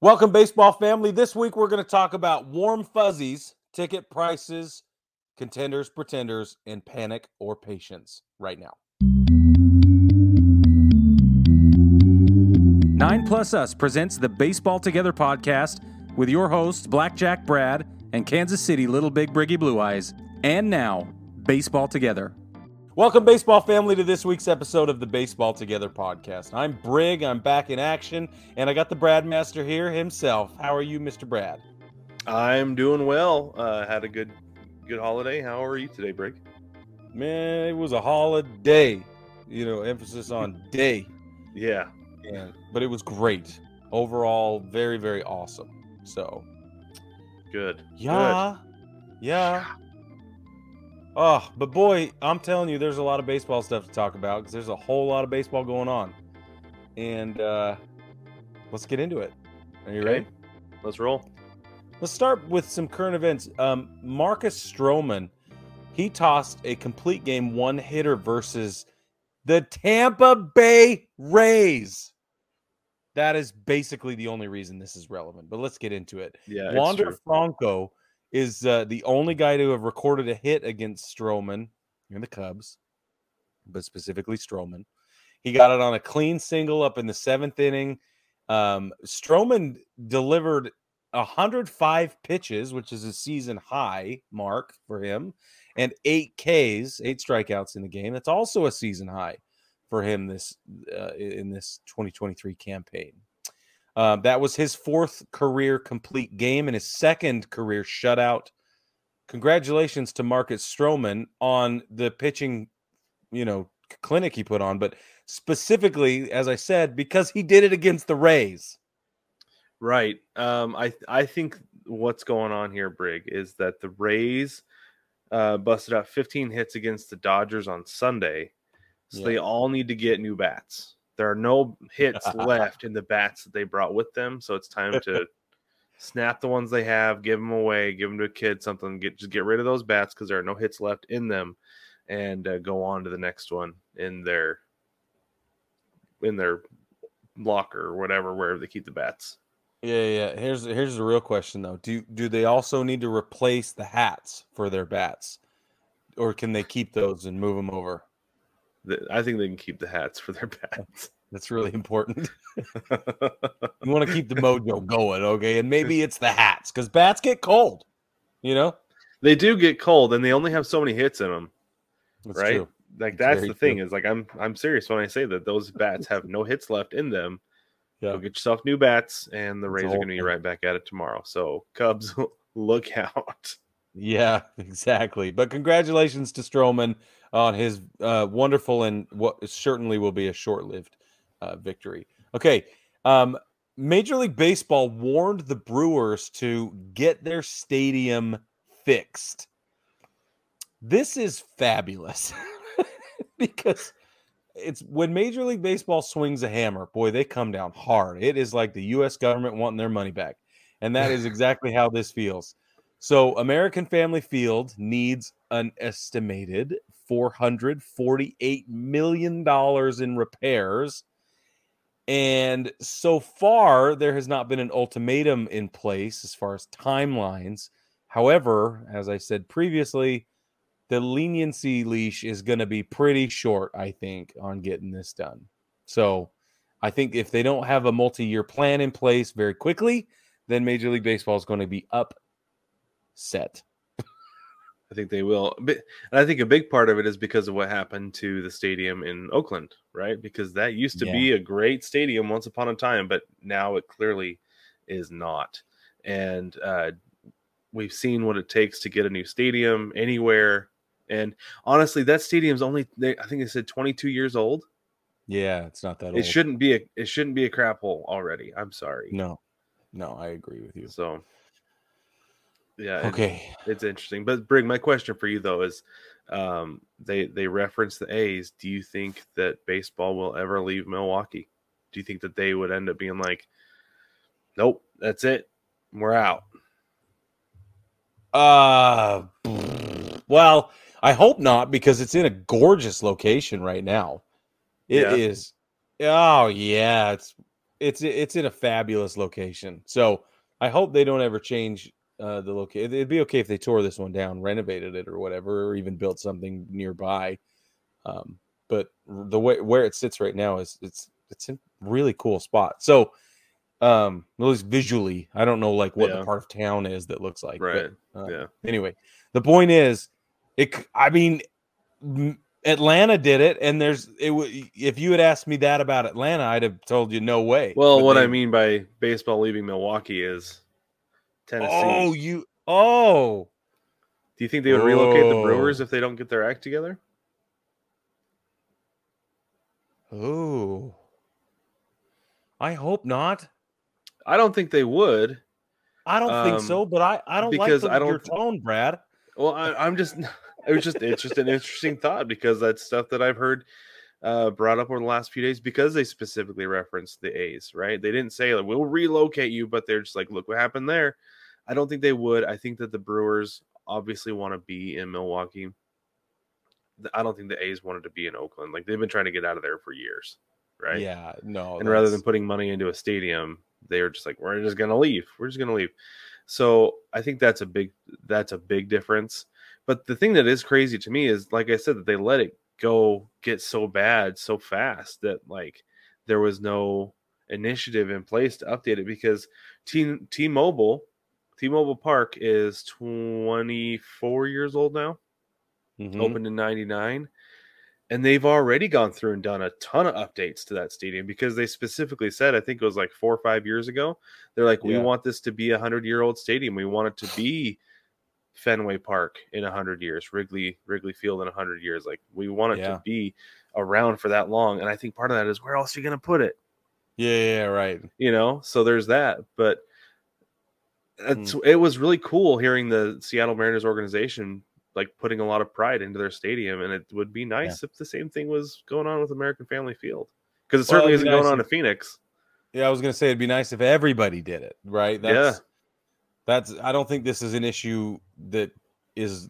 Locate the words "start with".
62.12-62.70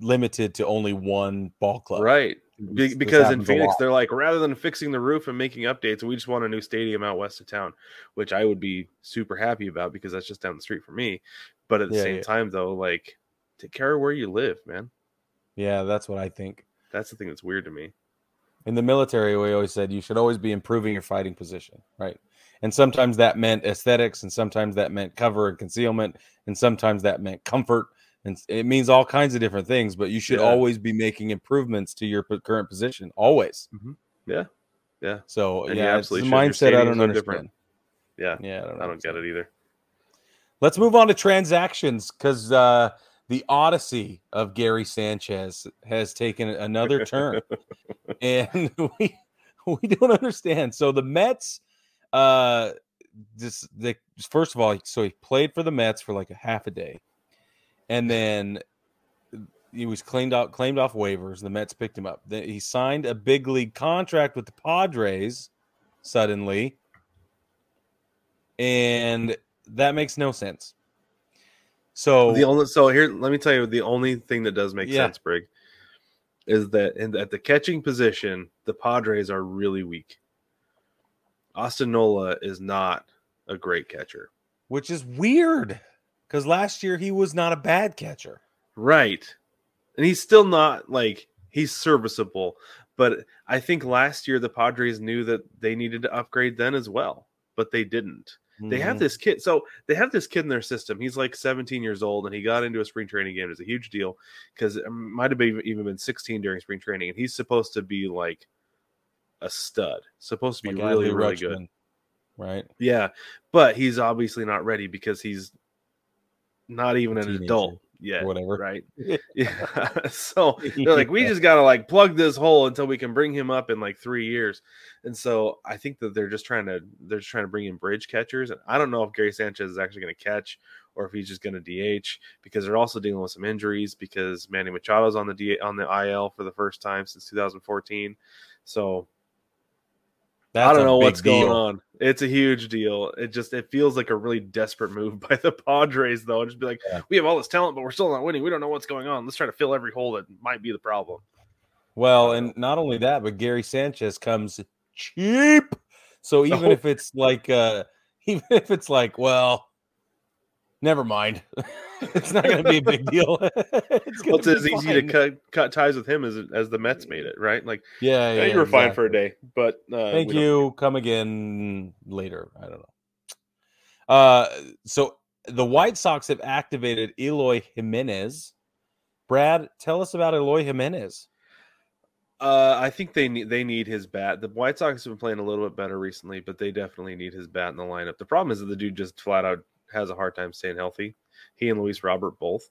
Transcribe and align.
limited 0.00 0.54
to 0.54 0.66
only 0.66 0.92
one 0.92 1.52
ball 1.60 1.80
club. 1.80 2.02
right 2.02 2.36
Be- 2.72 2.94
because 2.94 3.30
in 3.30 3.40
phoenix 3.40 3.74
they're 3.74 3.90
like 3.90 4.12
rather 4.12 4.38
than 4.38 4.54
fixing 4.54 4.92
the 4.92 5.00
roof 5.00 5.26
and 5.26 5.36
making 5.36 5.64
updates 5.64 6.04
we 6.04 6.14
just 6.14 6.28
want 6.28 6.44
a 6.44 6.48
new 6.48 6.60
stadium 6.60 7.02
out 7.02 7.18
west 7.18 7.40
of 7.40 7.46
town 7.46 7.72
which 8.14 8.32
i 8.32 8.44
would 8.44 8.60
be 8.60 8.88
super 9.02 9.34
happy 9.34 9.66
about 9.66 9.92
because 9.92 10.12
that's 10.12 10.28
just 10.28 10.40
down 10.40 10.54
the 10.54 10.62
street 10.62 10.84
for 10.84 10.92
me 10.92 11.20
but 11.68 11.82
at 11.82 11.88
the 11.88 11.94
Yeah, 11.94 11.96
same 11.96 12.18
yeah. 12.18 12.20
time 12.20 12.50
though 12.50 12.72
like 12.74 13.18
take 13.58 13.72
care 13.72 13.94
of 13.94 14.00
where 14.00 14.12
you 14.12 14.30
live 14.30 14.58
man 14.66 14.88
Yeah, 15.56 15.82
that's 15.84 16.08
what 16.08 16.18
I 16.18 16.28
think. 16.28 16.64
that's 16.90 17.10
the 17.10 17.16
thing 17.16 17.28
that's 17.28 17.42
weird 17.42 17.64
to 17.66 17.70
me 17.70 17.92
In 18.66 18.74
the 18.74 18.82
military, 18.82 19.36
we 19.36 19.52
always 19.52 19.72
said 19.72 19.92
you 19.92 20.00
should 20.00 20.16
always 20.16 20.38
be 20.38 20.52
improving 20.52 20.94
your 20.94 21.02
fighting 21.02 21.34
position, 21.34 21.82
right? 21.98 22.18
And 22.62 22.72
sometimes 22.72 23.18
that 23.18 23.36
meant 23.36 23.64
aesthetics, 23.64 24.22
and 24.22 24.32
sometimes 24.32 24.74
that 24.76 24.90
meant 24.90 25.16
cover 25.16 25.48
and 25.48 25.58
concealment, 25.58 26.16
and 26.46 26.56
sometimes 26.56 27.02
that 27.02 27.20
meant 27.20 27.44
comfort, 27.44 27.88
and 28.24 28.36
it 28.48 28.64
means 28.66 28.88
all 28.88 29.04
kinds 29.04 29.34
of 29.34 29.40
different 29.40 29.66
things. 29.66 29.96
But 29.96 30.10
you 30.10 30.20
should 30.20 30.38
Yeah. 30.38 30.44
always 30.46 30.78
be 30.78 30.92
making 30.92 31.30
improvements 31.30 31.94
to 31.94 32.06
your 32.06 32.22
current 32.22 32.68
position, 32.68 33.10
always. 33.16 33.68
Mhm. 33.74 33.96
Yeah. 34.26 34.44
Yeah. 35.00 35.20
So 35.26 35.66
And 35.66 35.76
yeah, 35.76 35.98
it's 35.98 36.08
should. 36.08 36.24
Mindset 36.24 36.68
I 36.74 36.84
don't 36.84 37.00
understand. 37.00 37.14
different. 37.14 37.50
yeah 38.16 38.36
Yeah, 38.40 38.62
I 38.64 38.66
don't, 38.68 38.82
i 38.82 38.86
don't 38.86 39.02
get 39.02 39.16
it 39.16 39.24
either 39.26 39.50
Let's 40.60 40.78
move 40.78 40.94
on 40.94 41.08
to 41.08 41.14
transactions 41.14 42.10
because 42.10 42.50
uh, 42.52 42.90
the 43.28 43.44
odyssey 43.48 44.22
of 44.32 44.54
Gary 44.54 44.84
Sanchez 44.84 45.66
has 45.84 46.14
taken 46.14 46.48
another 46.48 47.04
turn, 47.04 47.40
and 48.22 48.70
we 48.98 49.14
we 49.66 49.88
don't 49.88 50.12
understand. 50.12 50.74
So 50.74 50.92
the 50.92 51.02
Mets, 51.02 51.60
uh, 52.12 52.72
this 53.36 53.68
they 53.76 53.96
first 54.30 54.54
of 54.54 54.60
all, 54.60 54.78
so 54.84 55.02
he 55.02 55.10
played 55.22 55.52
for 55.52 55.62
the 55.62 55.72
Mets 55.72 56.00
for 56.00 56.14
like 56.14 56.30
a 56.30 56.34
half 56.34 56.66
a 56.66 56.70
day, 56.70 57.00
and 57.88 58.10
then 58.10 58.58
he 59.72 59.86
was 59.86 60.02
claimed 60.02 60.32
out 60.32 60.52
claimed 60.52 60.78
off 60.78 60.92
waivers. 60.92 61.40
The 61.40 61.50
Mets 61.50 61.72
picked 61.72 61.98
him 61.98 62.06
up. 62.06 62.22
He 62.30 62.60
signed 62.60 63.06
a 63.06 63.14
big 63.14 63.46
league 63.48 63.74
contract 63.74 64.36
with 64.36 64.46
the 64.46 64.52
Padres 64.52 65.50
suddenly, 66.02 66.76
and 68.58 69.36
that 69.68 69.94
makes 69.94 70.16
no 70.18 70.32
sense. 70.32 70.74
So 71.94 72.32
the 72.32 72.44
only 72.44 72.66
so 72.66 72.88
here 72.88 73.08
let 73.12 73.30
me 73.30 73.38
tell 73.38 73.52
you 73.54 73.66
the 73.66 73.82
only 73.82 74.16
thing 74.16 74.42
that 74.44 74.52
does 74.52 74.74
make 74.74 74.88
Yeah. 74.88 75.04
sense 75.06 75.18
brig 75.18 75.44
is 76.46 76.68
that 76.70 76.96
in 76.96 77.16
at 77.16 77.30
the 77.30 77.38
catching 77.38 77.80
position 77.82 78.50
the 78.64 78.74
padres 78.74 79.30
are 79.30 79.42
really 79.42 79.82
weak 79.82 80.18
austin 81.54 81.92
nola 81.92 82.36
is 82.42 82.60
not 82.60 83.06
a 83.48 83.56
great 83.56 83.88
catcher 83.88 84.28
which 84.68 84.90
is 84.90 85.04
weird 85.04 85.80
because 86.28 86.46
last 86.46 86.82
year 86.82 86.96
he 86.96 87.10
was 87.10 87.34
not 87.34 87.52
a 87.52 87.56
bad 87.56 87.96
catcher. 87.96 88.40
right 88.76 89.34
and 89.96 90.04
he's 90.06 90.20
still 90.20 90.44
not 90.44 90.90
like 90.90 91.28
he's 91.50 91.70
serviceable 91.72 92.56
but 92.96 93.24
i 93.46 93.60
think 93.60 93.84
last 93.84 94.26
year 94.26 94.38
the 94.40 94.48
padres 94.48 94.98
knew 95.00 95.22
that 95.24 95.40
they 95.60 95.74
needed 95.76 96.02
to 96.02 96.12
upgrade 96.14 96.56
then 96.56 96.74
as 96.74 96.88
well 96.88 97.28
but 97.56 97.70
they 97.70 97.84
didn't 97.84 98.38
They 98.60 98.78
have 98.78 98.96
Mhm. 98.96 99.00
this 99.00 99.16
kid. 99.16 99.42
So 99.42 99.66
they 99.86 99.96
have 99.96 100.12
this 100.12 100.28
kid 100.28 100.44
in 100.44 100.48
their 100.48 100.62
system. 100.62 101.00
He's 101.00 101.16
like 101.16 101.34
17 101.34 101.82
years 101.82 102.04
old, 102.04 102.24
and 102.26 102.32
he 102.34 102.40
got 102.40 102.62
into 102.62 102.80
a 102.80 102.84
spring 102.84 103.08
training 103.08 103.34
game. 103.34 103.50
It's 103.50 103.58
a 103.58 103.64
huge 103.64 103.90
deal 103.90 104.16
because 104.54 104.76
it 104.76 104.88
might 104.88 105.32
have 105.32 105.38
been 105.38 105.60
even 105.64 105.84
been 105.84 105.98
16 105.98 106.40
during 106.40 106.60
spring 106.60 106.78
training, 106.78 107.08
and 107.08 107.18
he's 107.18 107.34
supposed 107.34 107.72
to 107.74 107.82
be 107.82 108.06
like 108.06 108.46
a 109.42 109.50
stud, 109.50 110.02
supposed 110.20 110.62
to 110.62 110.68
be 110.68 110.74
Like 110.76 110.88
really, 110.88 111.08
Adley 111.10 111.14
really 111.16 111.36
good. 111.36 111.68
Right? 112.38 112.64
Yeah, 112.78 113.08
but 113.50 113.74
he's 113.76 113.98
obviously 113.98 114.44
not 114.44 114.64
ready 114.64 114.86
because 114.86 115.20
he's 115.20 115.50
not 116.68 116.96
even 116.96 117.18
an 117.18 117.42
adult 117.42 117.78
yet, 118.00 118.24
whatever. 118.24 118.56
right? 118.56 118.84
Yeah. 119.34 119.88
so 120.10 120.58
they're 120.76 120.94
like, 120.94 121.10
we 121.10 121.26
just 121.26 121.42
gotta 121.42 121.62
like 121.62 121.88
plug 121.88 122.16
this 122.16 122.36
hole 122.36 122.66
until 122.66 122.86
we 122.86 122.98
can 122.98 123.14
bring 123.14 123.32
him 123.32 123.50
up 123.50 123.70
in 123.70 123.80
like 123.80 123.98
three 123.98 124.26
years. 124.26 124.62
And 125.04 125.16
so 125.16 125.58
I 125.64 125.76
think 125.76 125.98
that 125.98 126.14
they're 126.14 126.28
just 126.28 126.46
trying 126.46 126.66
to 126.66 126.80
they're 127.00 127.18
just 127.18 127.30
trying 127.30 127.44
to 127.44 127.48
bring 127.48 127.66
in 127.66 127.76
bridge 127.76 128.08
catchers. 128.08 128.50
And 128.50 128.60
I 128.68 128.78
don't 128.78 128.90
know 128.90 129.02
if 129.02 129.12
Gary 129.12 129.32
Sanchez 129.32 129.70
is 129.70 129.78
actually 129.78 130.02
going 130.02 130.14
to 130.14 130.24
catch 130.24 130.58
or 130.94 131.06
if 131.06 131.12
he's 131.12 131.28
just 131.28 131.42
going 131.42 131.60
to 131.60 132.00
DH 132.00 132.06
because 132.42 132.64
they're 132.64 132.76
also 132.76 133.00
dealing 133.00 133.20
with 133.20 133.32
some 133.32 133.44
injuries 133.44 133.94
because 133.94 134.48
Manny 134.48 134.70
Machado's 134.70 135.16
on 135.16 135.26
the 135.26 135.34
D, 135.34 135.58
on 135.58 135.76
the 135.76 136.08
IL 136.08 136.30
for 136.30 136.44
the 136.44 136.52
first 136.52 136.80
time 136.80 137.06
since 137.06 137.28
2014. 137.28 138.14
So 138.64 139.08
That's 140.54 140.70
I 140.70 140.72
don't 140.72 140.86
know 140.86 140.96
what's 140.98 141.20
going 141.20 141.50
on. 141.50 141.80
It's 142.00 142.22
a 142.22 142.26
huge 142.28 142.68
deal. 142.68 143.10
It 143.18 143.28
just 143.32 143.52
it 143.52 143.70
feels 143.70 143.96
like 143.96 144.10
a 144.10 144.16
really 144.16 144.40
desperate 144.40 144.92
move 144.92 145.20
by 145.28 145.36
the 145.36 145.52
Padres, 145.52 146.24
though. 146.24 146.44
Just 146.44 146.58
be 146.58 146.66
like, 146.66 146.80
Yeah. 146.90 147.00
we 147.10 147.16
have 147.16 147.26
all 147.26 147.36
this 147.36 147.48
talent, 147.48 147.74
but 147.74 147.82
we're 147.82 147.90
still 147.90 148.10
not 148.10 148.24
winning. 148.24 148.42
We 148.42 148.50
don't 148.50 148.60
know 148.60 148.68
what's 148.68 148.86
going 148.86 149.06
on. 149.08 149.24
Let's 149.26 149.36
try 149.36 149.46
to 149.46 149.52
fill 149.52 149.74
every 149.74 149.90
hole 149.92 150.12
that 150.12 150.24
might 150.40 150.62
be 150.62 150.72
the 150.72 150.78
problem. 150.78 151.20
Well, 151.96 152.32
and 152.32 152.52
not 152.56 152.78
only 152.78 152.98
that, 152.98 153.22
but 153.22 153.36
Gary 153.36 153.62
Sanchez 153.62 154.16
comes 154.18 154.60
cheap. 154.94 155.64
So 156.22 156.44
even 156.46 156.66
Oh. 156.66 156.70
if 156.70 156.84
it's 156.84 157.12
like, 157.14 157.50
uh, 157.50 157.84
even 158.26 158.44
if 158.50 158.70
it's 158.70 158.88
like, 158.88 159.18
well, 159.18 159.66
never 160.84 161.02
mind, 161.02 161.42
it's 162.00 162.32
not 162.32 162.44
going 162.44 162.62
to 162.62 162.70
be 162.70 162.76
a 162.76 162.82
big 162.82 163.06
deal. 163.06 163.38
it's 163.56 164.24
Well, 164.24 164.36
it's 164.36 164.46
as 164.46 164.68
easy 164.68 164.92
to 164.92 165.02
cut 165.02 165.50
cut 165.50 165.72
ties 165.72 165.96
with 165.96 166.08
him 166.08 166.24
as 166.24 166.38
as 166.54 166.70
the 166.70 166.78
Mets 166.78 167.08
made 167.08 167.24
it, 167.24 167.34
right? 167.38 167.64
Like, 167.66 167.82
Yeah, 168.00 168.32
yeah, 168.32 168.42
yeah, 168.42 168.52
you 168.52 168.58
were 168.58 168.66
fine 168.66 168.92
for 168.92 169.06
a 169.06 169.12
day, 169.12 169.34
but 169.56 169.80
uh, 169.92 170.12
Thank 170.12 170.32
you. 170.32 170.74
Come 170.76 170.94
again 170.94 171.94
later. 172.06 172.50
I 172.56 172.66
don't 172.68 172.78
know. 172.78 174.14
Uh, 174.14 174.48
so 174.84 175.16
the 175.48 175.64
White 175.64 175.96
Sox 175.96 176.28
have 176.28 176.40
activated 176.44 177.12
Eloy 177.18 177.62
Jimenez. 177.74 178.52
Brad, 179.26 179.68
tell 179.80 180.02
us 180.02 180.14
about 180.14 180.34
Eloy 180.34 180.62
Jimenez. 180.62 181.28
Uh, 182.40 182.76
I 182.78 182.90
think 182.90 183.14
they 183.14 183.28
need 183.28 183.48
they 183.48 183.64
need 183.64 183.86
his 183.86 184.06
bat. 184.06 184.40
The 184.40 184.48
White 184.48 184.78
Sox 184.78 185.04
have 185.04 185.12
been 185.12 185.18
playing 185.18 185.38
a 185.38 185.42
little 185.42 185.66
bit 185.66 185.76
better 185.76 185.98
recently, 185.98 186.40
but 186.40 186.58
they 186.58 186.70
definitely 186.70 187.16
need 187.16 187.32
his 187.32 187.46
bat 187.46 187.70
in 187.70 187.76
the 187.76 187.84
lineup. 187.84 188.18
The 188.18 188.26
problem 188.26 188.50
is 188.50 188.60
that 188.60 188.66
the 188.66 188.76
dude 188.76 188.96
just 188.96 189.18
flat 189.20 189.46
out 189.46 189.60
has 189.94 190.10
a 190.10 190.14
hard 190.14 190.34
time 190.36 190.52
staying 190.52 190.76
healthy. 190.76 191.16
He 191.56 191.68
and 191.70 191.80
Luis 191.80 192.04
Robert 192.04 192.38
both. 192.38 192.68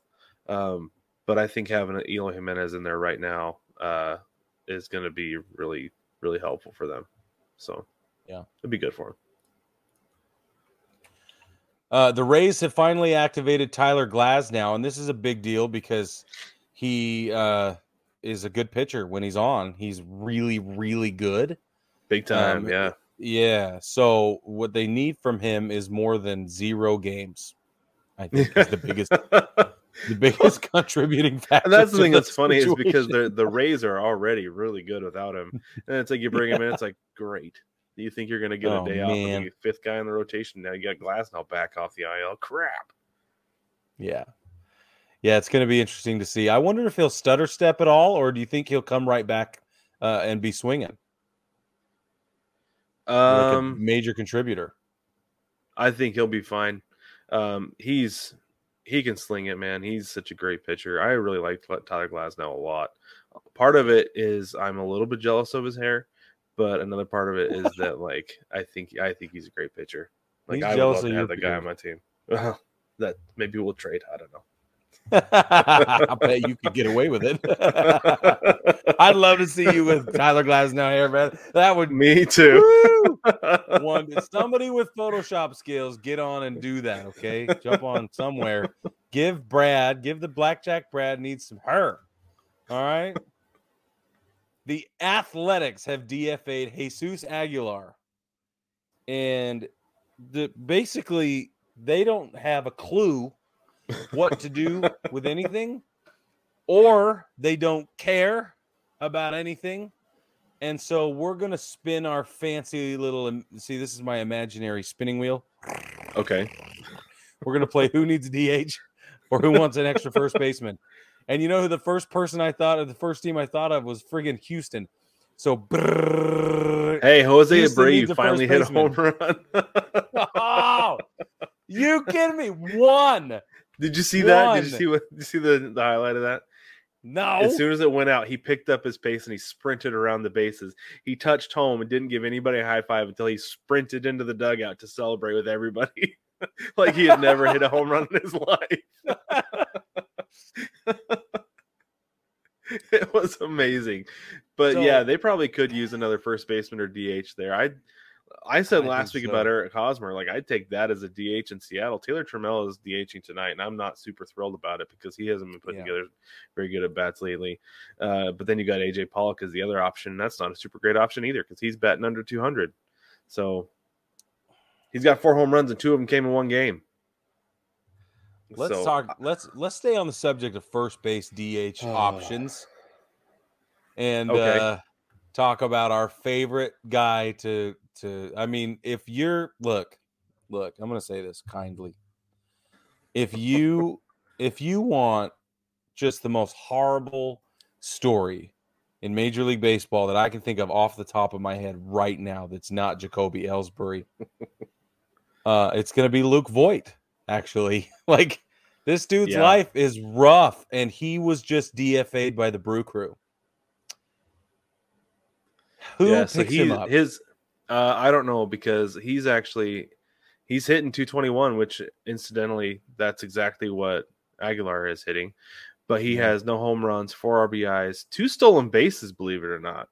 Um, 0.47 0.91
but 1.25 1.39
I 1.39 1.47
think 1.47 1.69
having 1.69 2.01
Eloy 2.07 2.33
Jimenez 2.33 2.73
in 2.73 2.83
there 2.83 2.99
right 2.99 3.19
now 3.19 3.57
uh, 3.79 4.17
is 4.67 4.87
going 4.87 5.03
to 5.05 5.09
be 5.11 5.37
really 5.55 5.91
really 6.21 6.39
helpful 6.39 6.73
for 6.77 6.87
them. 6.87 7.05
So 7.57 7.85
Yeah. 8.29 8.43
it'd 8.59 8.69
be 8.69 8.77
good 8.77 8.93
for 8.93 9.09
him. 9.09 9.15
Uh, 11.91 12.11
the 12.11 12.23
Rays 12.23 12.59
have 12.61 12.73
finally 12.73 13.13
activated 13.13 13.71
Tyler 13.71 14.07
Glasnow, 14.07 14.73
and 14.73 14.83
this 14.83 14.97
is 14.97 15.09
a 15.09 15.13
big 15.13 15.41
deal 15.41 15.67
because 15.67 16.25
he 16.71 17.31
uh, 17.31 17.75
is 18.23 18.45
a 18.45 18.49
good 18.49 18.71
pitcher 18.71 19.05
when 19.05 19.21
he's 19.21 19.35
on. 19.35 19.73
He's 19.77 20.01
really, 20.01 20.57
really 20.59 21.11
good. 21.11 21.57
Big 22.07 22.25
time, 22.25 22.65
Um, 22.65 22.69
yeah. 22.69 22.91
Yeah. 23.17 23.79
So 23.81 24.39
what 24.43 24.73
they 24.73 24.87
need 24.87 25.17
from 25.17 25.39
him 25.39 25.71
is 25.71 25.89
more 25.89 26.17
than 26.17 26.47
zero 26.47 26.97
games. 26.97 27.55
I 28.17 28.27
think 28.27 28.55
is 28.55 28.67
the 28.67 28.77
biggest 28.77 29.11
the 30.07 30.15
biggest 30.17 30.61
contributing 30.73 31.39
factor. 31.39 31.65
And 31.65 31.73
that's 31.73 31.91
the 31.91 31.97
thing 31.97 32.11
that's 32.11 32.29
funny 32.29 32.57
is 32.57 32.73
because 32.75 33.07
the 33.07 33.31
the 33.33 33.47
Rays 33.47 33.83
are 33.83 33.99
already 33.99 34.47
really 34.47 34.83
good 34.83 35.03
without 35.03 35.35
him, 35.35 35.61
and 35.87 35.97
it's 35.97 36.11
like 36.11 36.19
you 36.21 36.29
bring 36.29 36.51
him 36.51 36.61
in, 36.61 36.71
it's 36.73 36.81
like 36.81 36.95
great. 37.15 37.59
Do 37.95 38.01
You 38.03 38.09
think 38.09 38.29
you're 38.29 38.39
going 38.39 38.51
to 38.51 38.57
get 38.57 38.71
Oh, 38.71 38.85
a 38.85 38.89
day 38.89 39.01
off 39.01 39.11
man. 39.11 39.29
and 39.35 39.45
be 39.45 39.51
fifth 39.61 39.83
guy 39.83 39.97
in 39.99 40.05
the 40.07 40.11
rotation? 40.11 40.61
Now 40.63 40.71
you 40.73 40.83
got 40.83 40.97
Glasnow 40.97 41.47
back 41.47 41.77
off 41.77 41.93
the 41.95 42.03
IL. 42.03 42.35
Crap. 42.37 42.91
Yeah. 43.99 44.23
Yeah, 45.21 45.37
it's 45.37 45.47
going 45.47 45.61
to 45.61 45.69
be 45.69 45.79
interesting 45.79 46.17
to 46.19 46.25
see. 46.25 46.49
I 46.49 46.57
wonder 46.57 46.85
if 46.87 46.95
he'll 46.95 47.09
stutter 47.11 47.45
step 47.47 47.81
at 47.81 47.87
all, 47.87 48.13
or 48.15 48.31
do 48.31 48.39
you 48.39 48.45
think 48.47 48.67
he'll 48.67 48.81
come 48.81 49.07
right 49.07 49.25
back 49.25 49.61
uh, 50.01 50.21
and 50.23 50.41
be 50.41 50.51
swinging 50.51 50.97
like 53.07 53.15
Um, 53.15 53.83
major 53.83 54.13
contributor? 54.13 54.73
I 55.75 55.91
think 55.91 56.15
he'll 56.15 56.27
be 56.27 56.41
fine. 56.41 56.81
Um, 57.29 57.73
he's 57.79 58.35
he 58.85 59.01
can 59.01 59.15
sling 59.15 59.47
it, 59.47 59.57
man. 59.57 59.81
He's 59.81 60.09
such 60.09 60.31
a 60.31 60.35
great 60.35 60.65
pitcher. 60.65 61.01
I 61.01 61.11
really 61.11 61.37
like 61.39 61.65
Tyler 61.85 62.09
Glasnow 62.09 62.53
a 62.53 62.57
lot. 62.57 62.91
Part 63.55 63.75
of 63.75 63.89
it 63.89 64.09
is 64.13 64.55
I'm 64.55 64.77
a 64.77 64.85
little 64.85 65.05
bit 65.07 65.19
jealous 65.19 65.53
of 65.53 65.63
his 65.63 65.77
hair, 65.77 66.07
but 66.57 66.81
another 66.81 67.05
part 67.05 67.29
of 67.29 67.39
it 67.39 67.51
is 67.51 67.65
that 67.77 67.99
like 67.99 68.31
I 68.53 68.63
think 68.63 68.97
I 69.01 69.13
think 69.13 69.31
he's 69.31 69.47
a 69.47 69.51
great 69.51 69.75
pitcher. 69.75 70.11
Like 70.47 70.57
He's 70.57 70.65
I 70.65 70.69
would 70.69 70.75
jealous 70.77 70.95
love 70.97 71.05
of 71.05 71.11
to 71.11 71.17
have 71.17 71.27
the 71.29 71.37
guy 71.37 71.55
on 71.55 71.63
my 71.63 71.73
team. 71.73 72.01
That 72.99 73.15
maybe 73.35 73.57
we'll 73.57 73.73
trade. 73.73 74.03
I 74.13 74.17
don't 74.17 74.31
know. 74.31 74.43
I 75.11 76.15
bet 76.19 76.47
you 76.47 76.55
could 76.55 76.73
get 76.73 76.87
away 76.87 77.09
with 77.09 77.23
it. 77.23 77.39
I'd 78.99 79.15
love 79.15 79.39
to 79.39 79.47
see 79.47 79.71
you 79.71 79.85
with 79.85 80.13
Tyler 80.15 80.43
Glasnow 80.43 80.91
here, 80.93 81.09
man. 81.09 81.37
That 81.53 81.75
would 81.75 81.91
Me 81.91 82.25
too. 82.25 83.19
One 83.81 84.09
somebody 84.31 84.69
with 84.69 84.89
Photoshop 84.97 85.55
skills 85.55 85.97
get 85.97 86.19
on 86.19 86.43
and 86.43 86.61
do 86.61 86.81
that. 86.81 87.05
Okay, 87.07 87.47
jump 87.61 87.83
on 87.83 88.09
somewhere. 88.11 88.75
Give 89.11 89.47
Brad, 89.47 90.01
give 90.01 90.19
the 90.19 90.27
blackjack. 90.27 90.91
Brad 90.91 91.19
needs 91.19 91.45
some 91.45 91.59
her. 91.65 91.99
All 92.69 92.83
right. 92.83 93.15
The 94.65 94.87
Athletics 95.01 95.85
have 95.85 96.07
DFA'd 96.07 96.73
Jesus 96.73 97.25
Aguilar, 97.25 97.95
and 99.07 99.67
the 100.31 100.49
basically 100.65 101.51
they 101.81 102.03
don't 102.03 102.35
have 102.37 102.65
a 102.65 102.71
clue 102.71 103.33
what 104.11 104.39
to 104.41 104.49
do 104.49 104.83
with 105.11 105.25
anything, 105.25 105.81
or 106.67 107.25
they 107.37 107.55
don't 107.55 107.87
care 107.97 108.55
about 109.01 109.33
anything. 109.33 109.91
And 110.61 110.79
so 110.79 111.09
we're 111.09 111.35
gonna 111.35 111.57
spin 111.57 112.05
our 112.05 112.23
fancy 112.23 112.95
little. 112.95 113.41
See, 113.57 113.77
this 113.77 113.93
is 113.93 114.01
my 114.01 114.17
imaginary 114.17 114.83
spinning 114.83 115.19
wheel. 115.19 115.43
okay. 116.15 116.49
We're 117.43 117.53
gonna 117.53 117.67
play 117.67 117.89
who 117.91 118.05
needs 118.05 118.27
a 118.27 118.65
DH 118.65 118.79
or 119.29 119.39
who 119.39 119.51
wants 119.51 119.77
an 119.77 119.85
extra 119.85 120.11
first 120.11 120.35
baseman. 120.39 120.79
And 121.27 121.41
you 121.41 121.47
know 121.47 121.61
who 121.61 121.67
the 121.67 121.79
first 121.79 122.09
person 122.09 122.39
I 122.39 122.51
thought 122.51 122.79
of, 122.79 122.87
the 122.87 122.93
first 122.93 123.23
team 123.23 123.37
I 123.37 123.45
thought 123.45 123.71
of 123.71 123.83
was 123.83 124.03
friggin' 124.03 124.39
Houston. 124.45 124.87
So 125.35 125.57
brrrr, 125.57 127.01
Hey, 127.01 127.23
Jose 127.23 127.55
Houston 127.55 127.83
Abreu 127.83 128.15
finally 128.15 128.47
hit 128.47 128.61
a 128.61 128.65
home 128.65 128.93
run. 128.93 129.35
oh, 130.35 130.97
you 131.67 132.05
kidding 132.05 132.37
me? 132.37 132.49
One. 132.49 133.41
Did 133.79 133.97
you 133.97 134.03
see 134.03 134.21
that? 134.21 134.55
Did 134.55 134.65
you 134.65 134.69
see 134.77 134.87
what? 134.87 135.01
Did 135.09 135.19
you 135.19 135.25
see 135.25 135.39
the, 135.39 135.71
the 135.73 135.81
highlight 135.81 136.15
of 136.15 136.21
that? 136.23 136.43
No. 137.03 137.39
As 137.41 137.57
soon 137.57 137.71
as 137.71 137.81
it 137.81 137.91
went 137.91 138.09
out, 138.09 138.27
he 138.27 138.37
picked 138.37 138.69
up 138.69 138.85
his 138.85 138.97
pace 138.97 139.25
and 139.25 139.33
he 139.33 139.37
sprinted 139.37 139.93
around 139.93 140.23
the 140.23 140.29
bases. 140.29 140.73
He 141.03 141.17
touched 141.17 141.51
home 141.51 141.81
and 141.81 141.89
didn't 141.89 142.07
give 142.07 142.23
anybody 142.23 142.59
a 142.59 142.65
high 142.65 142.81
five 142.81 143.09
until 143.09 143.25
he 143.25 143.37
sprinted 143.37 144.05
into 144.05 144.23
the 144.23 144.33
dugout 144.33 144.79
to 144.79 144.87
celebrate 144.87 145.33
with 145.33 145.49
everybody, 145.49 146.15
like 146.77 146.95
he 146.95 147.07
had 147.07 147.19
never 147.19 147.51
hit 147.51 147.61
a 147.61 147.67
home 147.67 147.89
run 147.89 148.07
in 148.09 148.21
his 148.21 148.33
life. 148.33 148.79
it 152.91 153.13
was 153.13 153.39
amazing, 153.41 154.05
but 154.55 154.73
So- 154.73 154.81
yeah, 154.81 155.03
they 155.03 155.17
probably 155.17 155.47
could 155.49 155.71
use 155.71 155.93
another 155.93 156.19
first 156.19 156.47
baseman 156.47 156.79
or 156.79 156.87
DH 156.87 157.33
there. 157.37 157.53
I 157.53 157.71
I 158.45 158.61
said 158.61 158.83
I 158.83 158.87
last 158.87 159.13
week 159.13 159.23
so. 159.23 159.29
about 159.29 159.47
Eric 159.47 159.71
Hosmer, 159.73 160.13
like 160.13 160.27
I'd 160.27 160.47
take 160.47 160.69
that 160.69 160.91
as 160.91 161.03
a 161.03 161.09
DH 161.09 161.51
in 161.51 161.59
Seattle. 161.59 161.99
Taylor 161.99 162.23
Trammell 162.23 162.67
is 162.69 162.77
DHing 162.77 163.23
tonight, 163.23 163.51
and 163.51 163.61
I'm 163.61 163.77
not 163.77 163.97
super 163.97 164.25
thrilled 164.25 164.53
about 164.55 164.81
it 164.81 164.89
because 164.89 165.15
he 165.15 165.27
hasn't 165.27 165.51
been 165.51 165.59
putting 165.61 165.79
Yeah. 165.79 165.85
together 165.93 166.07
very 166.55 166.67
good 166.67 166.83
at 166.83 166.93
bats 166.93 167.21
lately. 167.21 167.59
Uh, 168.01 168.31
but 168.31 168.45
then 168.47 168.59
you 168.59 168.65
got 168.65 168.79
AJ 168.81 169.05
Pollock 169.11 169.41
as 169.43 169.51
the 169.51 169.61
other 169.61 169.81
option. 169.81 170.13
and 170.13 170.19
That's 170.19 170.39
not 170.39 170.51
a 170.51 170.55
super 170.55 170.79
great 170.79 170.97
option 170.97 171.23
either 171.25 171.43
because 171.43 171.59
he's 171.59 171.77
batting 171.77 172.03
under 172.03 172.21
200. 172.23 172.73
So 173.27 173.69
he's 174.91 175.03
got 175.03 175.21
four 175.21 175.35
home 175.35 175.53
runs 175.53 175.71
and 175.71 175.79
two 175.79 175.93
of 175.93 175.99
them 175.99 176.07
came 176.07 176.25
in 176.25 176.31
one 176.31 176.47
game. 176.49 176.81
Let's 178.49 178.73
So, 178.75 178.83
talk. 178.83 179.15
Let's 179.19 179.49
let's 179.55 179.75
stay 179.75 179.95
on 179.95 180.05
the 180.05 180.13
subject 180.13 180.55
of 180.55 180.63
first 180.65 181.01
base 181.01 181.29
DH 181.29 181.79
Oh. 181.83 181.89
options, 181.95 182.67
and 183.97 184.29
Okay. 184.29 184.59
uh, 184.59 184.77
talk 185.33 185.61
about 185.63 185.91
our 185.91 186.09
favorite 186.09 186.73
guy 186.87 187.31
to 187.31 187.75
to. 188.01 188.31
I 188.37 188.45
mean, 188.45 188.79
if 188.83 189.01
you're 189.07 189.53
look, 189.59 189.97
look, 190.49 190.73
I'm 190.79 190.89
going 190.89 190.99
to 190.99 191.05
say 191.05 191.21
this 191.21 191.41
kindly. 191.49 191.95
If 193.13 193.37
you 193.37 194.01
if 194.39 194.61
you 194.61 194.81
want 194.81 195.31
just 195.95 196.23
the 196.23 196.29
most 196.29 196.55
horrible 196.55 197.41
story 197.79 198.53
in 199.01 199.13
Major 199.13 199.43
League 199.43 199.61
Baseball 199.61 200.07
that 200.07 200.15
I 200.15 200.29
can 200.29 200.41
think 200.41 200.59
of 200.59 200.71
off 200.71 200.95
the 200.95 201.03
top 201.03 201.33
of 201.33 201.41
my 201.41 201.55
head 201.55 201.75
right 201.77 202.19
now, 202.19 202.47
that's 202.47 202.71
not 202.71 202.99
Jacoby 202.99 203.43
Ellsbury, 203.43 204.05
uh, 205.45 205.71
it's 205.75 205.91
going 205.91 206.05
to 206.07 206.11
be 206.11 206.23
Luke 206.23 206.49
Voit. 206.49 206.93
Actually, 207.27 207.89
like 208.07 208.41
this 208.85 209.05
dude's 209.05 209.33
Yeah. 209.33 209.41
life 209.43 209.75
is 209.75 209.99
rough, 209.99 210.65
and 210.71 210.89
he 210.91 211.19
was 211.19 211.41
just 211.41 211.75
DFA'd 211.75 212.35
by 212.35 212.49
the 212.49 212.59
Brew 212.59 212.83
Crew. 212.83 213.15
Who 215.97 216.11
yeah, 216.11 216.21
picks 216.21 216.33
so 216.33 216.43
he 216.43 216.59
him 216.59 216.71
up? 216.71 216.89
his 216.89 217.19
uh, 217.69 217.95
I 217.97 218.11
don't 218.11 218.25
know 218.25 218.45
because 218.45 218.95
he's 218.95 219.27
actually 219.27 219.89
he's 220.45 220.67
hitting 220.67 220.91
221, 220.91 221.57
which 221.57 221.81
incidentally 222.05 222.81
that's 222.97 223.23
exactly 223.23 223.69
what 223.69 224.05
Aguilar 224.41 224.87
is 224.87 225.03
hitting. 225.03 225.33
But 225.87 226.01
he 226.01 226.15
has 226.15 226.45
no 226.45 226.57
home 226.57 226.83
runs, 226.83 227.13
four 227.13 227.47
RBIs, 227.47 228.05
two 228.09 228.27
stolen 228.27 228.69
bases, 228.69 229.11
believe 229.11 229.43
it 229.43 229.47
or 229.47 229.59
not, 229.59 229.89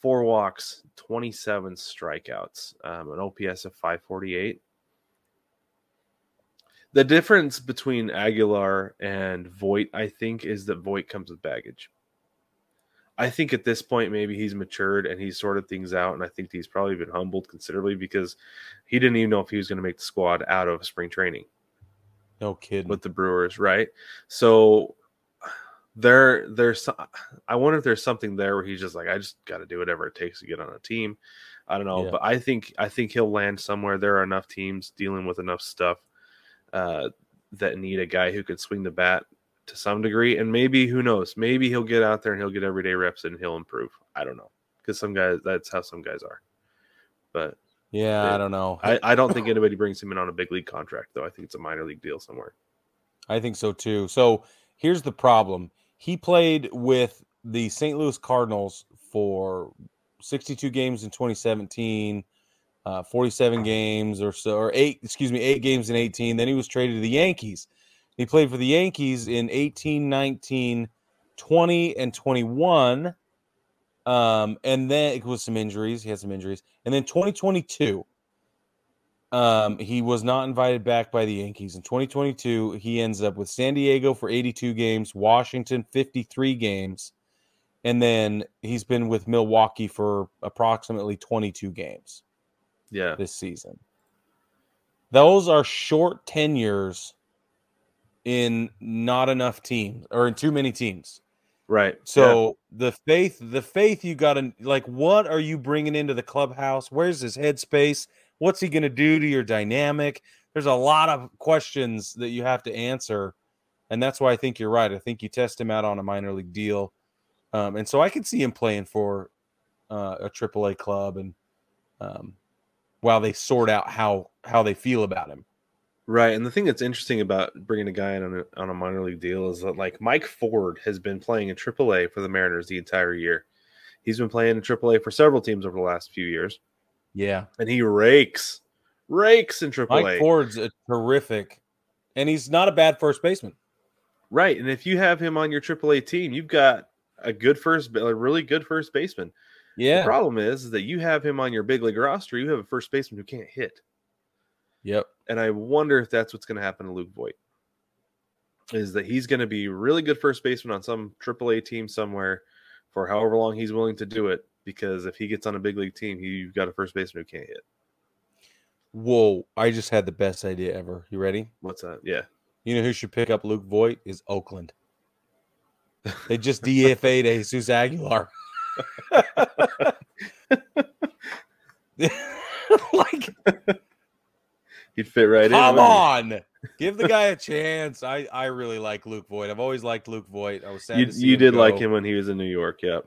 four 0.00 0.24
walks, 0.24 0.82
27 0.96 1.74
strikeouts, 1.74 2.74
um, 2.84 3.12
an 3.12 3.20
OPS 3.20 3.64
of 3.64 3.74
548. 3.76 4.60
The 6.94 7.04
difference 7.04 7.60
between 7.60 8.10
Aguilar 8.10 8.96
and 9.00 9.46
Voit, 9.46 9.88
I 9.94 10.08
think, 10.08 10.44
is 10.44 10.66
that 10.66 10.80
Voit 10.80 11.08
comes 11.08 11.30
with 11.30 11.40
baggage. 11.40 11.88
I 13.18 13.28
think 13.30 13.52
at 13.52 13.64
this 13.64 13.82
point 13.82 14.10
maybe 14.10 14.34
he's 14.36 14.54
matured 14.54 15.06
and 15.06 15.20
he's 15.20 15.38
sorted 15.38 15.68
things 15.68 15.92
out, 15.94 16.14
and 16.14 16.22
I 16.24 16.28
think 16.28 16.50
he's 16.50 16.66
probably 16.66 16.94
been 16.96 17.10
humbled 17.10 17.48
considerably 17.48 17.94
because 17.94 18.36
he 18.86 18.98
didn't 18.98 19.16
even 19.16 19.30
know 19.30 19.40
if 19.40 19.50
he 19.50 19.56
was 19.58 19.68
going 19.68 19.76
to 19.76 19.82
make 19.82 19.98
the 19.98 20.02
squad 20.02 20.42
out 20.48 20.66
of 20.68 20.84
spring 20.86 21.10
training 21.10 21.44
no 22.40 22.54
kidding. 22.54 22.88
with 22.88 23.02
the 23.02 23.08
Brewers, 23.10 23.58
right? 23.58 23.88
So 24.28 24.96
there, 25.94 26.48
there's, 26.48 26.88
I 27.48 27.54
wonder 27.54 27.78
if 27.78 27.84
there's 27.84 28.02
something 28.02 28.34
there 28.34 28.56
where 28.56 28.64
he's 28.64 28.80
just 28.80 28.94
like, 28.94 29.08
I 29.08 29.18
just 29.18 29.36
got 29.44 29.58
to 29.58 29.66
do 29.66 29.78
whatever 29.78 30.06
it 30.06 30.14
takes 30.14 30.40
to 30.40 30.46
get 30.46 30.58
on 30.58 30.70
a 30.74 30.78
team. 30.78 31.18
I 31.68 31.76
don't 31.76 31.86
know, 31.86 32.04
Yeah. 32.06 32.10
but 32.12 32.24
I 32.24 32.38
think 32.38 32.72
I 32.78 32.88
think 32.88 33.12
he'll 33.12 33.30
land 33.30 33.60
somewhere. 33.60 33.98
There 33.98 34.16
are 34.16 34.22
enough 34.24 34.48
teams 34.48 34.90
dealing 34.90 35.26
with 35.26 35.38
enough 35.38 35.60
stuff 35.60 35.98
uh, 36.72 37.10
that 37.52 37.78
need 37.78 38.00
a 38.00 38.06
guy 38.06 38.32
who 38.32 38.42
could 38.42 38.58
swing 38.58 38.82
the 38.82 38.90
bat 38.90 39.24
to 39.66 39.76
some 39.76 40.02
degree, 40.02 40.38
and 40.38 40.50
maybe 40.50 40.86
who 40.86 41.02
knows? 41.02 41.34
Maybe 41.36 41.68
he'll 41.68 41.84
get 41.84 42.02
out 42.02 42.22
there 42.22 42.32
and 42.32 42.40
he'll 42.40 42.50
get 42.50 42.64
everyday 42.64 42.94
reps 42.94 43.24
and 43.24 43.38
he'll 43.38 43.56
improve. 43.56 43.90
I 44.14 44.24
don't 44.24 44.36
know 44.36 44.50
because 44.82 44.98
some 44.98 45.14
guys 45.14 45.38
that's 45.44 45.70
how 45.70 45.82
some 45.82 46.02
guys 46.02 46.22
are. 46.22 46.40
But 47.32 47.56
Yeah. 47.90 48.34
I 48.34 48.38
don't 48.38 48.50
know. 48.50 48.80
I, 48.82 48.98
I 49.02 49.14
don't 49.14 49.32
think 49.32 49.48
anybody 49.48 49.76
brings 49.76 50.02
him 50.02 50.12
in 50.12 50.18
on 50.18 50.28
a 50.28 50.32
big 50.32 50.50
league 50.50 50.66
contract 50.66 51.10
though. 51.14 51.24
I 51.24 51.30
think 51.30 51.46
it's 51.46 51.54
a 51.54 51.58
minor 51.58 51.84
league 51.84 52.02
deal 52.02 52.18
somewhere. 52.18 52.54
I 53.28 53.40
think 53.40 53.56
so 53.56 53.72
too. 53.72 54.08
So 54.08 54.44
here's 54.76 55.02
the 55.02 55.12
problem. 55.12 55.70
He 55.96 56.16
played 56.16 56.68
with 56.72 57.22
the 57.44 57.68
St. 57.68 57.96
Louis 57.96 58.18
Cardinals 58.18 58.84
for 59.10 59.72
62 60.20 60.70
games 60.70 61.04
in 61.04 61.10
2017, 61.10 62.24
uh, 62.84 63.02
47 63.04 63.62
games 63.62 64.20
or 64.20 64.32
so, 64.32 64.56
or 64.56 64.72
eight, 64.74 64.98
excuse 65.02 65.30
me, 65.30 65.40
eight 65.40 65.62
games 65.62 65.90
in 65.90 65.96
18. 65.96 66.36
Then 66.36 66.48
he 66.48 66.54
was 66.54 66.66
traded 66.66 66.96
to 66.96 67.00
the 67.00 67.08
Yankees. 67.08 67.68
He 68.16 68.26
played 68.26 68.50
for 68.50 68.56
the 68.56 68.66
Yankees 68.66 69.28
in 69.28 69.48
18, 69.50 70.08
19, 70.08 70.88
20, 71.36 71.96
and 71.96 72.14
21. 72.14 73.14
Um, 74.04 74.58
and 74.64 74.90
then 74.90 75.14
it 75.14 75.24
was 75.24 75.42
some 75.42 75.56
injuries. 75.56 76.02
He 76.02 76.10
had 76.10 76.18
some 76.18 76.32
injuries. 76.32 76.62
And 76.84 76.92
then 76.92 77.04
2022, 77.04 78.04
um, 79.32 79.78
he 79.78 80.02
was 80.02 80.22
not 80.22 80.44
invited 80.44 80.84
back 80.84 81.10
by 81.10 81.24
the 81.24 81.32
Yankees. 81.32 81.74
In 81.74 81.82
2022, 81.82 82.72
he 82.72 83.00
ends 83.00 83.22
up 83.22 83.36
with 83.36 83.48
San 83.48 83.74
Diego 83.74 84.12
for 84.12 84.28
82 84.28 84.74
games, 84.74 85.14
Washington 85.14 85.84
53 85.90 86.54
games, 86.54 87.12
and 87.84 88.00
then 88.00 88.44
he's 88.60 88.84
been 88.84 89.08
with 89.08 89.26
Milwaukee 89.26 89.88
for 89.88 90.28
approximately 90.42 91.16
22 91.16 91.70
games 91.70 92.24
Yeah, 92.90 93.14
this 93.14 93.34
season. 93.34 93.78
Those 95.10 95.48
are 95.48 95.64
short 95.64 96.26
tenures 96.26 97.14
in 98.24 98.70
not 98.80 99.28
enough 99.28 99.62
teams 99.62 100.06
or 100.10 100.28
in 100.28 100.34
too 100.34 100.52
many 100.52 100.72
teams. 100.72 101.20
right. 101.68 101.96
So 102.04 102.58
the 102.70 102.92
faith, 102.92 103.38
the 103.40 103.62
faith 103.62 104.04
you 104.04 104.14
got 104.14 104.34
to 104.34 104.52
like, 104.60 104.86
what 104.86 105.26
are 105.26 105.40
you 105.40 105.58
bringing 105.58 105.94
into 105.94 106.14
the 106.14 106.22
clubhouse? 106.22 106.90
Where's 106.90 107.20
his 107.20 107.36
headspace? 107.36 108.06
What's 108.38 108.60
he 108.60 108.68
going 108.68 108.82
to 108.82 108.88
do 108.88 109.18
to 109.18 109.26
your 109.26 109.42
dynamic? 109.42 110.22
There's 110.52 110.66
a 110.66 110.74
lot 110.74 111.08
of 111.08 111.30
questions 111.38 112.12
that 112.14 112.28
you 112.28 112.42
have 112.42 112.62
to 112.64 112.74
answer, 112.74 113.34
and 113.88 114.02
that's 114.02 114.20
why 114.20 114.32
I 114.32 114.36
think 114.36 114.58
you're 114.58 114.70
right. 114.70 114.92
I 114.92 114.98
think 114.98 115.22
you 115.22 115.28
test 115.28 115.60
him 115.60 115.70
out 115.70 115.84
on 115.84 115.98
a 115.98 116.02
minor 116.02 116.32
league 116.32 116.52
deal, 116.52 116.92
um, 117.52 117.76
and 117.76 117.88
so 117.88 118.02
I 118.02 118.10
could 118.10 118.26
see 118.26 118.42
him 118.42 118.52
playing 118.52 118.84
for 118.84 119.30
uh, 119.90 120.16
a 120.20 120.30
AAA 120.30 120.76
club, 120.76 121.16
and 121.16 121.34
um, 122.00 122.34
while 123.00 123.20
they 123.20 123.32
sort 123.32 123.70
out 123.70 123.88
how 123.88 124.30
how 124.44 124.62
they 124.62 124.74
feel 124.74 125.04
about 125.04 125.28
him. 125.28 125.44
Right, 126.08 126.34
and 126.34 126.44
the 126.44 126.50
thing 126.50 126.64
that's 126.64 126.82
interesting 126.82 127.20
about 127.20 127.52
bringing 127.66 127.86
a 127.88 127.92
guy 127.92 128.14
in 128.14 128.24
on 128.24 128.40
a, 128.40 128.60
on 128.60 128.70
a 128.70 128.74
minor 128.74 129.04
league 129.04 129.20
deal 129.20 129.48
is 129.50 129.60
that 129.60 129.76
like 129.76 130.00
Mike 130.00 130.24
Ford 130.26 130.80
has 130.84 130.98
been 130.98 131.20
playing 131.20 131.48
in 131.48 131.56
AAA 131.56 132.10
for 132.10 132.20
the 132.20 132.28
Mariners 132.28 132.66
the 132.66 132.76
entire 132.78 133.14
year. 133.14 133.44
He's 134.02 134.18
been 134.18 134.28
playing 134.28 134.56
in 134.56 134.62
AAA 134.62 135.02
for 135.02 135.12
several 135.12 135.40
teams 135.40 135.64
over 135.64 135.76
the 135.76 135.82
last 135.82 136.10
few 136.12 136.26
years, 136.26 136.58
Yeah, 137.14 137.44
and 137.60 137.68
he 137.68 137.82
rakes, 137.82 138.62
rakes 139.08 139.62
in 139.62 139.70
AAA. 139.70 140.02
Mike 140.02 140.18
Ford's 140.18 140.56
a 140.58 140.70
terrific, 140.88 141.60
and 142.16 142.28
he's 142.28 142.50
not 142.50 142.68
a 142.68 142.72
bad 142.72 142.98
first 142.98 143.22
baseman. 143.22 143.54
Right, 144.30 144.58
and 144.58 144.68
if 144.68 144.84
you 144.84 144.98
have 144.98 145.20
him 145.20 145.36
on 145.36 145.52
your 145.52 145.60
AAA 145.60 146.04
team, 146.04 146.32
you've 146.32 146.48
got 146.48 146.88
a 147.18 147.32
good 147.32 147.56
first, 147.58 147.94
a 147.94 148.12
really 148.12 148.42
good 148.42 148.66
first 148.66 148.92
baseman. 148.92 149.30
The 149.76 149.84
Yeah. 149.84 150.04
problem 150.04 150.36
is, 150.38 150.64
is 150.64 150.70
that 150.72 150.82
you 150.82 150.98
have 150.98 151.24
him 151.24 151.38
on 151.38 151.52
your 151.52 151.62
big 151.62 151.82
league 151.82 151.96
roster. 151.96 152.38
You 152.38 152.50
have 152.50 152.58
a 152.58 152.64
first 152.64 152.90
baseman 152.90 153.18
who 153.18 153.24
can't 153.24 153.48
hit. 153.48 153.80
Yep. 154.82 155.06
And 155.28 155.38
I 155.38 155.50
wonder 155.50 155.98
if 155.98 156.10
that's 156.10 156.32
what's 156.32 156.46
going 156.46 156.56
to 156.56 156.62
happen 156.62 156.86
to 156.86 156.92
Luke 156.92 157.12
Voit. 157.14 157.34
Is 158.72 158.92
that 158.92 159.06
he's 159.06 159.26
going 159.26 159.40
to 159.40 159.46
be 159.46 159.68
really 159.68 160.02
good 160.02 160.18
first 160.18 160.42
baseman 160.42 160.74
on 160.74 160.82
some 160.82 161.14
AAA 161.22 161.64
team 161.64 161.88
somewhere 161.88 162.42
for 162.90 163.06
however 163.06 163.36
long 163.36 163.54
he's 163.54 163.72
willing 163.72 163.96
to 163.96 164.06
do 164.06 164.28
it? 164.28 164.44
Because 164.64 165.06
if 165.06 165.16
he 165.16 165.26
gets 165.26 165.46
on 165.46 165.56
a 165.56 165.60
big 165.60 165.76
league 165.76 165.94
team, 165.94 166.18
he, 166.18 166.26
you've 166.26 166.54
got 166.54 166.68
a 166.68 166.72
first 166.72 166.94
baseman 166.94 167.24
who 167.24 167.38
can't 167.38 167.48
hit. 167.48 167.64
Whoa! 168.92 169.46
I 169.56 169.70
just 169.70 169.90
had 169.90 170.06
the 170.06 170.12
best 170.12 170.44
idea 170.44 170.76
ever. 170.76 171.06
You 171.10 171.18
ready? 171.18 171.48
What's 171.60 171.82
that? 171.82 172.00
Yeah, 172.04 172.22
You 172.64 172.74
know 172.76 172.82
who 172.82 172.92
should 172.92 173.10
pick 173.10 173.30
up 173.30 173.42
Luke 173.42 173.64
Voit 173.64 173.98
is 174.04 174.22
Oakland. 174.28 174.72
They 176.28 176.36
just 176.36 176.62
DFA'd 176.64 177.24
Jesus 177.24 177.70
Aguilar. 177.70 178.28
like, 182.92 183.34
he'd 184.96 185.08
fit 185.08 185.24
right 185.24 185.46
in. 185.46 185.52
come 185.52 185.78
on, 185.78 186.40
give 186.78 186.96
the 186.96 187.08
guy 187.08 187.24
a 187.26 187.36
chance. 187.36 188.02
I 188.02 188.26
I 188.32 188.46
really 188.46 188.78
like 188.78 189.06
Luke 189.06 189.28
Voit. 189.28 189.50
I've 189.50 189.60
always 189.60 189.82
liked 189.84 190.08
Luke 190.08 190.28
Voit. 190.28 190.64
I 190.64 190.70
was 190.70 190.84
sad? 190.86 190.98
You, 190.98 191.06
to 191.06 191.12
see 191.12 191.26
you 191.26 191.36
did 191.36 191.54
like 191.54 191.78
him 191.78 191.92
when 191.92 192.04
he 192.04 192.14
was 192.14 192.28
in 192.28 192.36
New 192.36 192.44
York. 192.44 192.80
Yep. 192.82 193.06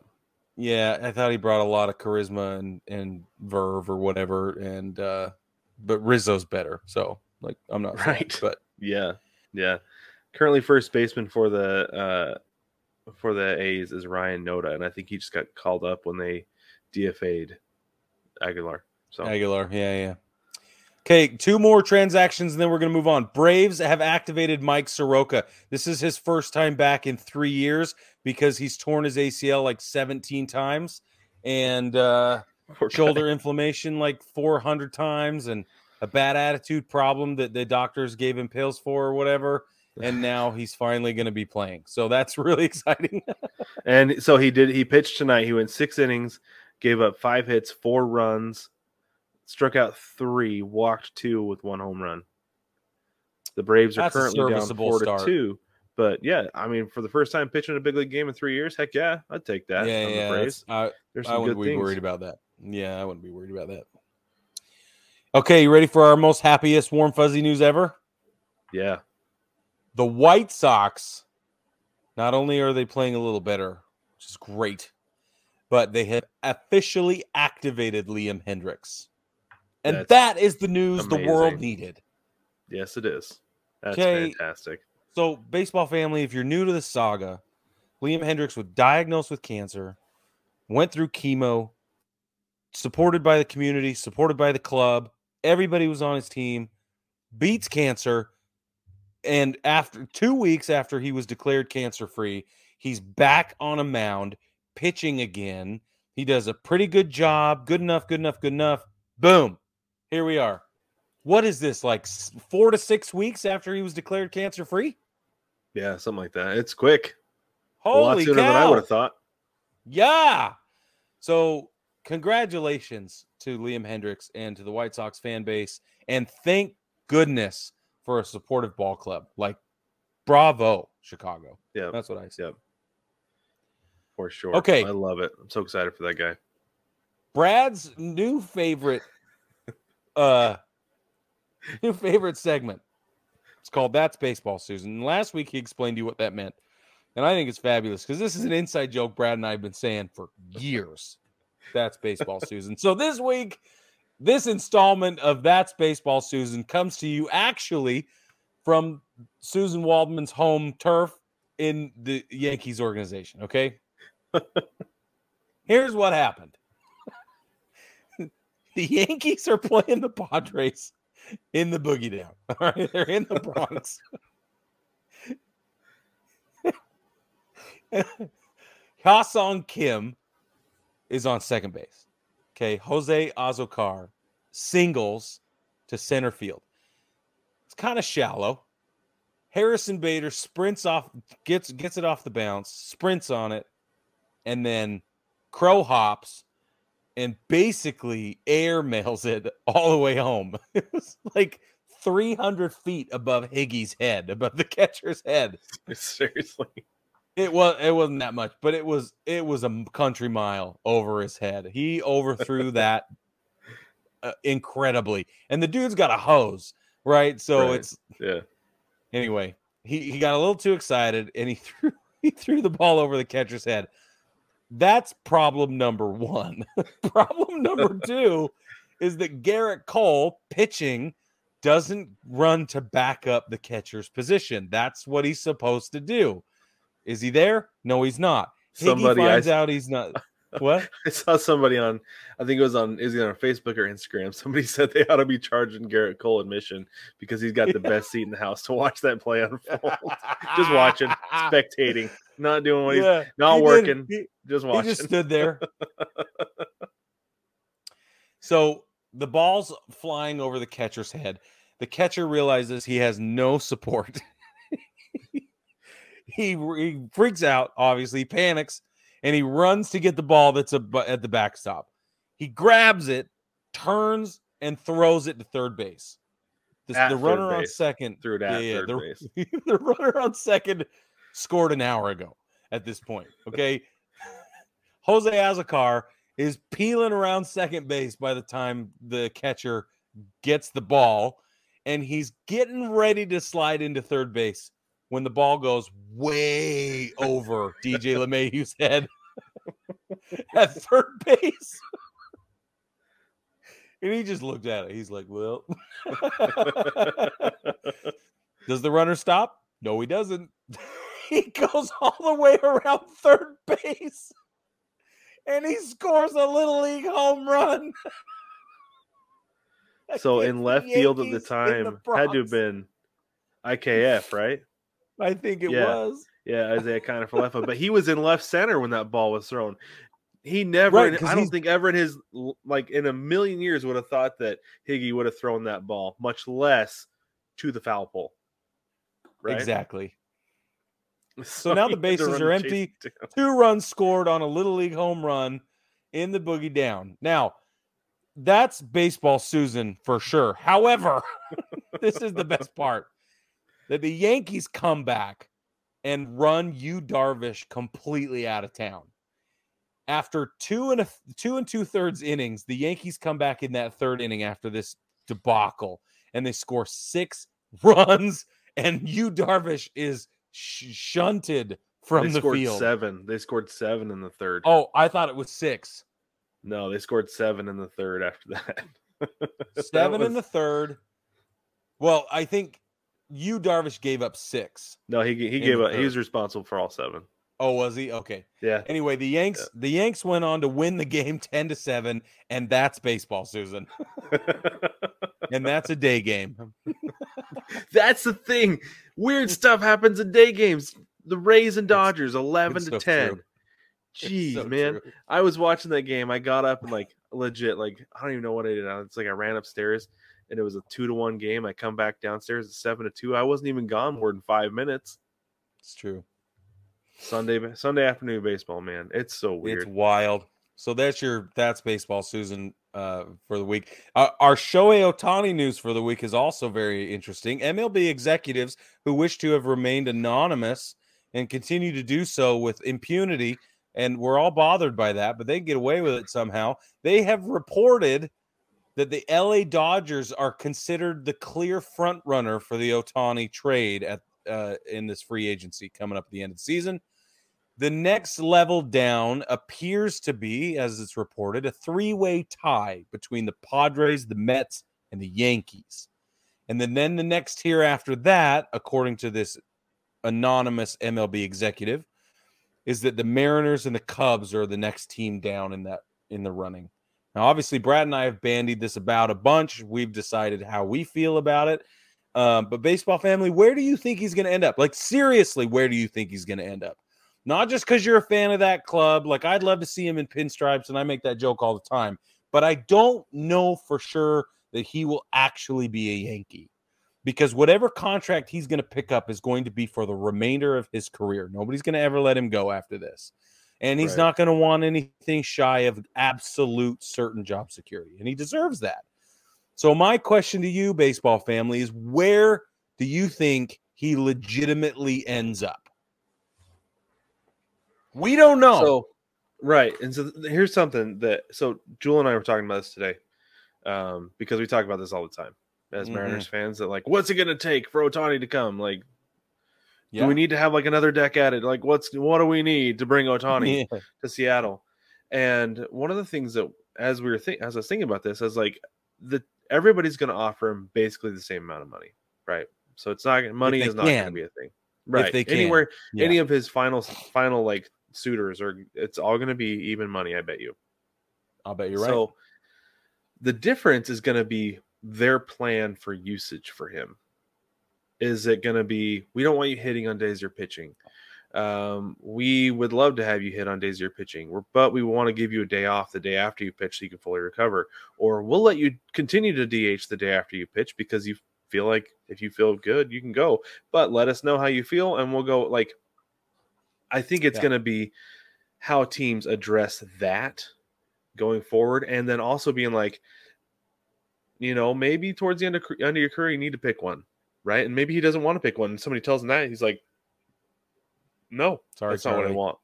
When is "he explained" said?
145.50-145.98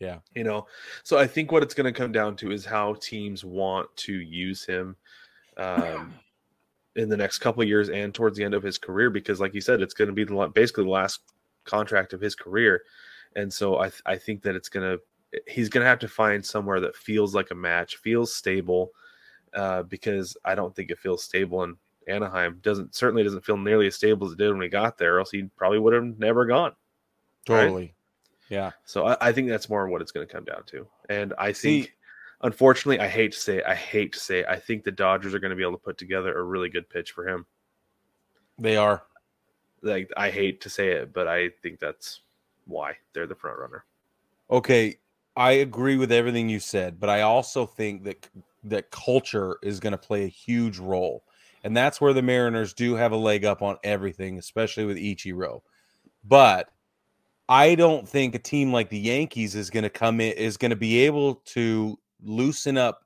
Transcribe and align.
Yeah, 0.00 0.18
you 0.34 0.44
know. 0.44 0.66
So 1.02 1.18
I 1.18 1.26
think 1.26 1.50
what 1.50 1.62
it's 1.62 1.74
going 1.74 1.92
to 1.92 1.98
come 1.98 2.12
down 2.12 2.36
to 2.36 2.52
is 2.52 2.64
how 2.64 2.94
teams 2.94 3.44
want 3.44 3.94
to 3.96 4.12
use 4.12 4.64
him 4.64 4.96
um, 5.56 6.14
in 6.96 7.08
the 7.08 7.16
next 7.16 7.38
couple 7.38 7.62
of 7.62 7.68
years 7.68 7.88
and 7.88 8.14
towards 8.14 8.36
the 8.36 8.44
end 8.44 8.54
of 8.54 8.62
his 8.62 8.78
career, 8.78 9.10
because, 9.10 9.40
like 9.40 9.54
you 9.54 9.60
said, 9.60 9.82
it's 9.82 9.94
going 9.94 10.08
to 10.08 10.14
be 10.14 10.24
the, 10.24 10.52
basically 10.54 10.84
the 10.84 10.90
last 10.90 11.20
contract 11.64 12.12
of 12.12 12.20
his 12.20 12.34
career, 12.34 12.82
and 13.36 13.52
so 13.52 13.78
I 13.78 13.90
I 14.06 14.16
think 14.16 14.42
that 14.42 14.54
it's 14.54 14.68
going 14.68 14.98
to 14.98 15.42
he's 15.46 15.68
going 15.68 15.82
to 15.82 15.88
have 15.88 15.98
to 16.00 16.08
find 16.08 16.44
somewhere 16.44 16.80
that 16.80 16.96
feels 16.96 17.34
like 17.34 17.50
a 17.50 17.54
match, 17.54 17.96
feels 17.96 18.34
stable. 18.34 18.92
Uh, 19.54 19.82
because 19.82 20.36
I 20.44 20.54
don't 20.54 20.76
think 20.76 20.90
it 20.90 20.98
feels 20.98 21.24
stable 21.24 21.64
in 21.64 21.76
Anaheim 22.06 22.58
doesn't 22.62 22.94
certainly 22.94 23.22
doesn't 23.22 23.44
feel 23.44 23.56
nearly 23.56 23.86
as 23.86 23.94
stable 23.94 24.26
as 24.26 24.32
it 24.32 24.38
did 24.38 24.50
when 24.50 24.58
we 24.58 24.68
got 24.68 24.98
there, 24.98 25.18
else 25.18 25.30
he 25.30 25.44
probably 25.56 25.78
would 25.78 25.94
have 25.94 26.18
never 26.18 26.44
gone. 26.46 26.72
Totally. 27.48 27.82
Right? 27.82 27.94
Yeah. 28.48 28.70
So 28.84 29.06
I, 29.06 29.16
I, 29.20 29.32
think 29.32 29.48
that's 29.48 29.68
more 29.68 29.88
what 29.88 30.00
it's 30.00 30.12
going 30.12 30.26
to 30.26 30.32
come 30.32 30.44
down 30.44 30.62
to. 30.66 30.86
And 31.08 31.34
I 31.38 31.52
think, 31.52 31.86
See, 31.86 31.90
unfortunately, 32.42 33.00
I 33.00 33.08
hate 33.08 33.32
to 33.32 33.38
say 33.38 33.58
it, 33.58 33.64
I 33.66 33.74
hate 33.74 34.12
to 34.12 34.20
say 34.20 34.40
it, 34.40 34.46
I 34.48 34.56
think 34.56 34.84
the 34.84 34.92
Dodgers 34.92 35.34
are 35.34 35.38
going 35.38 35.50
to 35.50 35.56
be 35.56 35.62
able 35.62 35.72
to 35.72 35.78
put 35.78 35.98
together 35.98 36.38
a 36.38 36.42
really 36.42 36.68
good 36.68 36.88
pitch 36.88 37.12
for 37.12 37.28
him. 37.28 37.46
They 38.58 38.76
are. 38.76 39.02
Like 39.82 40.10
I 40.16 40.30
hate 40.30 40.60
to 40.62 40.70
say 40.70 40.88
it, 40.88 41.12
but 41.12 41.28
I 41.28 41.50
think 41.62 41.78
that's 41.78 42.20
why 42.66 42.94
they're 43.12 43.26
the 43.26 43.34
front 43.34 43.58
runner. 43.58 43.84
Okay, 44.50 44.96
I 45.36 45.52
agree 45.52 45.96
with 45.96 46.10
everything 46.10 46.48
you 46.48 46.58
said, 46.58 46.98
but 46.98 47.08
I 47.08 47.20
also 47.20 47.64
think 47.64 48.04
that 48.04 48.28
that 48.64 48.90
culture 48.90 49.58
is 49.62 49.78
going 49.78 49.92
to 49.92 49.98
play 49.98 50.24
a 50.24 50.28
huge 50.28 50.78
role. 50.78 51.22
And 51.62 51.76
that's 51.76 52.00
where 52.00 52.12
the 52.12 52.22
Mariners 52.22 52.72
do 52.72 52.94
have 52.94 53.12
a 53.12 53.16
leg 53.16 53.44
up 53.44 53.62
on 53.62 53.76
everything, 53.84 54.38
especially 54.38 54.84
with 54.84 54.96
Ichiro. 54.96 55.60
But 56.24 56.70
I 57.48 57.74
don't 57.74 58.06
think 58.06 58.34
a 58.34 58.38
team 58.38 58.72
like 58.72 58.90
the 58.90 58.98
Yankees 58.98 59.54
is 59.54 59.70
going 59.70 59.84
to 59.84 59.90
come 59.90 60.20
in 60.20 60.32
is 60.32 60.56
going 60.56 60.70
to 60.70 60.76
be 60.76 60.98
able 61.06 61.36
to 61.46 61.98
loosen 62.22 62.76
up 62.76 63.04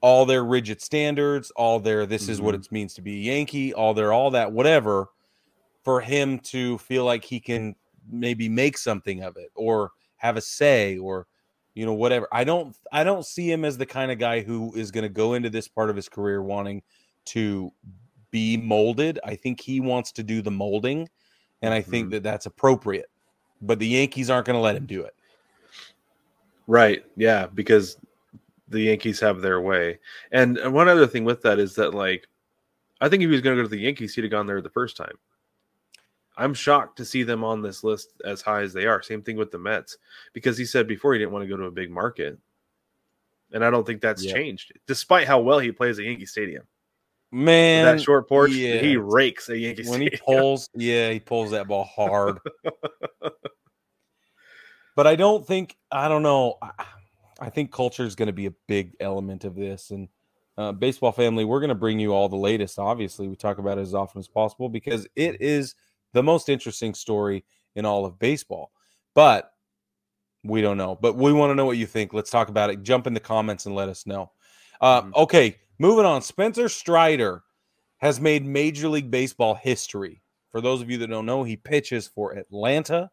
all 0.00 0.24
their 0.24 0.44
rigid 0.44 0.80
standards, 0.80 1.50
all 1.56 1.80
their 1.80 2.06
this 2.06 2.24
mm-hmm. 2.24 2.32
is 2.32 2.40
what 2.40 2.54
mm-hmm. 2.54 2.62
it 2.62 2.72
means 2.72 2.94
to 2.94 3.02
be 3.02 3.14
a 3.14 3.34
Yankee, 3.34 3.74
all 3.74 3.94
their 3.94 4.12
all 4.12 4.30
that 4.30 4.52
whatever 4.52 5.08
for 5.82 6.00
him 6.00 6.38
to 6.40 6.78
feel 6.78 7.04
like 7.04 7.24
he 7.24 7.40
can 7.40 7.74
maybe 8.10 8.48
make 8.48 8.78
something 8.78 9.22
of 9.22 9.36
it 9.36 9.50
or 9.54 9.92
have 10.16 10.36
a 10.36 10.40
say 10.40 10.96
or 10.98 11.26
you 11.74 11.84
know 11.84 11.94
whatever. 11.94 12.28
I 12.30 12.44
don't 12.44 12.76
I 12.92 13.04
don't 13.04 13.26
see 13.26 13.50
him 13.50 13.64
as 13.64 13.78
the 13.78 13.86
kind 13.86 14.12
of 14.12 14.18
guy 14.18 14.40
who 14.40 14.72
is 14.74 14.90
going 14.90 15.02
to 15.02 15.08
go 15.08 15.34
into 15.34 15.50
this 15.50 15.68
part 15.68 15.90
of 15.90 15.96
his 15.96 16.08
career 16.08 16.42
wanting 16.42 16.82
to 17.26 17.72
be 18.30 18.56
molded. 18.56 19.18
I 19.24 19.34
think 19.34 19.60
he 19.60 19.80
wants 19.80 20.12
to 20.12 20.22
do 20.22 20.40
the 20.40 20.50
molding, 20.50 21.08
and 21.62 21.74
I 21.74 21.82
think 21.82 22.06
mm-hmm. 22.06 22.10
that 22.12 22.22
that's 22.22 22.46
appropriate. 22.46 23.06
But 23.62 23.78
the 23.78 23.86
Yankees 23.86 24.30
aren't 24.30 24.46
going 24.46 24.56
to 24.56 24.60
let 24.60 24.76
him 24.76 24.86
do 24.86 25.02
it. 25.02 25.14
Right. 26.66 27.04
Yeah, 27.16 27.46
because 27.46 27.96
the 28.68 28.80
Yankees 28.80 29.20
have 29.20 29.40
their 29.40 29.60
way. 29.60 29.98
And 30.32 30.58
one 30.72 30.88
other 30.88 31.06
thing 31.06 31.24
with 31.24 31.42
that 31.42 31.58
is 31.58 31.74
that, 31.76 31.94
like, 31.94 32.26
I 33.00 33.08
think 33.08 33.22
if 33.22 33.28
he 33.28 33.32
was 33.32 33.40
going 33.40 33.56
to 33.56 33.62
go 33.62 33.68
to 33.68 33.74
the 33.74 33.82
Yankees, 33.82 34.14
he'd 34.14 34.24
have 34.24 34.30
gone 34.30 34.46
there 34.46 34.60
the 34.60 34.70
first 34.70 34.96
time. 34.96 35.16
I'm 36.36 36.52
shocked 36.52 36.98
to 36.98 37.04
see 37.04 37.22
them 37.22 37.44
on 37.44 37.62
this 37.62 37.82
list 37.82 38.12
as 38.24 38.42
high 38.42 38.62
as 38.62 38.72
they 38.72 38.86
are. 38.86 39.00
Same 39.00 39.22
thing 39.22 39.36
with 39.36 39.50
the 39.50 39.58
Mets, 39.58 39.96
because 40.32 40.58
he 40.58 40.66
said 40.66 40.86
before 40.86 41.12
he 41.12 41.18
didn't 41.18 41.32
want 41.32 41.44
to 41.44 41.48
go 41.48 41.56
to 41.56 41.64
a 41.64 41.70
big 41.70 41.90
market. 41.90 42.38
And 43.52 43.64
I 43.64 43.70
don't 43.70 43.86
think 43.86 44.00
that's 44.02 44.24
yeah. 44.24 44.34
changed, 44.34 44.72
despite 44.86 45.26
how 45.26 45.40
well 45.40 45.58
he 45.58 45.72
plays 45.72 45.98
at 45.98 46.04
Yankee 46.04 46.26
Stadium. 46.26 46.64
Man, 47.32 47.84
that 47.84 48.02
short 48.02 48.28
porch, 48.28 48.52
yeah. 48.52 48.78
he 48.78 48.96
rakes 48.96 49.48
a 49.48 49.58
Yankee. 49.58 49.88
When 49.88 50.00
he 50.00 50.10
pulls, 50.10 50.70
yeah, 50.74 51.10
he 51.10 51.20
pulls 51.20 51.50
that 51.50 51.66
ball 51.66 51.84
hard. 51.84 52.38
but 54.96 55.06
I 55.06 55.16
don't 55.16 55.46
think 55.46 55.76
I 55.90 56.08
don't 56.08 56.22
know. 56.22 56.58
I 57.38 57.50
think 57.50 57.72
culture 57.72 58.04
is 58.04 58.14
going 58.14 58.28
to 58.28 58.32
be 58.32 58.46
a 58.46 58.54
big 58.68 58.94
element 59.00 59.44
of 59.44 59.56
this, 59.56 59.90
and 59.90 60.08
uh, 60.56 60.72
baseball 60.72 61.12
family, 61.12 61.44
we're 61.44 61.60
going 61.60 61.68
to 61.68 61.74
bring 61.74 61.98
you 61.98 62.14
all 62.14 62.28
the 62.28 62.36
latest. 62.36 62.78
Obviously, 62.78 63.28
we 63.28 63.36
talk 63.36 63.58
about 63.58 63.78
it 63.78 63.82
as 63.82 63.94
often 63.94 64.18
as 64.18 64.28
possible 64.28 64.68
because 64.68 65.06
it 65.16 65.40
is 65.40 65.74
the 66.12 66.22
most 66.22 66.48
interesting 66.48 66.94
story 66.94 67.44
in 67.74 67.84
all 67.84 68.06
of 68.06 68.18
baseball. 68.18 68.70
But 69.14 69.52
we 70.42 70.62
don't 70.62 70.78
know. 70.78 70.94
But 70.94 71.16
we 71.16 71.32
want 71.32 71.50
to 71.50 71.54
know 71.54 71.66
what 71.66 71.76
you 71.76 71.86
think. 71.86 72.14
Let's 72.14 72.30
talk 72.30 72.48
about 72.48 72.70
it. 72.70 72.82
Jump 72.82 73.06
in 73.06 73.14
the 73.14 73.20
comments 73.20 73.66
and 73.66 73.74
let 73.74 73.88
us 73.88 74.06
know. 74.06 74.30
Uh, 74.80 75.02
mm-hmm. 75.02 75.10
Okay, 75.16 75.56
Moving 75.78 76.04
on, 76.06 76.22
Spencer 76.22 76.68
Strider 76.68 77.42
has 77.98 78.20
made 78.20 78.44
Major 78.44 78.88
League 78.88 79.10
Baseball 79.10 79.54
history. 79.54 80.22
For 80.50 80.60
those 80.60 80.80
of 80.82 80.90
you 80.90 80.98
that 80.98 81.08
don't 81.10 81.26
know, 81.26 81.44
he 81.44 81.56
pitches 81.56 82.06
for 82.08 82.32
Atlanta. 82.32 83.10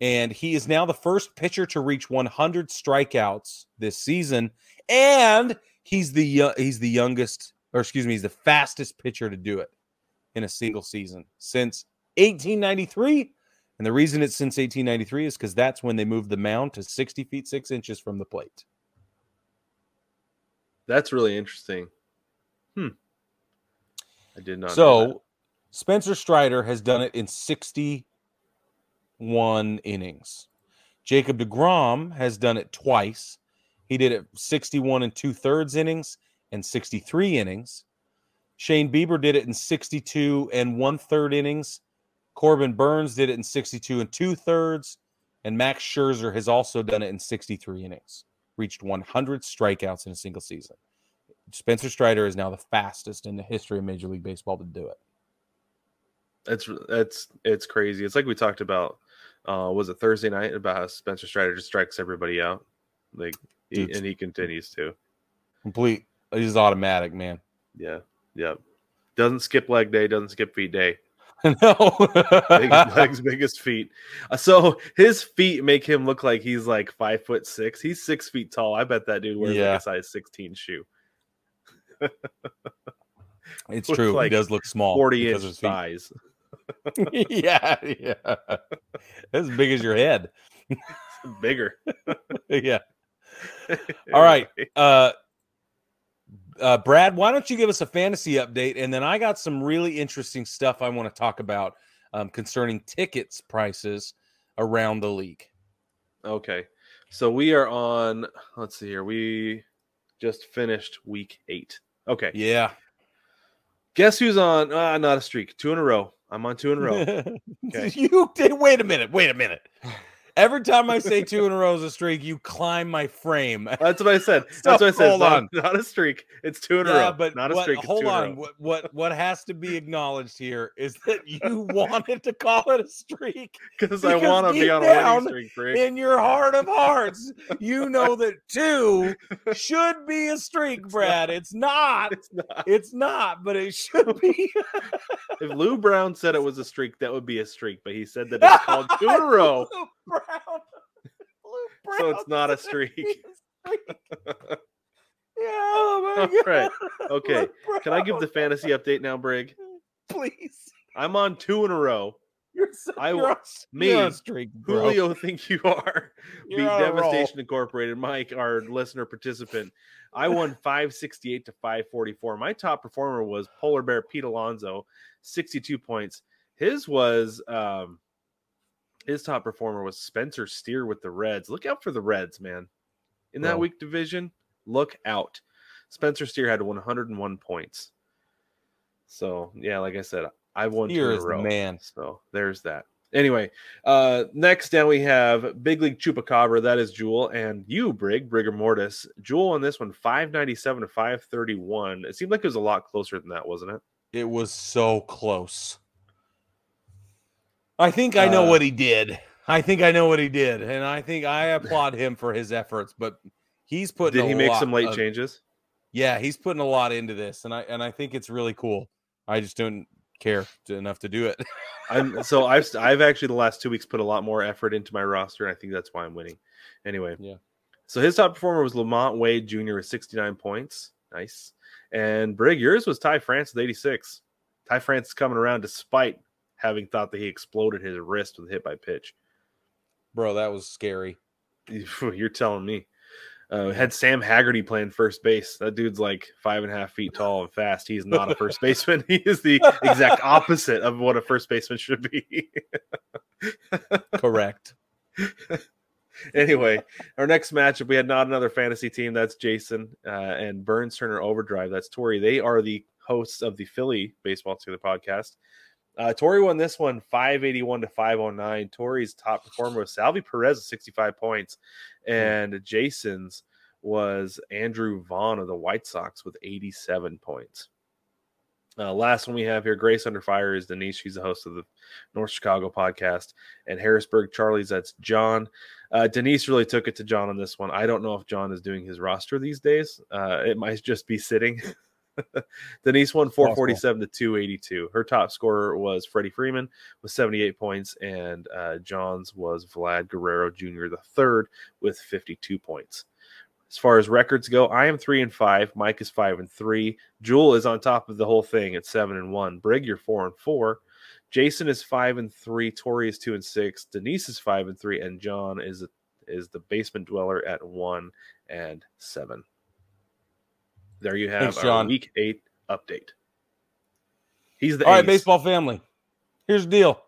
and 0.00 0.32
he 0.32 0.54
is 0.54 0.68
now 0.68 0.84
the 0.84 0.94
first 0.94 1.34
pitcher 1.36 1.66
to 1.66 1.80
reach 1.80 2.10
100 2.10 2.68
strikeouts 2.68 3.66
this 3.78 3.96
season, 3.98 4.50
and 4.88 5.56
he's 5.82 6.12
the 6.12 6.52
he's 6.56 6.78
the 6.78 6.88
youngest, 6.88 7.52
or 7.72 7.80
excuse 7.80 8.06
me, 8.06 8.12
he's 8.12 8.22
the 8.22 8.28
fastest 8.28 8.98
pitcher 8.98 9.30
to 9.30 9.36
do 9.36 9.60
it 9.60 9.70
in 10.34 10.44
a 10.44 10.48
single 10.48 10.82
season 10.82 11.24
since 11.38 11.84
1893. 12.16 13.32
And 13.78 13.86
the 13.86 13.92
reason 13.92 14.22
it's 14.22 14.36
since 14.36 14.56
1893 14.56 15.26
is 15.26 15.36
because 15.36 15.54
that's 15.54 15.82
when 15.82 15.96
they 15.96 16.04
moved 16.04 16.30
the 16.30 16.36
mound 16.36 16.72
to 16.74 16.82
60 16.82 17.24
feet 17.24 17.48
6 17.48 17.70
inches 17.72 17.98
from 18.00 18.18
the 18.18 18.24
plate. 18.24 18.64
That's 20.86 21.12
really 21.12 21.36
interesting. 21.36 21.88
Hmm. 22.76 22.88
I 24.36 24.40
did 24.40 24.58
not. 24.58 24.72
So 24.72 25.22
Spencer 25.70 26.14
Strider 26.14 26.62
has 26.62 26.80
done 26.80 27.02
it 27.02 27.14
in 27.14 27.26
61 27.26 28.04
innings. 29.78 30.48
Jacob 31.04 31.38
DeGrom 31.38 32.14
has 32.16 32.38
done 32.38 32.56
it 32.56 32.72
twice. 32.72 33.38
He 33.86 33.98
did 33.98 34.12
it 34.12 34.26
61 34.34 35.02
and 35.02 35.14
two 35.14 35.32
thirds 35.32 35.76
innings 35.76 36.18
and 36.52 36.64
63 36.64 37.38
innings. 37.38 37.84
Shane 38.56 38.90
Bieber 38.90 39.20
did 39.20 39.36
it 39.36 39.46
in 39.46 39.52
62 39.52 40.50
and 40.52 40.78
one 40.78 40.96
third 40.96 41.34
innings. 41.34 41.80
Corbin 42.34 42.72
Burnes 42.74 43.14
did 43.14 43.30
it 43.30 43.34
in 43.34 43.42
62 43.42 44.00
and 44.00 44.10
two 44.10 44.34
thirds. 44.34 44.98
And 45.44 45.58
Max 45.58 45.82
Scherzer 45.82 46.34
has 46.34 46.48
also 46.48 46.82
done 46.82 47.02
it 47.02 47.08
in 47.08 47.18
63 47.18 47.84
innings, 47.84 48.24
reached 48.56 48.82
100 48.82 49.42
strikeouts 49.42 50.06
in 50.06 50.12
a 50.12 50.16
single 50.16 50.40
season. 50.40 50.76
Spencer 51.52 51.90
Strider 51.90 52.26
is 52.26 52.36
now 52.36 52.50
the 52.50 52.56
fastest 52.56 53.26
in 53.26 53.36
the 53.36 53.42
history 53.42 53.78
of 53.78 53.84
Major 53.84 54.08
League 54.08 54.22
Baseball 54.22 54.56
to 54.58 54.64
do 54.64 54.88
it. 54.88 54.96
That's 56.46 56.68
that's 56.88 57.28
it's 57.44 57.66
crazy. 57.66 58.04
It's 58.04 58.14
like 58.14 58.26
we 58.26 58.34
talked 58.34 58.60
about. 58.60 58.98
Uh, 59.46 59.70
was 59.70 59.90
it 59.90 60.00
Thursday 60.00 60.30
night 60.30 60.54
about 60.54 60.76
how 60.76 60.86
Spencer 60.86 61.26
Strider 61.26 61.54
just 61.54 61.66
strikes 61.66 61.98
everybody 61.98 62.40
out, 62.40 62.64
like, 63.14 63.34
he, 63.68 63.82
and 63.82 64.02
he 64.02 64.14
continues 64.14 64.70
to. 64.70 64.94
Complete. 65.60 66.06
He's 66.32 66.56
automatic, 66.56 67.12
man. 67.12 67.40
Yeah. 67.76 67.98
Yep. 68.36 68.60
Doesn't 69.16 69.40
skip 69.40 69.68
leg 69.68 69.92
day. 69.92 70.08
Doesn't 70.08 70.30
skip 70.30 70.54
feet 70.54 70.72
day. 70.72 70.98
no. 71.62 71.96
biggest 72.48 72.96
legs, 72.96 73.20
biggest 73.20 73.60
feet. 73.60 73.90
Uh, 74.30 74.36
so 74.36 74.80
his 74.96 75.22
feet 75.22 75.62
make 75.62 75.84
him 75.84 76.06
look 76.06 76.22
like 76.22 76.42
he's 76.42 76.66
like 76.66 76.90
five 76.92 77.24
foot 77.24 77.46
six. 77.46 77.80
He's 77.80 78.02
six 78.02 78.28
feet 78.30 78.50
tall. 78.50 78.74
I 78.74 78.84
bet 78.84 79.06
that 79.06 79.22
dude 79.22 79.36
wears 79.36 79.54
Yeah. 79.56 79.72
like 79.72 79.80
a 79.80 79.82
size 79.82 80.10
sixteen 80.10 80.54
shoe. 80.54 80.84
it's 83.70 83.88
true. 83.94 84.12
like 84.12 84.32
he 84.32 84.36
does 84.36 84.50
look 84.50 84.64
small. 84.64 84.96
Forty 84.96 85.28
inch 85.28 85.36
of 85.36 85.42
his 85.42 85.58
feet. 85.58 85.68
thighs. 85.68 86.12
yeah, 87.12 87.76
yeah. 87.82 88.36
As 89.32 89.50
big 89.50 89.72
as 89.72 89.82
your 89.82 89.96
head. 89.96 90.30
Bigger. 91.42 91.74
yeah. 92.48 92.78
All 94.12 94.22
right. 94.22 94.48
Uh 94.76 95.12
uh, 96.60 96.78
Brad, 96.78 97.16
why 97.16 97.32
don't 97.32 97.48
you 97.48 97.56
give 97.56 97.68
us 97.68 97.80
a 97.80 97.86
fantasy 97.86 98.34
update? 98.34 98.74
And 98.76 98.92
then 98.92 99.02
I 99.02 99.18
got 99.18 99.38
some 99.38 99.62
really 99.62 99.98
interesting 99.98 100.44
stuff 100.44 100.82
I 100.82 100.88
want 100.88 101.12
to 101.12 101.18
talk 101.18 101.40
about 101.40 101.74
um, 102.12 102.28
concerning 102.28 102.80
tickets 102.80 103.40
prices 103.40 104.14
around 104.58 105.00
the 105.00 105.10
league. 105.10 105.44
Okay. 106.24 106.64
So 107.10 107.30
we 107.30 107.52
are 107.52 107.68
on, 107.68 108.26
let's 108.56 108.76
see 108.76 108.88
here. 108.88 109.04
We 109.04 109.62
just 110.20 110.46
finished 110.46 110.98
week 111.04 111.40
eight. 111.48 111.78
Okay. 112.08 112.30
Yeah. 112.34 112.70
Guess 113.94 114.18
who's 114.18 114.36
on? 114.36 114.72
Uh, 114.72 114.98
not 114.98 115.18
a 115.18 115.20
streak. 115.20 115.56
Two 115.56 115.72
in 115.72 115.78
a 115.78 115.82
row. 115.82 116.12
I'm 116.30 116.44
on 116.46 116.56
two 116.56 116.72
in 116.72 116.78
a 116.78 116.80
row. 116.80 117.24
Okay. 117.68 117.90
You 117.94 118.30
did. 118.34 118.52
Wait 118.52 118.80
a 118.80 118.84
minute. 118.84 119.10
Wait 119.10 119.30
a 119.30 119.34
minute. 119.34 119.62
Every 120.36 120.62
time 120.62 120.90
I 120.90 120.98
say 120.98 121.22
two 121.22 121.46
in 121.46 121.52
a 121.52 121.56
row 121.56 121.76
is 121.76 121.82
a 121.84 121.90
streak, 121.92 122.24
you 122.24 122.40
climb 122.40 122.90
my 122.90 123.06
frame. 123.06 123.68
That's 123.80 124.02
what 124.02 124.12
I 124.14 124.18
said. 124.18 124.44
So, 124.64 124.70
That's 124.70 124.80
what 124.80 124.88
I 124.88 124.90
said. 124.96 125.08
hold 125.10 125.20
not, 125.20 125.32
on. 125.32 125.48
not 125.52 125.76
a 125.78 125.82
streak. 125.84 126.24
It's 126.42 126.58
two 126.58 126.80
in 126.80 126.86
a 126.88 126.90
Yeah, 126.92 127.04
row. 127.10 127.12
but 127.12 127.36
not 127.36 127.52
a 127.52 127.54
what- 127.54 127.62
streak. 127.64 127.78
Hold 127.84 128.04
on. 128.06 128.34
What, 128.34 128.52
what 128.58 128.92
what 128.94 129.12
has 129.12 129.44
to 129.44 129.54
be 129.54 129.76
acknowledged 129.76 130.36
here 130.38 130.72
is 130.76 130.96
that 131.06 131.20
you 131.26 131.40
wanted 131.70 132.22
to 132.24 132.32
call 132.32 132.64
it 132.68 132.80
a 132.80 132.88
streak 132.88 133.56
Because 133.78 134.04
I 134.04 134.16
want 134.16 134.48
to 134.48 134.52
be 134.60 134.68
on 134.70 134.82
a 134.82 135.14
winning 135.14 135.28
streak, 135.28 135.54
Brig. 135.54 135.76
in 135.78 135.96
your 135.96 136.18
heart 136.18 136.54
of 136.56 136.66
hearts. 136.66 137.32
You 137.60 137.88
know 137.90 138.16
that 138.16 138.34
two 138.48 139.14
should 139.52 140.06
be 140.06 140.28
a 140.28 140.36
streak, 140.38 140.88
Brad. 140.88 141.30
It's 141.30 141.54
not. 141.54 142.12
It's 142.12 142.28
not. 142.32 142.64
It's 142.66 142.92
not, 142.94 143.44
but 143.44 143.54
it 143.56 143.74
should 143.74 144.18
be. 144.20 144.52
If 145.40 145.50
Lou 145.54 145.76
Brown 145.78 146.14
said 146.14 146.34
it 146.34 146.42
was 146.42 146.58
a 146.58 146.64
streak, 146.64 146.98
that 146.98 147.12
would 147.12 147.26
be 147.26 147.38
a 147.40 147.46
streak. 147.46 147.80
But 147.84 147.94
he 147.94 148.04
said 148.04 148.30
that 148.30 148.42
it's 148.42 148.64
called 148.64 148.90
two 148.98 149.08
in 149.08 149.14
a 149.14 149.24
row. 149.24 149.66
Lou 150.06 150.18
Brown. 151.84 151.98
So 151.98 152.10
it's 152.10 152.28
not 152.28 152.50
a 152.50 152.56
streak. 152.58 152.92
it's 152.96 153.40
a 153.66 153.74
streak. 154.26 154.58
Yeah, 155.36 155.48
oh 155.50 156.14
my 156.16 156.22
All 156.22 156.28
God. 156.28 156.46
right. 156.46 156.70
Okay. 157.10 157.48
Can 157.82 157.92
I 157.92 158.00
give 158.00 158.20
the 158.20 158.28
fantasy 158.28 158.68
update 158.68 159.00
now, 159.00 159.16
Brig? 159.16 159.54
Please. 160.08 160.70
I'm 160.96 161.16
on 161.16 161.36
two 161.36 161.64
in 161.64 161.70
a 161.72 161.78
row. 161.78 162.14
You're 162.54 162.68
so, 162.72 162.92
I 162.96 163.10
you're 163.10 163.30
on, 163.30 163.36
you're 163.72 163.80
me, 163.80 163.90
a 163.92 164.12
streak, 164.12 164.52
bro. 164.54 164.82
Julio, 164.82 165.12
think 165.12 165.50
you 165.50 165.60
are. 165.64 166.12
You're 166.48 166.66
roll. 166.68 166.78
Devastation 166.78 167.40
Incorporated. 167.40 167.98
Mike, 167.98 168.32
our 168.36 168.60
listener 168.60 169.04
participant. 169.04 169.72
I 170.12 170.28
won 170.28 170.56
568 170.62 171.46
to 171.46 171.52
544. 171.60 172.36
My 172.36 172.52
top 172.52 172.80
performer 172.80 173.24
was 173.24 173.48
Polar 173.60 173.82
Bear 173.82 174.02
Pete 174.02 174.22
Alonso, 174.22 174.86
62 175.22 175.76
points. 175.78 176.22
His 176.54 176.86
was 176.86 177.42
um 177.48 177.98
his 179.06 179.22
top 179.22 179.44
performer 179.44 179.82
was 179.82 179.98
Spencer 179.98 180.46
Steer 180.46 180.86
with 180.86 181.02
the 181.02 181.10
Reds. 181.10 181.50
Look 181.50 181.66
out 181.66 181.82
for 181.82 181.90
the 181.90 182.00
Reds, 182.00 182.40
man. 182.40 182.68
In 183.32 183.42
that 183.42 183.52
Bro. 183.52 183.58
weak 183.58 183.78
division, 183.78 184.30
look 184.66 184.96
out. 185.06 185.40
Spencer 185.88 186.26
Steer 186.26 186.48
had 186.48 186.62
101 186.62 187.38
points. 187.38 187.90
So 189.06 189.52
yeah, 189.54 189.78
like 189.78 189.96
I 189.96 190.02
said, 190.02 190.24
I 190.54 190.66
won 190.66 190.88
two 190.88 190.94
Steer 190.94 191.12
in 191.12 191.18
a 191.18 191.22
row. 191.22 191.42
man. 191.42 191.78
So 191.80 192.20
there's 192.32 192.62
that. 192.62 192.86
Anyway, 193.12 193.48
uh, 193.84 194.24
next 194.32 194.70
down 194.70 194.88
we 194.88 195.00
have 195.00 195.62
Big 195.62 195.80
League 195.80 196.00
Chupacabra. 196.00 196.60
That 196.62 196.78
is 196.78 196.90
Jewel 196.90 197.28
and 197.28 197.64
you, 197.68 197.92
Brig, 197.92 198.28
Brigger 198.28 198.52
Mortis. 198.52 199.06
Jewel 199.22 199.50
on 199.50 199.60
this 199.60 199.78
one, 199.78 199.92
597 199.92 200.82
to 200.82 200.88
531. 200.88 202.04
It 202.08 202.16
seemed 202.16 202.32
like 202.32 202.40
it 202.40 202.46
was 202.48 202.56
a 202.56 202.60
lot 202.60 202.90
closer 202.90 203.20
than 203.20 203.28
that, 203.28 203.46
wasn't 203.46 203.70
it? 203.70 203.80
It 204.12 204.28
was 204.28 204.50
so 204.50 205.02
close. 205.02 205.78
I 207.78 207.90
think 207.90 208.16
I 208.16 208.28
know 208.28 208.44
Uh, 208.44 208.48
what 208.50 208.62
he 208.62 208.70
did. 208.70 209.18
I 209.46 209.60
think 209.60 209.82
I 209.82 209.92
know 209.92 210.06
what 210.08 210.18
he 210.18 210.28
did, 210.28 210.62
and 210.62 210.84
I 210.84 211.02
think 211.02 211.24
I 211.26 211.46
applaud 211.46 211.94
him 211.94 212.16
for 212.16 212.32
his 212.32 212.50
efforts. 212.52 212.94
But 212.98 213.16
he's 213.66 213.92
putting. 213.92 214.20
Did 214.22 214.28
he 214.28 214.34
make 214.34 214.54
some 214.54 214.72
late 214.72 214.88
of- 214.88 214.96
changes? 214.96 215.42
Yeah, 215.92 216.18
he's 216.18 216.36
putting 216.36 216.60
a 216.60 216.66
lot 216.66 216.92
into 216.92 217.14
this, 217.14 217.44
and 217.44 217.52
I 217.54 217.62
and 217.62 217.82
I 217.82 217.90
think 217.90 218.14
it's 218.14 218.30
really 218.30 218.54
cool. 218.54 218.88
I 219.28 219.40
just 219.40 219.56
don't 219.56 219.86
care 220.20 220.46
to, 220.66 220.74
enough 220.76 220.98
to 221.00 221.08
do 221.08 221.26
it. 221.26 221.36
I'm 221.90 222.22
so 222.22 222.46
I've 222.46 222.66
I've 222.78 223.00
actually 223.00 223.28
the 223.28 223.34
last 223.34 223.60
two 223.60 223.70
weeks 223.70 223.84
put 223.86 224.00
a 224.00 224.04
lot 224.04 224.24
more 224.24 224.42
effort 224.42 224.72
into 224.74 224.92
my 224.94 225.04
roster, 225.04 225.46
and 225.46 225.54
I 225.54 225.58
think 225.58 225.72
that's 225.72 225.92
why 225.92 226.04
I'm 226.04 226.14
winning. 226.14 226.38
Anyway, 226.86 227.16
Yeah. 227.20 227.34
So 227.86 228.00
his 228.00 228.16
top 228.16 228.34
performer 228.34 228.62
was 228.62 228.72
LaMonte 228.72 229.18
Wade 229.18 229.46
Jr. 229.46 229.74
with 229.74 229.86
69 229.86 230.36
points. 230.36 230.92
Nice. 231.12 231.52
And 231.92 232.34
Brig, 232.36 232.58
yours 232.58 232.86
was 232.86 232.98
Ty 232.98 233.18
France 233.18 233.54
with 233.54 233.62
86. 233.62 234.22
Ty 234.70 234.78
France 234.80 235.08
is 235.08 235.14
coming 235.14 235.36
around 235.36 235.60
despite 235.60 236.18
having 236.56 236.86
thought 236.86 237.10
that 237.12 237.20
he 237.20 237.26
exploded 237.26 237.82
his 237.82 237.98
wrist 237.98 238.38
with 238.38 238.48
a 238.48 238.52
hit 238.52 238.64
by 238.64 238.76
pitch. 238.76 239.14
Bro, 240.14 240.34
that 240.34 240.52
was 240.52 240.66
scary. 240.66 241.16
You're 241.68 242.28
telling 242.28 242.64
me. 242.64 242.86
Uh, 243.50 243.70
had 243.70 243.92
Sam 243.92 244.20
Haggerty 244.20 244.62
playing 244.62 244.90
first 244.90 245.22
base. 245.22 245.58
That 245.58 245.74
dude's 245.74 246.00
like 246.00 246.26
five 246.42 246.64
and 246.64 246.72
a 246.72 246.76
half 246.76 246.92
feet 246.92 247.14
tall 247.14 247.42
and 247.42 247.52
fast. 247.52 247.86
He's 247.86 248.06
not 248.06 248.30
a 248.30 248.34
first 248.34 248.60
baseman. 248.62 249.04
He 249.08 249.16
is 249.16 249.42
the 249.42 249.60
exact 249.82 250.22
opposite 250.24 250.82
of 250.82 250.98
what 250.98 251.16
a 251.16 251.20
first 251.20 251.48
baseman 251.48 251.78
should 251.78 252.10
be. 252.10 252.50
Correct. 254.16 254.74
anyway, 256.34 256.82
our 257.18 257.26
next 257.26 257.52
matchup, 257.52 257.86
we 257.86 257.96
had 257.96 258.08
not 258.08 258.26
another 258.26 258.48
fantasy 258.48 258.88
team. 258.88 259.12
That's 259.12 259.36
Jason 259.36 259.88
uh, 260.06 260.10
and 260.10 260.64
Burns 260.64 260.96
Turner 260.96 261.20
Overdrive. 261.20 261.70
That's 261.70 261.88
Tori. 261.88 262.18
They 262.18 262.40
are 262.40 262.62
the 262.62 262.84
hosts 263.06 263.42
of 263.42 263.56
the 263.56 263.66
Philly 263.66 264.14
Baseball 264.22 264.56
Together 264.56 264.78
podcast. 264.84 265.36
Uh, 265.96 266.12
Tori 266.12 266.42
won 266.42 266.56
this 266.56 266.78
one 266.78 267.00
581 267.00 267.82
to 267.82 267.88
509. 267.88 268.68
Tori's 268.70 269.14
top 269.14 269.44
performer 269.44 269.80
was 269.80 269.94
Salvy 269.94 270.20
Perez 270.20 270.58
with 270.58 270.64
65 270.64 271.16
points, 271.16 271.58
and 272.06 272.60
Jason's 272.64 273.44
was 273.82 274.40
Andrew 274.50 275.02
Vaughn 275.02 275.38
of 275.38 275.46
the 275.46 275.54
White 275.54 275.86
Sox 275.86 276.24
with 276.24 276.36
87 276.42 277.18
points. 277.18 277.68
Uh, 278.76 278.92
last 278.92 279.28
one 279.28 279.36
we 279.36 279.42
have 279.42 279.62
here, 279.62 279.76
Grace 279.76 280.06
Under 280.06 280.20
Fire, 280.20 280.54
is 280.54 280.66
Denise. 280.66 280.96
She's 280.96 281.14
the 281.14 281.22
host 281.22 281.46
of 281.46 281.54
the 281.54 281.62
North 282.14 282.30
Chicago 282.30 282.68
podcast. 282.68 283.34
And 283.68 283.78
Harrisburg 283.78 284.32
Charlie's, 284.32 284.70
that's 284.70 284.94
John. 285.00 285.48
Uh, 285.92 286.08
Denise 286.08 286.48
really 286.48 286.66
took 286.66 286.88
it 286.88 286.96
to 286.96 287.04
John 287.04 287.28
on 287.28 287.36
this 287.36 287.56
one. 287.58 287.70
I 287.70 287.86
don't 287.86 288.02
know 288.02 288.14
if 288.14 288.26
John 288.26 288.52
is 288.52 288.60
doing 288.60 288.84
his 288.84 288.98
roster 288.98 289.38
these 289.38 289.60
days. 289.60 290.00
Uh, 290.10 290.42
it 290.44 290.56
might 290.56 290.82
just 290.82 291.06
be 291.06 291.18
sitting. 291.18 291.60
Denise 292.84 293.14
won 293.14 293.30
447 293.30 294.00
to 294.00 294.06
282. 294.06 294.90
Her 294.92 295.04
top 295.04 295.30
scorer 295.30 295.76
was 295.76 296.06
Freddie 296.06 296.30
Freeman 296.30 296.68
with 297.02 297.12
78 297.12 297.58
points, 297.58 297.96
and 298.00 298.46
uh, 298.54 298.78
John's 298.78 299.34
was 299.34 299.66
Vlad 299.66 300.08
Guerrero 300.08 300.50
Jr. 300.50 300.88
the 300.88 300.98
third 301.14 301.48
with 301.80 301.98
52 301.98 302.58
points. 302.58 303.04
As 303.70 303.78
far 303.78 303.98
as 303.98 304.08
records 304.08 304.48
go, 304.48 304.66
I 304.66 304.86
am 304.86 304.98
three 304.98 305.20
and 305.20 305.32
five. 305.32 305.72
Mike 305.74 306.00
is 306.00 306.10
five 306.10 306.38
and 306.38 306.50
three. 306.50 306.96
Jewel 307.22 307.54
is 307.54 307.66
on 307.66 307.80
top 307.80 308.08
of 308.08 308.16
the 308.16 308.26
whole 308.26 308.42
thing 308.42 308.76
at 308.76 308.86
seven 308.86 309.16
and 309.16 309.32
one. 309.32 309.58
Brig, 309.58 309.84
you're 309.84 309.96
four 309.96 310.26
and 310.26 310.36
four. 310.36 310.78
Jason 311.30 311.66
is 311.66 311.82
five 311.82 312.18
and 312.18 312.32
three. 312.32 312.70
Tori 312.70 313.08
is 313.08 313.18
two 313.18 313.34
and 313.34 313.44
six. 313.44 313.86
Denise 313.86 314.28
is 314.28 314.38
five 314.38 314.68
and 314.68 314.78
three, 314.78 315.00
and 315.00 315.20
John 315.20 315.60
is 315.60 315.84
is 316.28 316.48
the 316.48 316.60
basement 316.60 317.08
dweller 317.08 317.44
at 317.46 317.66
one 317.66 318.10
and 318.48 318.84
seven. 318.98 319.42
There 321.04 321.16
you 321.16 321.28
have 321.28 321.42
Thanks, 321.42 321.58
our 321.58 321.64
John. 321.64 321.86
week 321.86 322.10
eight 322.16 322.40
update. 322.70 323.10
He's 324.56 324.78
the 324.78 324.86
All 324.86 324.92
right, 324.92 325.04
baseball 325.04 325.38
family. 325.38 325.82
Here's 326.48 326.64
the 326.64 326.70
deal. 326.70 326.98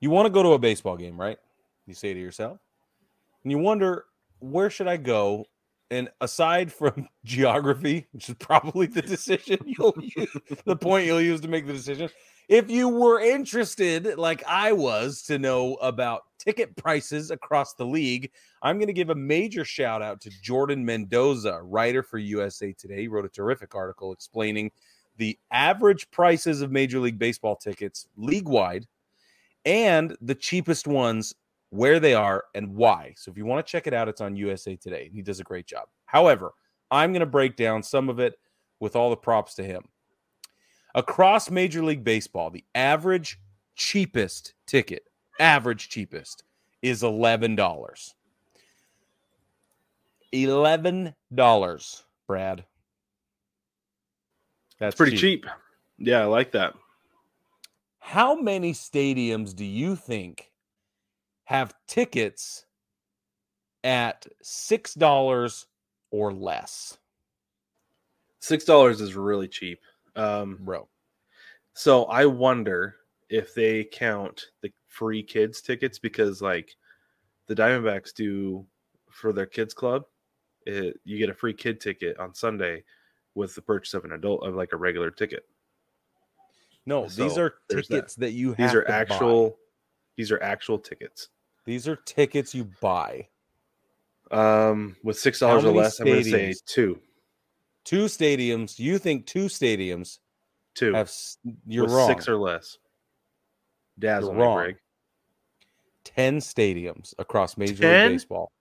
You 0.00 0.10
want 0.10 0.26
to 0.26 0.30
go 0.30 0.42
to 0.42 0.50
a 0.50 0.58
baseball 0.58 0.96
game, 0.96 1.18
right? 1.18 1.38
You 1.86 1.94
say 1.94 2.12
to 2.12 2.18
yourself, 2.20 2.58
and 3.44 3.52
you 3.52 3.58
wonder, 3.58 4.06
where 4.40 4.70
should 4.70 4.88
I 4.88 4.96
go? 4.96 5.44
And 5.92 6.10
aside 6.20 6.72
from 6.72 7.08
geography, 7.24 8.08
which 8.10 8.28
is 8.28 8.34
probably 8.40 8.86
the 8.88 9.02
decision 9.14 9.60
you'll 9.64 9.96
use, 10.00 10.36
the 10.64 10.74
point 10.74 11.06
you'll 11.06 11.20
use 11.20 11.40
to 11.42 11.48
make 11.48 11.68
the 11.68 11.72
decision, 11.72 12.10
if 12.50 12.68
you 12.68 12.88
were 12.88 13.20
interested, 13.20 14.18
like 14.18 14.42
I 14.44 14.72
was, 14.72 15.22
to 15.22 15.38
know 15.38 15.74
about 15.76 16.22
ticket 16.36 16.74
prices 16.74 17.30
across 17.30 17.74
the 17.74 17.86
league, 17.86 18.32
I'm 18.60 18.76
going 18.76 18.88
to 18.88 18.92
give 18.92 19.10
a 19.10 19.14
major 19.14 19.64
shout 19.64 20.02
out 20.02 20.20
to 20.22 20.30
Jordan 20.42 20.84
Mendoza, 20.84 21.60
writer 21.62 22.02
for 22.02 22.18
USA 22.18 22.72
Today. 22.72 23.02
He 23.02 23.08
wrote 23.08 23.24
a 23.24 23.28
terrific 23.28 23.76
article 23.76 24.12
explaining 24.12 24.72
the 25.16 25.38
average 25.52 26.10
prices 26.10 26.60
of 26.60 26.72
Major 26.72 26.98
League 26.98 27.20
Baseball 27.20 27.54
tickets 27.54 28.08
league 28.16 28.48
wide 28.48 28.84
and 29.64 30.16
the 30.20 30.34
cheapest 30.34 30.88
ones, 30.88 31.32
where 31.68 32.00
they 32.00 32.14
are 32.14 32.42
and 32.56 32.74
why. 32.74 33.14
So 33.16 33.30
if 33.30 33.36
you 33.36 33.46
want 33.46 33.64
to 33.64 33.70
check 33.70 33.86
it 33.86 33.94
out, 33.94 34.08
it's 34.08 34.20
on 34.20 34.34
USA 34.34 34.74
Today. 34.74 35.08
He 35.14 35.22
does 35.22 35.38
a 35.38 35.44
great 35.44 35.68
job. 35.68 35.86
However, 36.06 36.50
I'm 36.90 37.12
going 37.12 37.20
to 37.20 37.26
break 37.26 37.54
down 37.54 37.84
some 37.84 38.08
of 38.08 38.18
it 38.18 38.34
with 38.80 38.96
all 38.96 39.08
the 39.08 39.16
props 39.16 39.54
to 39.54 39.62
him. 39.62 39.84
Across 40.94 41.50
Major 41.50 41.82
League 41.84 42.04
Baseball, 42.04 42.50
the 42.50 42.64
average 42.74 43.38
cheapest 43.76 44.54
ticket, 44.66 45.04
average 45.38 45.88
cheapest, 45.88 46.44
is 46.82 47.02
$11. 47.02 47.56
$11, 50.32 52.02
Brad. 52.26 52.64
That's 54.78 54.96
pretty 54.96 55.16
cheap. 55.16 55.46
Yeah, 55.98 56.22
I 56.22 56.24
like 56.24 56.52
that. 56.52 56.74
How 57.98 58.34
many 58.34 58.72
stadiums 58.72 59.54
do 59.54 59.64
you 59.64 59.94
think 59.94 60.50
have 61.44 61.74
tickets 61.86 62.64
at 63.84 64.26
$6 64.42 65.64
or 66.10 66.32
less? 66.32 66.98
Six 68.40 68.64
dollars 68.64 69.02
is 69.02 69.14
really 69.14 69.48
cheap. 69.48 69.80
Um, 70.16 70.58
Bro. 70.60 70.88
so 71.74 72.04
I 72.04 72.26
wonder 72.26 72.96
if 73.28 73.54
they 73.54 73.84
count 73.84 74.46
the 74.60 74.72
free 74.88 75.22
kids 75.22 75.60
tickets 75.60 75.98
because, 75.98 76.42
like, 76.42 76.74
the 77.46 77.54
Diamondbacks 77.54 78.12
do 78.14 78.66
for 79.10 79.32
their 79.32 79.46
kids 79.46 79.74
club. 79.74 80.04
It, 80.66 81.00
you 81.04 81.18
get 81.18 81.30
a 81.30 81.34
free 81.34 81.54
kid 81.54 81.80
ticket 81.80 82.18
on 82.18 82.34
Sunday 82.34 82.84
with 83.34 83.54
the 83.54 83.62
purchase 83.62 83.94
of 83.94 84.04
an 84.04 84.12
adult 84.12 84.44
of 84.44 84.54
like 84.54 84.72
a 84.72 84.76
regular 84.76 85.10
ticket. 85.10 85.44
No, 86.86 87.08
these 87.08 87.38
are 87.38 87.54
there's 87.68 87.88
that. 87.88 87.94
tickets 87.94 88.14
that. 88.16 88.32
you 88.32 88.50
have 88.50 88.56
These 88.58 88.74
are 88.74 88.82
to 88.82 88.88
buy. 88.88 88.94
actual. 88.94 89.58
These 90.16 90.30
are 90.32 90.42
actual 90.42 90.78
tickets. 90.78 91.28
These 91.64 91.88
are 91.88 91.96
tickets 91.96 92.54
you 92.54 92.68
buy. 92.80 93.28
Um, 94.30 94.96
with 95.02 95.18
six 95.18 95.40
dollars 95.40 95.64
or 95.64 95.72
less, 95.72 95.98
I'm 96.00 96.06
going 96.06 96.22
to 96.24 96.30
say 96.30 96.54
two. 96.66 97.00
Two 97.90 98.04
stadiums. 98.04 98.78
You 98.78 98.98
think 98.98 99.26
two 99.26 99.46
stadiums 99.46 100.20
Two. 100.76 100.92
have 100.92 101.10
you're 101.66 101.86
with 101.86 101.92
wrong. 101.92 102.08
Six 102.08 102.28
or 102.28 102.36
less. 102.36 102.78
Dazzle 103.98 104.28
You're 104.28 104.38
me, 104.38 104.42
wrong. 104.44 104.56
Greg. 104.58 104.76
10 106.04 106.38
stadiums 106.38 107.14
across 107.18 107.56
Major 107.56 107.82
10? 107.82 108.10
League 108.10 108.14
Baseball. 108.20 108.52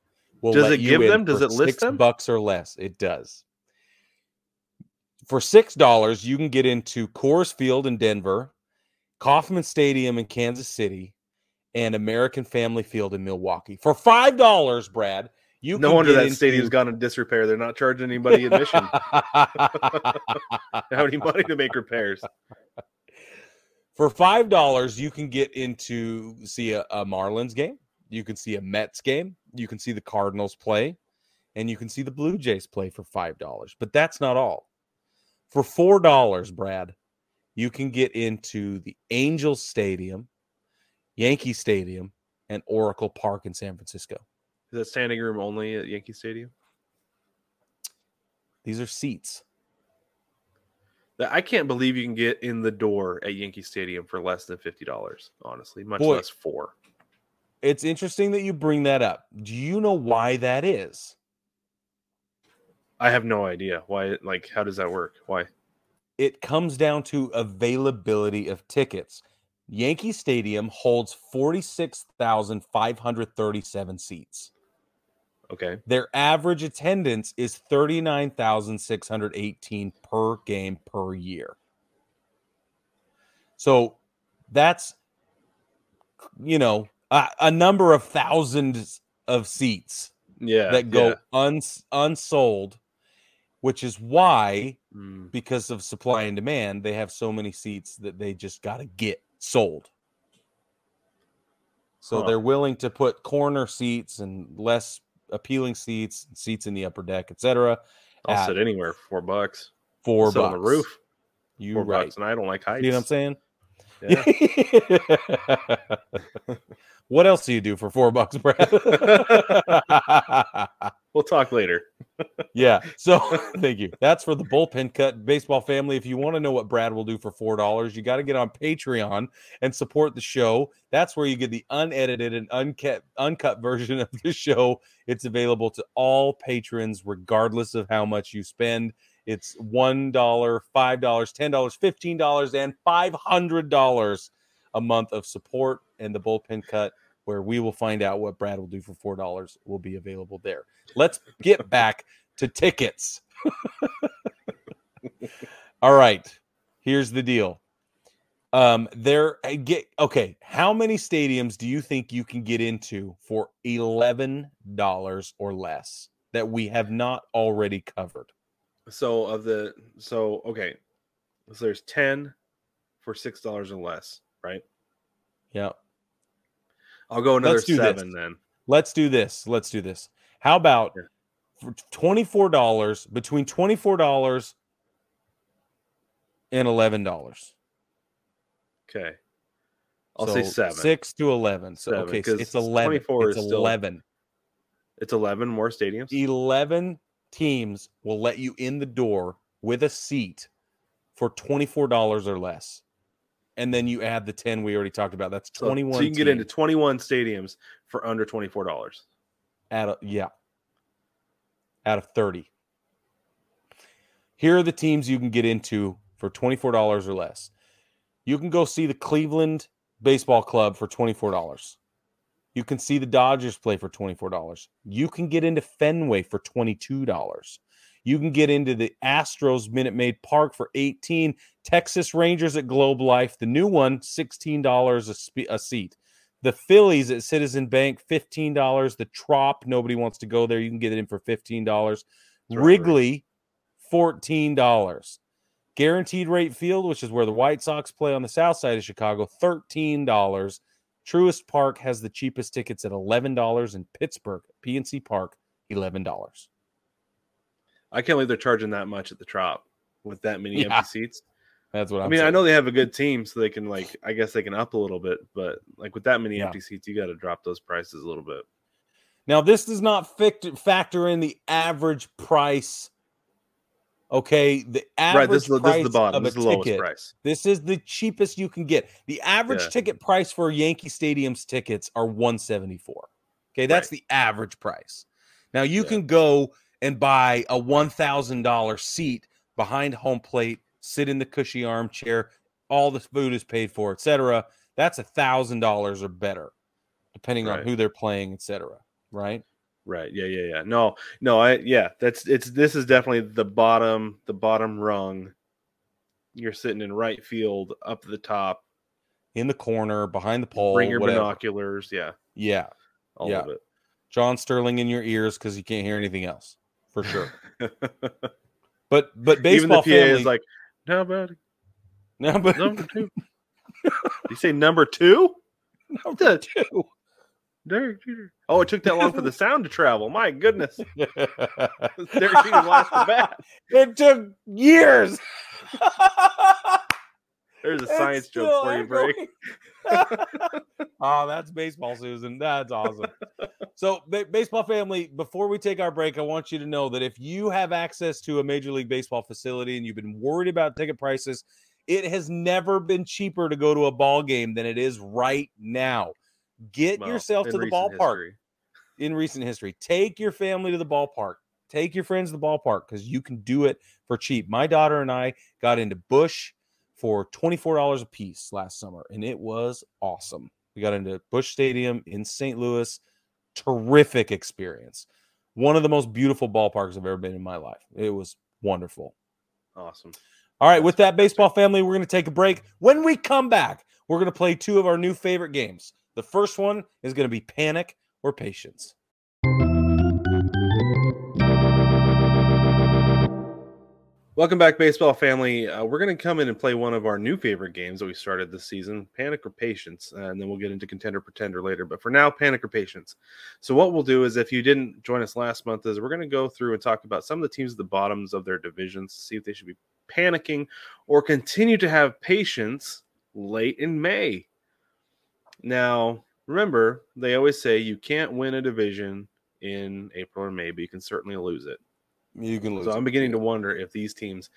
Will 0.42 0.54
Does 0.54 0.72
it 0.72 0.80
give 0.80 1.02
them? 1.02 1.26
Does 1.26 1.44
it 1.44 1.52
list 1.52 1.74
six 1.74 1.82
them? 1.82 1.96
bucks 1.96 2.28
or 2.28 2.40
less? 2.40 2.76
It 2.80 2.98
does. 2.98 3.44
For 5.28 5.40
six 5.40 5.76
dollars, 5.76 6.26
you 6.26 6.36
can 6.36 6.50
get 6.50 6.66
into 6.66 7.08
Coors 7.10 7.54
Field 7.54 7.86
in 7.86 7.98
Denver, 7.98 8.52
Kauffman 9.20 9.62
Stadium 9.62 10.18
in 10.18 10.26
Kansas 10.26 10.68
City, 10.68 11.14
and 11.76 11.94
American 11.94 12.44
Family 12.44 12.82
Field 12.82 13.14
in 13.14 13.24
Milwaukee. 13.24 13.78
For 13.80 13.94
five 13.94 14.38
dollars, 14.38 14.90
Brad, 14.90 15.30
you 15.62 15.78
No 15.78 15.94
wonder 15.94 16.14
that 16.14 16.32
stadium's 16.32 16.70
gone 16.70 16.88
in 16.88 17.00
disrepair. 17.00 17.46
They're 17.46 17.58
not 17.58 17.76
charging 17.76 18.06
anybody 18.06 18.46
admission. 18.46 18.88
How 18.92 20.16
any 20.92 21.18
money 21.18 21.44
to 21.44 21.56
make 21.56 21.76
repairs? 21.76 22.22
For 23.96 24.10
five 24.10 24.48
dollars, 24.48 25.00
you 25.00 25.12
can 25.12 25.28
get 25.28 25.54
into 25.54 26.36
see 26.46 26.72
a, 26.72 26.86
a 26.92 27.06
Marlins 27.06 27.54
game. 27.54 27.78
You 28.10 28.24
can 28.24 28.38
see 28.38 28.56
a 28.56 28.62
Mets 28.62 29.02
game. 29.02 29.36
You 29.54 29.68
can 29.68 29.78
see 29.78 29.92
the 29.92 30.00
Cardinals 30.00 30.56
play, 30.56 30.98
and 31.56 31.70
you 31.70 31.76
can 31.76 31.90
see 31.90 32.04
the 32.04 32.12
Blue 32.12 32.38
Jays 32.38 32.66
play 32.66 32.90
for 32.90 33.04
five 33.04 33.38
dollars. 33.38 33.76
But 33.78 33.92
that's 33.92 34.22
not 34.22 34.38
all. 34.38 34.70
For 35.50 35.64
four 35.64 36.00
dollars, 36.00 36.52
Brad, 36.52 36.96
you 37.56 37.70
can 37.70 37.90
get 37.90 38.14
into 38.14 38.80
the 38.80 38.96
Angels 39.10 39.62
Stadium, 39.66 40.30
Yankee 41.18 41.52
Stadium, 41.52 42.14
and 42.48 42.64
Oracle 42.66 43.10
Park 43.10 43.46
in 43.46 43.54
San 43.54 43.76
Francisco. 43.76 44.16
Is 44.72 44.80
that 44.80 44.86
standing 44.86 45.20
room 45.20 45.40
only 45.40 45.76
at 45.76 45.88
Yankee 45.88 46.14
Stadium? 46.14 46.52
These 48.64 48.80
are 48.80 48.88
seats. 48.88 49.44
I 51.20 51.42
can't 51.42 51.68
believe 51.68 51.98
you 51.98 52.04
can 52.04 52.16
get 52.16 52.42
in 52.44 52.62
the 52.62 52.72
door 52.72 53.20
at 53.24 53.34
Yankee 53.34 53.62
Stadium 53.62 54.06
for 54.06 54.22
less 54.22 54.46
than 54.46 54.58
fifty 54.58 54.86
dollars. 54.86 55.32
Honestly, 55.44 55.84
much 55.84 56.00
Boy. 56.00 56.16
less 56.16 56.30
four. 56.30 56.76
It's 57.62 57.84
interesting 57.84 58.32
that 58.32 58.44
you 58.44 58.54
bring 58.54 58.84
that 58.84 59.02
up. 59.02 59.26
Do 59.44 59.54
you 59.54 59.82
know 59.82 59.94
why 59.94 60.38
that 60.38 60.64
is? 60.64 61.18
I 63.02 63.12
have 63.12 63.26
no 63.26 63.46
idea 63.46 63.84
why. 63.88 64.18
Like, 64.24 64.50
how 64.54 64.64
does 64.64 64.78
that 64.78 64.90
work? 64.90 65.16
Why? 65.26 65.46
it 66.20 66.40
comes 66.42 66.78
down 66.78 67.02
to 67.02 67.28
availability 67.28 68.50
of 68.50 68.68
tickets. 68.68 69.24
Yankee 69.70 70.12
Stadium 70.12 70.68
holds 70.68 71.14
46,537 71.14 73.98
seats. 73.98 74.52
Okay, 75.52 75.78
Their 75.88 76.10
average 76.14 76.62
attendance 76.64 77.34
is 77.38 77.58
39,618 77.58 79.92
per 80.04 80.38
game 80.46 80.78
per 80.86 81.16
year. 81.16 81.58
So 83.58 83.98
that's, 84.52 84.94
you 86.42 86.60
know, 86.60 86.88
a, 87.12 87.28
a 87.42 87.52
number 87.52 87.94
of 87.94 88.04
thousands 88.04 89.02
of 89.28 89.48
seats 89.48 90.12
yeah, 90.40 90.72
that 90.72 90.92
go 90.92 91.10
yeah. 91.10 91.16
uns, 91.34 91.84
unsold, 91.92 92.78
which 93.62 93.84
is 93.84 94.00
why 94.00 94.78
Mm, 94.96 95.32
because 95.32 95.70
of 95.70 95.84
supply 95.84 96.24
and 96.24 96.36
demand, 96.36 96.84
they 96.84 96.94
have 96.94 97.12
so 97.12 97.32
many 97.32 97.52
seats 97.52 97.96
that 97.98 98.18
they 98.18 98.34
just 98.34 98.62
got 98.62 98.78
to 98.78 98.86
get 98.86 99.22
sold. 99.38 99.90
So 102.00 102.22
Huh. 102.22 102.28
they're 102.28 102.40
willing 102.40 102.76
to 102.78 102.90
put 102.90 103.24
corner 103.24 103.68
seats 103.68 104.20
and 104.20 104.58
less 104.58 105.02
appealing 105.32 105.76
seats, 105.76 106.28
seats 106.34 106.68
in 106.68 106.74
the 106.74 106.86
upper 106.86 107.04
deck, 107.04 107.32
etc. 107.32 107.80
I'll 108.26 108.48
sit 108.48 108.58
anywhere 108.58 108.94
for 108.94 109.00
four 109.10 109.22
bucks. 109.22 109.72
Four 110.04 110.32
bucks. 110.32 110.38
on 110.38 110.52
the 110.54 110.60
roof. 110.60 110.98
You 111.58 111.76
four 111.76 111.86
right? 111.86 112.06
bucks, 112.06 112.16
and 112.16 112.26
I 112.26 112.36
don't 112.36 112.48
like 112.48 112.64
heights. 112.64 112.84
You 112.84 112.92
know 112.92 112.98
what 112.98 113.02
I'm 113.02 113.08
saying? 113.08 113.36
Yeah. 114.02 114.24
what 117.08 117.28
else 117.28 117.46
do 117.46 117.54
you 117.54 117.62
do 117.62 117.76
for 117.76 117.90
four 117.90 118.12
bucks, 118.12 118.38
Brad? 118.38 118.70
We'll 121.14 121.24
talk 121.24 121.52
later. 121.52 121.82
yeah. 122.54 122.82
So 122.98 123.20
thank 123.58 123.80
you. 123.80 123.92
That's 124.00 124.24
for 124.24 124.36
the 124.36 124.44
bullpen 124.44 124.94
cut 124.94 125.26
baseball 125.26 125.62
family. 125.62 125.98
If 125.98 126.06
you 126.06 126.18
want 126.18 126.36
to 126.36 126.40
know 126.40 126.52
what 126.52 126.68
Brad 126.68 126.94
will 126.94 127.04
do 127.04 127.18
for 127.18 127.32
four 127.32 127.56
dollars, 127.56 127.96
you 127.96 128.04
got 128.04 128.18
to 128.18 128.24
get 128.24 128.36
on 128.36 128.50
Patreon 128.50 129.28
and 129.62 129.74
support 129.74 130.14
the 130.14 130.22
show. 130.22 130.72
That's 130.92 131.18
where 131.18 131.26
you 131.26 131.36
get 131.36 131.50
the 131.50 131.66
unedited 131.72 132.34
and 132.34 132.48
uncut 132.52 133.04
uncut 133.18 133.60
version 133.60 134.00
of 134.00 134.10
the 134.24 134.32
show. 134.32 134.82
It's 135.08 135.26
available 135.26 135.72
to 135.72 135.86
all 135.96 136.34
patrons, 136.34 137.04
regardless 137.06 137.74
of 137.74 137.88
how 137.90 138.06
much 138.06 138.34
you 138.34 138.44
spend. 138.44 138.94
It's 139.30 139.56
one 139.60 140.12
dollar, 140.12 140.64
five 140.74 141.02
dollars, 141.02 141.32
ten 141.32 141.52
dollars, 141.52 141.76
fifteen 141.76 142.18
dollars, 142.18 142.56
and 142.56 142.74
five 142.84 143.14
hundred 143.14 143.70
dollars 143.70 144.32
a 144.74 144.82
month 144.82 145.14
of 145.14 145.24
support. 145.24 145.82
And 146.00 146.16
the 146.16 146.20
bullpen 146.20 146.66
cut, 146.66 146.94
where 147.26 147.44
we 147.44 147.60
will 147.60 147.72
find 147.72 148.02
out 148.02 148.22
what 148.22 148.40
Brad 148.40 148.58
will 148.58 148.66
do 148.66 148.82
for 148.82 148.96
four 148.96 149.16
dollars, 149.16 149.56
will 149.66 149.78
be 149.78 149.98
available 149.98 150.42
there. 150.44 150.64
Let's 150.96 151.20
get 151.44 151.70
back 151.70 152.06
to 152.38 152.48
tickets. 152.48 153.22
All 155.84 155.94
right. 155.94 156.28
Here's 156.80 157.12
the 157.12 157.22
deal. 157.22 157.62
Um, 158.52 158.90
there 158.96 159.38
get 159.64 159.86
okay. 160.00 160.38
How 160.42 160.74
many 160.74 160.98
stadiums 160.98 161.56
do 161.56 161.68
you 161.68 161.82
think 161.82 162.12
you 162.12 162.24
can 162.24 162.42
get 162.42 162.62
into 162.62 163.16
for 163.20 163.50
eleven 163.64 164.50
dollars 164.74 165.36
or 165.38 165.54
less 165.54 166.10
that 166.34 166.50
we 166.50 166.68
have 166.70 166.90
not 166.90 167.26
already 167.36 167.82
covered? 167.82 168.32
So 168.90 169.26
of 169.26 169.44
the 169.44 169.74
so 169.98 170.42
okay, 170.46 170.76
so 171.54 171.66
there's 171.66 171.82
ten 171.82 172.34
for 173.02 173.14
six 173.14 173.42
dollars 173.42 173.72
or 173.72 173.82
less, 173.82 174.22
right? 174.44 174.62
Yeah. 175.52 175.72
I'll 177.10 177.22
go 177.22 177.38
another 177.38 177.56
Let's 177.56 177.66
do 177.66 177.76
seven 177.78 178.08
this. 178.08 178.16
then. 178.16 178.36
Let's 178.68 178.94
do 178.94 179.10
this. 179.10 179.48
Let's 179.48 179.70
do 179.70 179.82
this. 179.82 180.10
How 180.40 180.56
about 180.56 180.94
for 181.60 181.74
twenty-four 181.92 182.50
dollars 182.50 183.06
between 183.08 183.46
twenty-four 183.46 183.98
dollars 183.98 184.56
and 186.52 186.68
eleven 186.68 187.04
dollars? 187.04 187.54
Okay. 188.90 189.12
I'll 190.18 190.28
say 190.28 190.44
seven. 190.44 190.74
Six 190.76 191.14
to 191.14 191.32
eleven. 191.32 191.76
So 191.76 191.92
Seven, 191.92 192.10
okay, 192.10 192.22
so 192.24 192.34
it's 192.36 192.54
eleven. 192.56 192.90
24 193.00 193.30
It's 193.30 193.38
is 193.40 193.46
still- 193.46 193.58
eleven. 193.58 194.04
It's 194.98 195.14
eleven 195.14 195.48
more 195.48 195.70
stadiums. 195.70 196.12
11 196.12 197.00
teams 197.32 197.90
will 198.04 198.22
let 198.22 198.40
you 198.40 198.56
in 198.58 198.80
the 198.80 198.86
door 198.86 199.38
with 199.62 199.84
a 199.84 199.90
seat 199.90 200.48
for 201.16 201.30
$24 201.30 202.28
or 202.28 202.40
less. 202.40 202.82
And 203.58 203.74
then 203.74 203.88
you 203.88 204.02
add 204.02 204.26
the 204.26 204.32
10 204.32 204.64
we 204.64 204.76
already 204.76 204.90
talked 204.90 205.14
about. 205.14 205.32
That's 205.32 205.50
21. 205.50 205.94
So 205.94 206.00
you 206.00 206.08
can 206.08 206.18
get 206.18 206.28
into 206.30 206.46
21 206.46 206.98
stadiums 206.98 207.58
for 207.88 208.06
under 208.08 208.26
$24. 208.26 208.90
out 209.72 209.90
of 209.90 209.98
yeah. 210.02 210.28
Out 211.86 211.98
of 211.98 212.08
30. 212.16 212.50
Here 214.38 214.58
are 214.58 214.64
the 214.64 214.72
teams 214.72 215.10
you 215.10 215.20
can 215.20 215.30
get 215.30 215.44
into 215.44 215.98
for 216.16 216.30
$24 216.30 216.74
or 216.74 217.14
less. 217.14 217.52
You 218.26 218.38
can 218.38 218.50
go 218.50 218.64
see 218.64 218.86
the 218.86 218.94
Cleveland 218.94 219.68
Baseball 220.02 220.42
Club 220.42 220.78
for 220.78 220.88
$24. 220.88 221.76
You 222.56 222.64
can 222.64 222.80
see 222.80 222.98
the 222.98 223.06
Dodgers 223.06 223.58
play 223.58 223.78
for 223.78 223.90
$24. 223.90 224.68
You 224.84 225.08
can 225.08 225.28
get 225.28 225.44
into 225.44 225.62
Fenway 225.62 226.24
for 226.24 226.40
$22. 226.40 227.60
You 228.04 228.18
can 228.18 228.32
get 228.32 228.50
into 228.50 228.76
the 228.76 228.94
Astros 229.04 229.72
Minute 229.72 229.94
Maid 229.94 230.22
Park 230.24 230.56
for 230.56 230.70
18. 230.74 231.36
Texas 231.64 232.14
Rangers 232.14 232.56
at 232.58 232.68
Globe 232.68 233.02
Life, 233.02 233.38
the 233.38 233.46
new 233.46 233.68
one, 233.68 234.00
$16 234.00 235.10
a, 235.10 235.14
spe- 235.14 235.50
a 235.50 235.60
seat. 235.60 235.96
The 236.42 236.54
Phillies 236.54 237.12
at 237.12 237.24
Citizen 237.24 237.68
Bank, 237.68 238.02
$15. 238.10 238.98
The 238.98 239.06
Trop, 239.06 239.66
nobody 239.68 239.96
wants 239.96 240.18
to 240.20 240.26
go 240.26 240.48
there. 240.48 240.60
You 240.60 240.70
can 240.70 240.80
get 240.80 240.94
it 240.94 240.98
in 240.98 241.06
for 241.06 241.20
$15. 241.20 241.68
right. 241.68 241.98
Wrigley, 242.50 243.26
$14. 243.92 245.18
Guaranteed 245.76 246.28
Rate 246.28 246.56
Field, 246.56 246.86
which 246.86 247.04
is 247.04 247.12
where 247.12 247.26
the 247.26 247.32
White 247.32 247.62
Sox 247.62 247.92
play 247.92 248.14
on 248.14 248.22
the 248.22 248.28
south 248.30 248.58
side 248.58 248.78
of 248.78 248.84
Chicago, 248.84 249.28
$13. 249.42 250.60
Truist 251.08 251.48
Park 251.48 251.78
has 251.80 252.02
the 252.02 252.10
cheapest 252.10 252.54
tickets 252.54 252.86
at 252.86 252.92
$11 252.92 253.76
in 253.76 253.86
Pittsburgh, 253.98 254.42
PNC 254.66 255.04
Park, 255.04 255.36
$11. 255.72 256.48
I 257.92 258.02
can't 258.02 258.16
believe 258.16 258.28
they're 258.28 258.38
charging 258.38 258.70
that 258.72 258.88
much 258.88 259.12
at 259.12 259.18
the 259.20 259.26
Trop 259.26 259.64
with 260.04 260.22
that 260.22 260.42
many 260.42 260.62
Yeah. 260.62 260.76
empty 260.78 260.88
seats. 260.88 261.22
That's 261.74 261.92
what 261.92 262.02
I'm 262.02 262.08
I 262.08 262.10
mean, 262.10 262.22
I 262.22 262.30
know 262.32 262.44
they 262.44 262.52
have 262.52 262.68
a 262.68 262.72
good 262.72 262.94
team, 262.94 263.26
so 263.26 263.40
they 263.40 263.50
can 263.50 263.68
like. 263.70 263.96
I 264.04 264.14
guess 264.14 264.34
they 264.34 264.42
can 264.42 264.56
up 264.56 264.74
a 264.74 264.78
little 264.78 265.00
bit, 265.00 265.20
but 265.36 265.60
like 265.78 265.94
with 265.94 266.04
that 266.06 266.20
many 266.20 266.38
Yeah. 266.38 266.46
empty 266.46 266.62
seats, 266.62 266.88
you 266.88 266.96
got 266.96 267.08
to 267.08 267.16
drop 267.16 267.44
those 267.44 267.60
prices 267.60 268.04
a 268.04 268.08
little 268.08 268.24
bit. 268.24 268.44
Now, 269.28 269.42
this 269.42 269.66
does 269.66 269.82
not 269.82 270.18
factor 270.18 271.08
in 271.08 271.20
the 271.20 271.38
average 271.48 272.08
price. 272.18 272.90
Okay, 274.12 274.64
the 274.64 274.84
average 274.98 275.20
right. 275.20 275.30
This 275.30 275.44
is, 275.44 275.50
the, 275.50 275.56
this 275.56 275.62
price 275.62 275.78
is 275.78 275.84
the 275.84 275.90
bottom. 276.00 276.18
of 276.18 276.24
This 276.24 276.36
a 276.36 276.40
is 276.40 276.46
the 276.46 276.50
lowest 276.52 276.66
ticket. 276.66 276.80
price. 276.80 277.14
This 277.24 277.46
is 277.46 277.62
the 277.62 277.78
cheapest 277.78 278.38
you 278.40 278.50
can 278.50 278.66
get. 278.66 278.90
The 279.06 279.22
average 279.22 279.62
Yeah. 279.62 279.70
ticket 279.70 280.00
price 280.00 280.32
for 280.32 280.50
Yankee 280.50 280.90
Stadium's 280.90 281.46
tickets 281.46 281.92
are 281.96 282.08
174. 282.08 283.08
Okay, 283.56 283.68
that's 283.68 283.90
the 283.90 284.04
average 284.10 284.60
price. 284.60 285.06
Now 285.54 285.62
you 285.62 285.84
Yeah. 285.84 285.90
can 285.90 286.08
go 286.08 286.54
and 286.82 287.00
buy 287.00 287.46
a 287.50 287.60
$1,000 287.60 288.82
seat 288.82 289.28
behind 289.56 289.94
home 289.94 290.20
plate, 290.20 290.60
sit 290.80 291.08
in 291.10 291.20
the 291.20 291.26
cushy 291.26 291.64
armchair, 291.64 292.32
all 292.70 292.90
the 292.90 293.00
food 293.00 293.34
is 293.34 293.44
paid 293.44 293.72
for, 293.72 293.92
etc. 293.92 294.46
That's 294.76 294.98
a 294.98 295.04
$1,000 295.04 296.02
or 296.02 296.08
better 296.08 296.52
depending 297.14 297.48
on 297.48 297.64
who 297.64 297.76
they're 297.76 297.90
playing, 297.90 298.34
etc. 298.34 298.78
right? 299.12 299.44
Right. 299.86 300.12
Yeah. 300.14 300.26
Yeah. 300.26 300.56
Yeah. 300.56 300.64
No. 300.66 300.96
No. 301.22 301.40
I. 301.40 301.58
Yeah. 301.58 301.90
That's. 302.00 302.28
It's. 302.28 302.50
This 302.52 302.76
is 302.76 302.86
definitely 302.86 303.22
the 303.22 303.46
bottom. 303.46 304.20
The 304.26 304.34
bottom 304.34 304.80
rung. 304.80 305.32
You're 306.36 306.54
sitting 306.54 306.82
in 306.82 306.94
right 306.94 307.24
field, 307.26 307.74
up 307.86 308.04
the 308.04 308.18
top. 308.18 308.64
In 309.36 309.48
the 309.48 309.54
corner, 309.54 310.08
behind 310.08 310.42
the 310.44 310.48
pole, 310.48 310.74
Bring 310.76 310.90
your 310.90 311.00
whatever. 311.00 311.20
binoculars. 311.20 311.90
Yeah. 311.92 312.12
Yeah. 312.36 312.68
All 313.18 313.30
Yeah. 313.30 313.40
of 313.40 313.50
it. 313.50 313.60
John 314.10 314.38
Sterling 314.38 314.80
in 314.80 314.88
your 314.88 315.04
ears 315.04 315.38
because 315.38 315.58
you 315.58 315.64
can't 315.64 315.86
hear 315.86 315.98
anything 315.98 316.26
else. 316.26 316.56
For 316.94 317.04
sure. 317.04 317.32
But 318.90 319.12
but 319.16 319.38
Even 319.40 319.44
the 319.44 319.44
baseball 319.44 319.84
PA 319.84 319.90
family 319.90 320.20
is 320.20 320.26
like, 320.26 320.42
now, 320.88 321.04
buddy, 321.04 321.36
Now, 322.18 322.40
but 322.40 322.58
number 322.58 322.84
two. 322.92 323.08
you 324.32 324.36
say 324.36 324.52
number 324.52 324.84
two? 324.86 325.36
number 326.06 326.38
two. 326.40 326.84
Derek 327.70 328.04
Jeter. 328.04 328.34
Oh, 328.50 328.62
it 328.62 328.68
took 328.68 328.84
that 328.84 328.98
long 328.98 329.14
for 329.14 329.22
the 329.22 329.32
sound 329.44 329.64
to 329.64 329.70
travel. 329.70 330.10
My 330.10 330.32
goodness. 330.32 330.80
it 330.98 331.10
Derek 331.16 332.44
Jeter 332.44 332.64
lost 332.64 332.92
the 332.92 333.06
bat. 333.08 333.40
It 333.70 333.96
took 333.96 334.30
years. 334.46 335.20
There's 337.62 337.82
a 337.82 337.84
It's 337.84 337.98
science 337.98 338.28
joke 338.30 338.64
for 338.64 338.78
you, 338.78 338.86
Break. 338.86 339.16
echoing. 339.92 340.62
oh, 341.02 341.28
that's 341.28 341.52
baseball, 341.52 341.94
Suzyn. 341.96 342.40
That's 342.40 342.72
awesome. 342.72 343.08
So, 343.76 344.00
ba- 344.08 344.26
baseball 344.32 344.64
family, 344.64 345.08
before 345.16 345.50
we 345.50 345.58
take 345.58 345.80
our 345.82 345.92
break, 345.92 346.18
I 346.18 346.22
want 346.22 346.52
you 346.54 346.60
to 346.60 346.66
know 346.66 346.88
that 346.90 347.02
if 347.02 347.20
you 347.20 347.50
have 347.50 347.74
access 347.74 348.22
to 348.22 348.40
a 348.40 348.44
Major 348.44 348.72
League 348.72 348.88
Baseball 348.90 349.24
facility 349.24 349.76
and 349.78 349.86
you've 349.86 349.98
been 349.98 350.20
worried 350.20 350.48
about 350.48 350.78
ticket 350.78 350.98
prices, 350.98 351.44
it 351.88 352.06
has 352.06 352.30
never 352.30 352.80
been 352.80 353.04
cheaper 353.04 353.50
to 353.50 353.56
go 353.58 353.74
to 353.74 353.88
a 353.88 353.92
ball 353.92 354.24
game 354.24 354.54
than 354.54 354.66
it 354.66 354.78
is 354.78 354.98
right 355.00 355.50
now. 355.60 356.14
Get 356.72 357.00
Well, 357.00 357.10
yourself 357.10 357.48
to 357.50 357.58
the 357.58 357.70
ballpark 357.70 357.92
history. 358.00 358.36
in 358.98 359.14
recent 359.14 359.46
history. 359.46 359.76
Take 359.80 360.20
your 360.20 360.32
family 360.32 360.72
to 360.72 360.78
the 360.78 360.86
ballpark. 360.86 361.36
Take 361.70 361.94
your 361.96 362.04
friends 362.04 362.32
to 362.32 362.38
the 362.38 362.42
ballpark 362.42 362.88
because 362.88 363.08
you 363.08 363.22
can 363.22 363.38
do 363.42 363.66
it 363.66 363.80
for 364.08 364.18
cheap. 364.18 364.50
My 364.50 364.68
daughter 364.68 365.02
and 365.02 365.12
I 365.12 365.34
got 365.62 365.80
into 365.80 365.96
Busch 365.96 366.52
for 366.96 367.28
$24 367.32 368.02
a 368.02 368.06
piece 368.06 368.52
last 368.52 368.80
summer, 368.80 369.06
and 369.10 369.24
it 369.24 369.40
was 369.40 369.84
awesome. 370.02 370.50
We 370.76 370.82
got 370.82 370.94
into 370.94 371.22
Busch 371.32 371.52
Stadium 371.52 372.04
in 372.08 372.26
St. 372.26 372.58
Louis. 372.58 373.00
Terrific 373.56 374.32
experience. 374.32 375.08
One 375.54 375.76
of 375.76 375.84
the 375.84 375.90
most 375.90 376.14
beautiful 376.14 376.50
ballparks 376.50 376.92
I've 376.92 377.06
ever 377.06 377.18
been 377.18 377.36
in 377.36 377.42
my 377.44 377.58
life. 377.58 377.82
It 377.96 378.10
was 378.10 378.36
wonderful. 378.62 379.16
Awesome. 379.76 380.12
All 380.62 380.70
right, 380.70 380.84
with 380.84 380.98
that, 380.98 381.16
baseball 381.16 381.50
family, 381.50 381.82
we're 381.82 381.94
going 381.94 382.02
to 382.02 382.08
take 382.08 382.28
a 382.28 382.32
break. 382.32 382.64
When 382.80 383.04
we 383.04 383.16
come 383.16 383.48
back, 383.50 383.86
we're 384.08 384.18
going 384.18 384.26
to 384.26 384.32
play 384.32 384.56
two 384.56 384.78
of 384.80 384.86
our 384.86 384.98
new 384.98 385.14
favorite 385.14 385.52
games. 385.52 385.94
The 386.20 386.24
first 386.24 386.60
one 386.60 386.84
is 387.02 387.14
going 387.14 387.24
to 387.24 387.30
be 387.30 387.40
Panic 387.40 387.96
or 388.24 388.34
Patience. 388.34 388.94
Welcome 394.36 394.58
back, 394.58 394.78
baseball 394.78 395.14
family. 395.14 395.70
Uh, 395.70 395.86
we're 395.86 395.98
going 395.98 396.18
to 396.18 396.22
come 396.22 396.42
in 396.42 396.50
and 396.50 396.60
play 396.60 396.74
one 396.74 396.94
of 396.94 397.06
our 397.06 397.18
new 397.18 397.38
favorite 397.38 397.72
games 397.72 398.02
that 398.02 398.06
we 398.06 398.14
started 398.14 398.52
this 398.52 398.66
season 398.66 399.08
Panic 399.16 399.46
or 399.46 399.50
Patience. 399.50 400.12
uh, 400.14 400.24
and 400.24 400.42
then 400.42 400.50
we'll 400.50 400.58
get 400.58 400.74
into 400.74 400.86
Contender 400.86 401.22
Pretender 401.22 401.64
later. 401.64 401.86
But 401.86 402.02
for 402.02 402.10
now, 402.10 402.30
Panic 402.30 402.66
or 402.66 402.68
Patience. 402.68 403.16
So, 403.62 403.74
what 403.74 403.94
we'll 403.94 404.04
do 404.04 404.26
is 404.26 404.36
if 404.36 404.52
you 404.52 404.62
didn't 404.62 405.02
join 405.04 405.22
us 405.22 405.38
last 405.38 405.66
month, 405.66 405.86
is 405.86 406.02
we're 406.02 406.10
going 406.10 406.20
to 406.20 406.28
go 406.28 406.50
through 406.50 406.74
and 406.74 406.82
talk 406.82 407.06
about 407.06 407.24
some 407.24 407.42
of 407.42 407.44
the 407.44 407.56
teams 407.56 407.72
at 407.72 407.78
the 407.78 407.86
bottoms 407.86 408.34
of 408.34 408.44
their 408.44 408.58
divisions, 408.58 409.14
see 409.14 409.38
if 409.38 409.46
they 409.46 409.54
should 409.54 409.68
be 409.68 409.78
panicking 410.14 410.68
or 411.08 411.22
continue 411.22 411.78
to 411.78 411.90
have 411.90 412.20
patience 412.20 413.04
late 413.34 413.78
in 413.80 414.02
May. 414.02 414.49
Now, 415.62 416.24
remember, 416.48 417.04
they 417.16 417.36
always 417.36 417.62
say 417.62 417.78
you 417.78 417.98
can't 417.98 418.34
win 418.34 418.56
a 418.56 418.62
division 418.62 419.28
in 419.62 420.10
April 420.16 420.46
or 420.46 420.52
May, 420.52 420.72
but 420.72 420.82
you 420.82 420.88
can 420.88 421.02
certainly 421.02 421.38
lose 421.38 421.66
it. 421.66 421.80
You 422.36 422.60
can 422.60 422.76
lose. 422.76 422.86
So 422.86 422.92
I'm 422.92 423.04
beginning 423.04 423.32
to 423.32 423.40
wonder 423.40 423.76
if 423.76 423.92
these 423.92 424.14
teams 424.14 424.50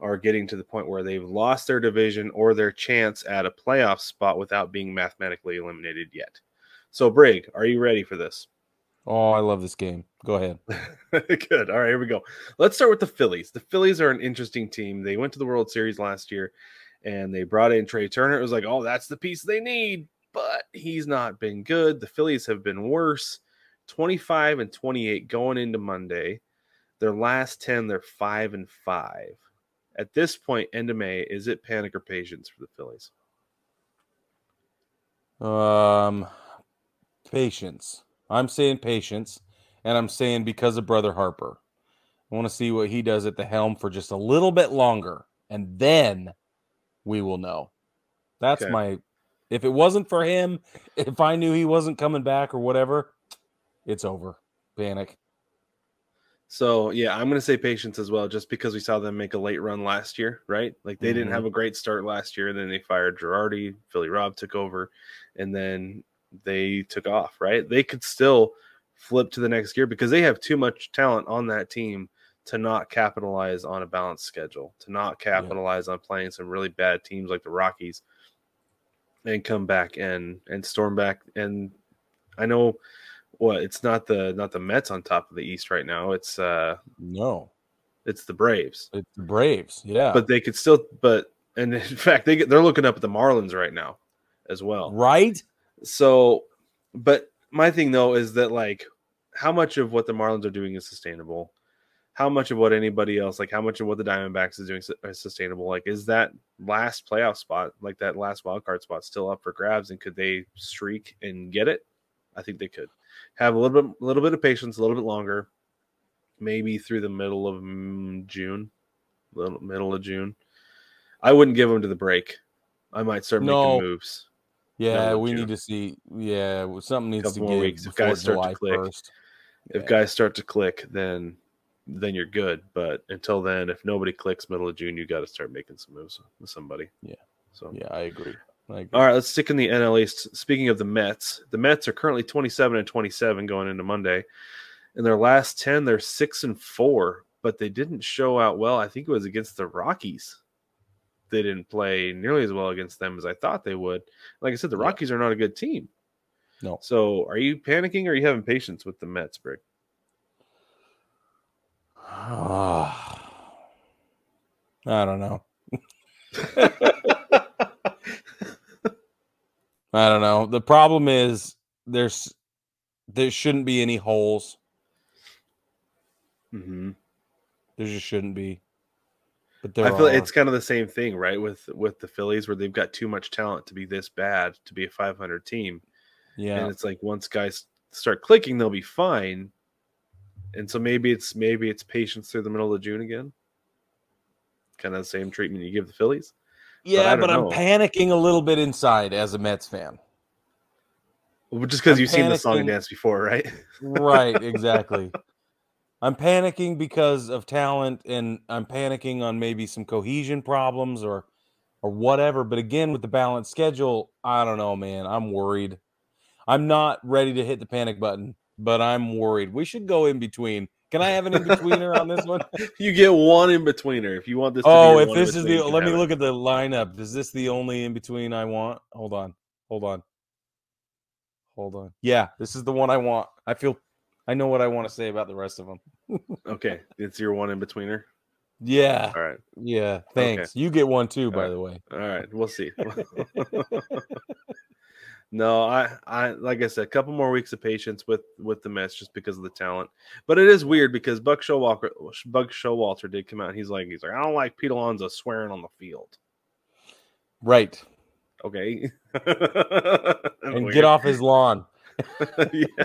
are 0.00 0.16
getting 0.16 0.46
to 0.46 0.56
the 0.56 0.64
point 0.64 0.88
where 0.88 1.02
they've 1.02 1.24
lost 1.24 1.66
their 1.66 1.80
division 1.80 2.30
or 2.34 2.54
their 2.54 2.72
chance 2.72 3.24
at 3.26 3.46
a 3.46 3.50
playoff 3.50 4.00
spot 4.00 4.38
without 4.38 4.72
being 4.72 4.92
mathematically 4.92 5.56
eliminated 5.56 6.08
yet. 6.12 6.40
So, 6.90 7.10
Brig, 7.10 7.48
are 7.54 7.64
you 7.64 7.80
ready 7.80 8.02
for 8.02 8.16
this? 8.16 8.48
Oh, 9.06 9.30
I 9.30 9.38
love 9.38 9.62
this 9.62 9.74
game. 9.74 10.04
Go 10.24 10.34
ahead. 10.34 10.58
Good. 11.48 11.70
All 11.70 11.78
right, 11.78 11.88
here 11.88 11.98
we 11.98 12.06
go. 12.06 12.22
Let's 12.58 12.76
start 12.76 12.90
with 12.90 13.00
the 13.00 13.06
Phillies. 13.06 13.52
The 13.52 13.60
Phillies 13.60 14.00
are 14.00 14.10
an 14.10 14.20
interesting 14.20 14.68
team. 14.68 15.02
They 15.02 15.16
went 15.16 15.32
to 15.34 15.38
the 15.38 15.46
World 15.46 15.70
Series 15.70 15.98
last 15.98 16.32
year 16.32 16.52
and 17.04 17.32
they 17.32 17.44
brought 17.44 17.72
in 17.72 17.86
Trey 17.86 18.08
Turner. 18.08 18.38
It 18.38 18.42
was 18.42 18.52
like, 18.52 18.64
oh, 18.66 18.82
that's 18.82 19.06
the 19.06 19.16
piece 19.16 19.42
they 19.42 19.60
need, 19.60 20.08
but 20.36 20.64
he's 20.74 21.08
not 21.08 21.40
been 21.40 21.64
good. 21.64 22.00
The 22.00 22.06
Phillies 22.06 22.46
have 22.46 22.62
been 22.62 22.90
worse 22.90 23.40
25 23.88 24.60
and 24.60 24.72
28 24.72 25.28
going 25.28 25.58
into 25.58 25.78
Monday. 25.78 26.42
Their 27.00 27.14
last 27.14 27.62
10, 27.62 27.88
they're 27.88 28.02
5 28.02 28.54
and 28.54 28.70
5 28.70 29.36
at 29.98 30.12
this 30.14 30.36
point, 30.36 30.68
end 30.72 30.90
of 30.90 30.96
May, 30.96 31.20
is 31.22 31.48
it 31.48 31.62
panic 31.62 31.94
or 31.94 32.00
patience 32.00 32.48
for 32.50 32.60
the 32.60 32.68
Phillies? 32.76 33.10
Um, 35.40 36.26
patience. 37.30 38.04
I'm 38.30 38.48
saying 38.48 38.78
patience, 38.78 39.40
and 39.84 39.96
I'm 39.96 40.08
saying 40.08 40.44
because 40.44 40.76
of 40.76 40.86
Brother 40.86 41.12
Harper. 41.12 41.58
I 42.30 42.34
want 42.34 42.46
to 42.46 42.54
see 42.54 42.70
what 42.72 42.90
he 42.90 43.02
does 43.02 43.26
at 43.26 43.36
the 43.36 43.44
helm 43.44 43.76
for 43.76 43.90
just 43.90 44.10
a 44.10 44.16
little 44.16 44.52
bit 44.52 44.72
longer, 44.72 45.26
and 45.50 45.78
then 45.78 46.34
we 47.04 47.22
will 47.22 47.38
know. 47.38 47.72
That's 48.40 48.68
Okay. 48.68 48.70
my. 48.70 48.98
If 49.50 49.64
it 49.64 49.72
wasn't 49.72 50.08
for 50.08 50.24
him, 50.24 50.60
if 50.96 51.20
I 51.20 51.36
knew 51.36 51.52
he 51.52 51.64
wasn't 51.64 51.98
coming 51.98 52.22
back 52.22 52.52
or 52.54 52.58
whatever, 52.58 53.12
it's 53.84 54.04
over. 54.04 54.38
Panic. 54.76 55.16
So 56.48 56.90
yeah, 56.90 57.16
I'm 57.16 57.28
gonna 57.28 57.40
say 57.40 57.56
patience 57.56 57.98
as 57.98 58.10
well, 58.10 58.28
just 58.28 58.48
because 58.48 58.74
we 58.74 58.80
saw 58.80 58.98
them 58.98 59.16
make 59.16 59.34
a 59.34 59.38
late 59.38 59.60
run 59.60 59.82
last 59.84 60.18
year, 60.18 60.42
right? 60.46 60.74
Like 60.84 61.00
they 61.00 61.12
didn't 61.12 61.28
Mhm. 61.28 61.32
have 61.32 61.44
a 61.44 61.50
great 61.50 61.76
start 61.76 62.04
last 62.04 62.36
year, 62.36 62.48
and 62.48 62.58
then 62.58 62.68
they 62.68 62.78
fired 62.78 63.18
Girardi, 63.18 63.74
Philly 63.88 64.08
Rob 64.08 64.36
took 64.36 64.54
over, 64.54 64.90
and 65.36 65.54
then 65.54 66.04
they 66.44 66.82
took 66.82 67.06
off, 67.08 67.40
right? 67.40 67.68
They 67.68 67.82
could 67.82 68.04
still 68.04 68.54
flip 68.94 69.30
to 69.32 69.40
the 69.40 69.48
next 69.48 69.76
year 69.76 69.86
because 69.86 70.10
they 70.10 70.22
have 70.22 70.40
too 70.40 70.56
much 70.56 70.92
talent 70.92 71.26
on 71.28 71.46
that 71.48 71.68
team 71.68 72.08
to 72.46 72.58
not 72.58 72.90
capitalize 72.90 73.64
on 73.64 73.82
a 73.82 73.86
balanced 73.86 74.24
schedule, 74.24 74.72
to 74.78 74.92
not 74.92 75.18
capitalize 75.18 75.88
on 75.88 75.98
playing 75.98 76.30
some 76.30 76.48
really 76.48 76.68
bad 76.68 77.02
teams 77.02 77.28
like 77.28 77.42
the 77.42 77.50
Rockies 77.50 78.02
and 79.26 79.44
come 79.44 79.66
back 79.66 79.96
and 79.98 80.40
and 80.48 80.64
storm 80.64 80.94
back 80.96 81.20
and 81.34 81.70
I 82.38 82.46
know 82.46 82.76
what 83.38 83.62
it's 83.62 83.82
not 83.82 84.06
the 84.06 84.32
not 84.32 84.52
the 84.52 84.58
Mets 84.60 84.90
on 84.90 85.02
top 85.02 85.28
of 85.30 85.36
the 85.36 85.42
East 85.42 85.70
right 85.70 85.84
now. 85.84 86.12
It's 86.12 86.38
uh 86.38 86.76
No, 86.98 87.50
it's 88.06 88.24
the 88.24 88.32
Braves. 88.32 88.88
it's 88.94 89.14
the 89.16 89.24
Braves. 89.24 89.82
Yeah, 89.84 90.12
But 90.12 90.26
they 90.26 90.40
could 90.40 90.56
still 90.56 90.84
but 91.02 91.26
and 91.56 91.74
in 91.74 91.80
fact 91.80 92.24
they 92.24 92.36
get, 92.36 92.48
they're 92.48 92.62
looking 92.62 92.84
up 92.86 92.96
at 92.96 93.02
the 93.02 93.08
Marlins 93.08 93.52
right 93.54 93.72
now 93.74 93.98
as 94.48 94.62
well. 94.62 94.92
right. 94.92 95.42
So 95.82 96.44
but 96.94 97.30
my 97.50 97.70
thing 97.70 97.90
though 97.90 98.14
is 98.14 98.32
that 98.34 98.52
like 98.52 98.86
how 99.34 99.52
much 99.52 99.76
of 99.76 99.92
what 99.92 100.06
the 100.06 100.14
Marlins 100.14 100.46
are 100.46 100.50
doing 100.50 100.76
is 100.76 100.88
sustainable? 100.88 101.52
How 102.16 102.30
much 102.30 102.50
of 102.50 102.56
what 102.56 102.72
anybody 102.72 103.18
else 103.18 103.38
like 103.38 103.50
how 103.50 103.60
much 103.60 103.80
of 103.80 103.86
what 103.86 103.98
the 103.98 104.04
Diamondbacks 104.04 104.58
is 104.58 104.68
doing 104.68 104.80
is 105.04 105.20
sustainable? 105.20 105.68
Like 105.68 105.82
is 105.84 106.06
that 106.06 106.32
last 106.58 107.06
playoff 107.06 107.36
spot, 107.36 107.72
like 107.82 107.98
that 107.98 108.16
last 108.16 108.46
wild 108.46 108.64
card 108.64 108.82
spot 108.82 109.04
still 109.04 109.30
up 109.30 109.42
for 109.42 109.52
grabs 109.52 109.90
and 109.90 110.00
could 110.00 110.16
they 110.16 110.46
streak 110.54 111.14
and 111.20 111.52
get 111.52 111.68
it? 111.68 111.84
I 112.34 112.40
think 112.40 112.58
they 112.58 112.68
could. 112.68 112.88
Have 113.34 113.54
a 113.54 113.58
little 113.58 113.82
bit 113.82 113.96
a 114.00 114.04
little 114.04 114.22
bit 114.22 114.32
of 114.32 114.40
patience, 114.40 114.78
a 114.78 114.80
little 114.80 114.96
bit 114.96 115.04
longer. 115.04 115.48
Maybe 116.40 116.78
through 116.78 117.02
the 117.02 117.08
middle 117.10 117.46
of 117.46 117.62
mm, 117.62 118.26
June, 118.26 118.70
little 119.34 119.60
middle 119.60 119.94
of 119.94 120.00
June. 120.00 120.34
I 121.22 121.34
wouldn't 121.34 121.54
give 121.56 121.68
them 121.68 121.82
to 121.82 121.88
the 121.88 121.94
break. 121.94 122.36
I 122.94 123.02
might 123.02 123.26
start 123.26 123.42
No. 123.42 123.74
making 123.74 123.88
moves. 123.90 124.28
Yeah, 124.78 125.14
we 125.16 125.30
June. 125.30 125.40
need 125.40 125.48
to 125.48 125.56
see. 125.58 125.96
Yeah, 126.14 126.80
something 126.80 127.10
needs 127.10 127.32
to 127.34 127.40
give 127.40 127.58
weeks. 127.60 127.86
If 127.86 127.94
guys 127.94 128.22
start 128.22 128.42
to 128.42 128.54
click. 128.54 128.80
1st. 128.80 129.10
If 129.70 129.82
Yeah. 129.82 129.88
guys 129.88 130.12
start 130.12 130.34
to 130.36 130.42
click, 130.42 130.86
then 130.90 131.36
then 131.86 132.14
you're 132.14 132.26
good. 132.26 132.62
But 132.74 133.04
until 133.08 133.42
then, 133.42 133.70
if 133.70 133.84
nobody 133.84 134.12
clicks 134.12 134.50
middle 134.50 134.68
of 134.68 134.76
June, 134.76 134.96
you 134.96 135.06
got 135.06 135.20
to 135.20 135.26
start 135.26 135.52
making 135.52 135.78
some 135.78 135.94
moves 135.94 136.20
with 136.40 136.50
somebody. 136.50 136.88
Yeah. 137.02 137.14
So 137.52 137.72
Yeah, 137.74 137.88
I 137.90 138.00
agree. 138.00 138.34
I 138.68 138.80
agree. 138.80 138.98
all 138.98 139.06
right, 139.06 139.12
let's 139.12 139.28
stick 139.28 139.50
in 139.50 139.56
the 139.56 139.68
NL 139.68 140.00
East. 140.00 140.36
Speaking 140.36 140.68
of 140.68 140.78
the 140.78 140.84
Mets, 140.84 141.42
the 141.50 141.58
Mets 141.58 141.86
are 141.86 141.92
currently 141.92 142.24
27 142.24 142.78
and 142.78 142.86
27 142.86 143.46
going 143.46 143.68
into 143.68 143.84
Monday. 143.84 144.24
In 144.96 145.04
their 145.04 145.16
last 145.16 145.60
10, 145.60 145.84
they're 145.84 146.00
six 146.00 146.42
and 146.42 146.60
four, 146.60 147.24
but 147.42 147.58
they 147.58 147.68
didn't 147.68 148.02
show 148.02 148.40
out 148.40 148.58
well. 148.58 148.78
I 148.78 148.88
think 148.88 149.06
it 149.08 149.12
was 149.12 149.24
against 149.24 149.56
the 149.56 149.68
Rockies. 149.68 150.42
They 151.30 151.42
didn't 151.42 151.68
play 151.68 152.12
nearly 152.12 152.42
as 152.44 152.52
well 152.52 152.70
against 152.70 152.98
them 152.98 153.18
as 153.18 153.26
I 153.26 153.34
thought 153.34 153.62
they 153.62 153.74
would. 153.74 154.02
Like 154.40 154.52
I 154.52 154.56
said, 154.56 154.70
the 154.70 154.76
Rockies 154.76 155.10
are 155.10 155.18
not 155.18 155.32
a 155.32 155.36
good 155.36 155.54
team. 155.54 155.88
No. 156.62 156.78
So 156.82 157.26
are 157.28 157.36
you 157.36 157.56
panicking 157.56 158.06
or 158.06 158.10
are 158.10 158.14
you 158.14 158.26
having 158.26 158.42
patience 158.42 158.84
with 158.84 158.98
the 158.98 159.06
Mets, 159.06 159.38
Brig? 159.38 159.60
I 162.08 163.04
don't 164.86 165.20
know. 165.20 165.42
I 169.92 170.08
don't 170.08 170.20
know. 170.20 170.46
The 170.46 170.60
problem 170.60 171.08
is 171.08 171.56
there's 171.86 172.32
there 173.08 173.30
shouldn't 173.30 173.64
be 173.66 173.82
any 173.82 173.96
holes. 173.96 174.58
mm-hmm. 176.52 176.90
There 177.76 177.86
just 177.86 178.04
shouldn't 178.06 178.34
be. 178.34 178.60
But 179.62 179.74
there 179.74 179.86
I 179.86 179.90
feel 179.96 180.06
are. 180.06 180.12
it's 180.14 180.30
kind 180.30 180.48
of 180.48 180.54
the 180.54 180.60
same 180.60 180.86
thing, 180.86 181.16
right? 181.16 181.40
With 181.40 181.68
with 181.74 181.98
the 181.98 182.08
Phillies, 182.08 182.46
where 182.48 182.56
they've 182.56 182.72
got 182.72 182.92
too 182.92 183.08
much 183.08 183.30
talent 183.30 183.66
to 183.66 183.74
be 183.74 183.84
this 183.84 184.08
bad 184.08 184.54
to 184.64 184.74
be 184.74 184.84
a 184.84 184.90
500 184.90 185.44
team. 185.46 185.80
yeah. 186.36 186.58
and 186.58 186.70
it's 186.70 186.84
like 186.84 186.98
once 187.02 187.26
guys 187.28 187.64
start 187.92 188.20
clicking 188.20 188.58
they'll 188.58 188.68
be 188.68 188.82
fine 188.82 189.50
and 190.56 190.70
so 190.70 190.78
maybe 190.78 191.12
it's 191.12 191.34
maybe 191.34 191.68
it's 191.70 191.82
patience 191.82 192.30
through 192.30 192.42
the 192.42 192.50
middle 192.50 192.72
of 192.74 192.80
june 192.80 193.00
again 193.00 193.32
kind 194.78 194.94
of 194.94 195.00
the 195.00 195.04
same 195.04 195.30
treatment 195.30 195.64
you 195.64 195.70
give 195.70 195.86
the 195.86 195.92
phillies 195.92 196.34
Yeah, 196.84 197.16
don't 197.16 197.20
but, 197.20 197.30
I'm 197.30 197.44
panicking 197.46 198.10
a 198.10 198.14
little 198.14 198.42
bit 198.42 198.58
inside 198.58 199.12
as 199.12 199.34
a 199.34 199.38
Mets 199.38 199.66
fan. 199.66 199.98
well, 201.50 201.64
just 201.66 201.82
because 201.82 201.98
you've 201.98 202.10
seen 202.10 202.28
the 202.28 202.38
song 202.38 202.58
and 202.58 202.68
dance 202.68 202.88
before 202.88 203.22
right 203.22 203.46
right, 203.80 204.40
exactly. 204.42 205.12
I'm 206.02 206.14
panicking 206.14 206.76
because 206.76 207.30
of 207.30 207.46
talent 207.46 208.02
and 208.04 208.40
I'm 208.48 208.66
panicking 208.66 209.22
on 209.22 209.38
maybe 209.38 209.66
some 209.66 209.84
cohesion 209.84 210.42
problems 210.42 211.02
or 211.02 211.24
or 211.82 211.90
whatever, 211.90 212.44
but 212.44 212.58
again 212.58 212.92
with 212.92 213.02
the 213.02 213.08
balanced 213.08 213.50
schedule, 213.50 214.10
I 214.22 214.44
don't 214.44 214.58
know, 214.58 214.76
man. 214.76 215.06
I'm 215.06 215.32
worried. 215.32 215.78
I'm 216.46 216.66
not 216.66 217.00
ready 217.02 217.32
to 217.34 217.44
hit 217.44 217.60
the 217.60 217.66
panic 217.66 217.98
button, 217.98 218.34
but 218.58 218.80
I'm 218.80 219.16
worried. 219.18 219.52
We 219.52 219.64
should 219.64 219.86
go 219.86 220.06
in 220.06 220.18
between. 220.18 220.68
Can 220.90 221.02
I 221.02 221.10
have 221.10 221.26
an 221.26 221.34
in 221.34 221.42
betweener 221.44 221.98
on 221.98 222.06
this 222.08 222.24
one? 222.24 222.40
you 222.78 222.92
get 222.92 223.12
one 223.12 223.50
in 223.50 223.64
betweener 223.64 224.16
if 224.16 224.28
you 224.28 224.38
want 224.38 224.54
this 224.54 224.64
to 224.64 224.70
Oh, 224.70 224.98
if 225.00 225.12
this 225.14 225.34
is 225.34 225.44
the 225.44 225.62
let 225.62 225.82
me 225.84 225.90
look 225.90 226.10
at 226.10 226.18
the 226.18 226.32
lineup. 226.32 226.98
Is 227.00 227.12
this 227.12 227.32
the 227.32 227.48
only 227.48 227.84
in 227.84 227.92
between 227.92 228.32
I 228.32 228.44
want? 228.44 228.80
Hold 228.92 229.12
on. 229.12 229.34
Hold 229.68 229.84
on. 229.84 230.02
Hold 231.56 231.74
on. 231.74 231.92
Yeah, 232.02 232.28
this 232.38 232.54
is 232.54 232.62
the 232.64 232.72
one 232.72 232.90
I 232.90 232.98
want. 232.98 233.28
I 233.46 233.54
feel 233.54 233.76
I 234.28 234.34
know 234.34 234.46
what 234.48 234.60
I 234.60 234.66
want 234.68 234.86
to 234.88 234.94
say 234.94 235.08
about 235.08 235.26
the 235.28 235.34
rest 235.34 235.58
of 235.58 235.66
them. 235.66 235.80
okay 236.46 236.80
it's 236.98 237.18
your 237.18 237.34
one 237.34 237.50
in 237.50 237.58
betweener 237.58 238.02
Yeah. 238.60 239.12
all 239.16 239.22
right 239.22 239.38
Yeah. 239.56 240.02
Thanks. 240.14 240.54
You 240.54 240.70
get 240.70 240.86
one 240.86 241.08
too, 241.08 241.32
by 241.32 241.46
Alright. 241.48 241.50
the 241.50 241.60
way. 241.60 241.82
all 241.92 241.98
right 241.98 242.32
we'll 242.32 242.46
see 242.46 242.70
no 245.32 245.64
i 245.64 245.90
i 246.06 246.30
like 246.30 246.62
i 246.62 246.66
said 246.66 246.84
a 246.84 246.86
couple 246.86 247.12
more 247.12 247.30
weeks 247.30 247.52
of 247.52 247.60
patience 247.60 248.06
with 248.06 248.20
with 248.38 248.62
the 248.62 248.68
mets 248.68 248.94
just 248.94 249.12
because 249.12 249.36
of 249.36 249.42
the 249.42 249.50
talent. 249.50 249.90
But 250.26 250.38
it 250.38 250.46
is 250.46 250.64
weird 250.64 250.92
because 250.92 251.20
buck 251.20 251.42
showalter 251.42 251.90
buck 252.26 252.50
showalter 252.50 253.10
did 253.10 253.26
come 253.28 253.40
out 253.40 253.48
and 253.50 253.58
he's 253.58 253.68
like 253.70 253.86
he's 253.88 254.02
like 254.02 254.12
i 254.12 254.22
don't 254.22 254.34
like 254.34 254.56
pete 254.56 254.70
alonso 254.70 255.08
swearing 255.08 255.50
on 255.50 255.62
the 255.62 255.68
field. 255.78 256.18
Right. 257.42 257.82
okay. 258.44 258.90
And 260.42 260.70
get 260.72 260.84
off 260.84 261.02
his 261.02 261.20
lawn. 261.20 261.64
yeah. 262.52 262.84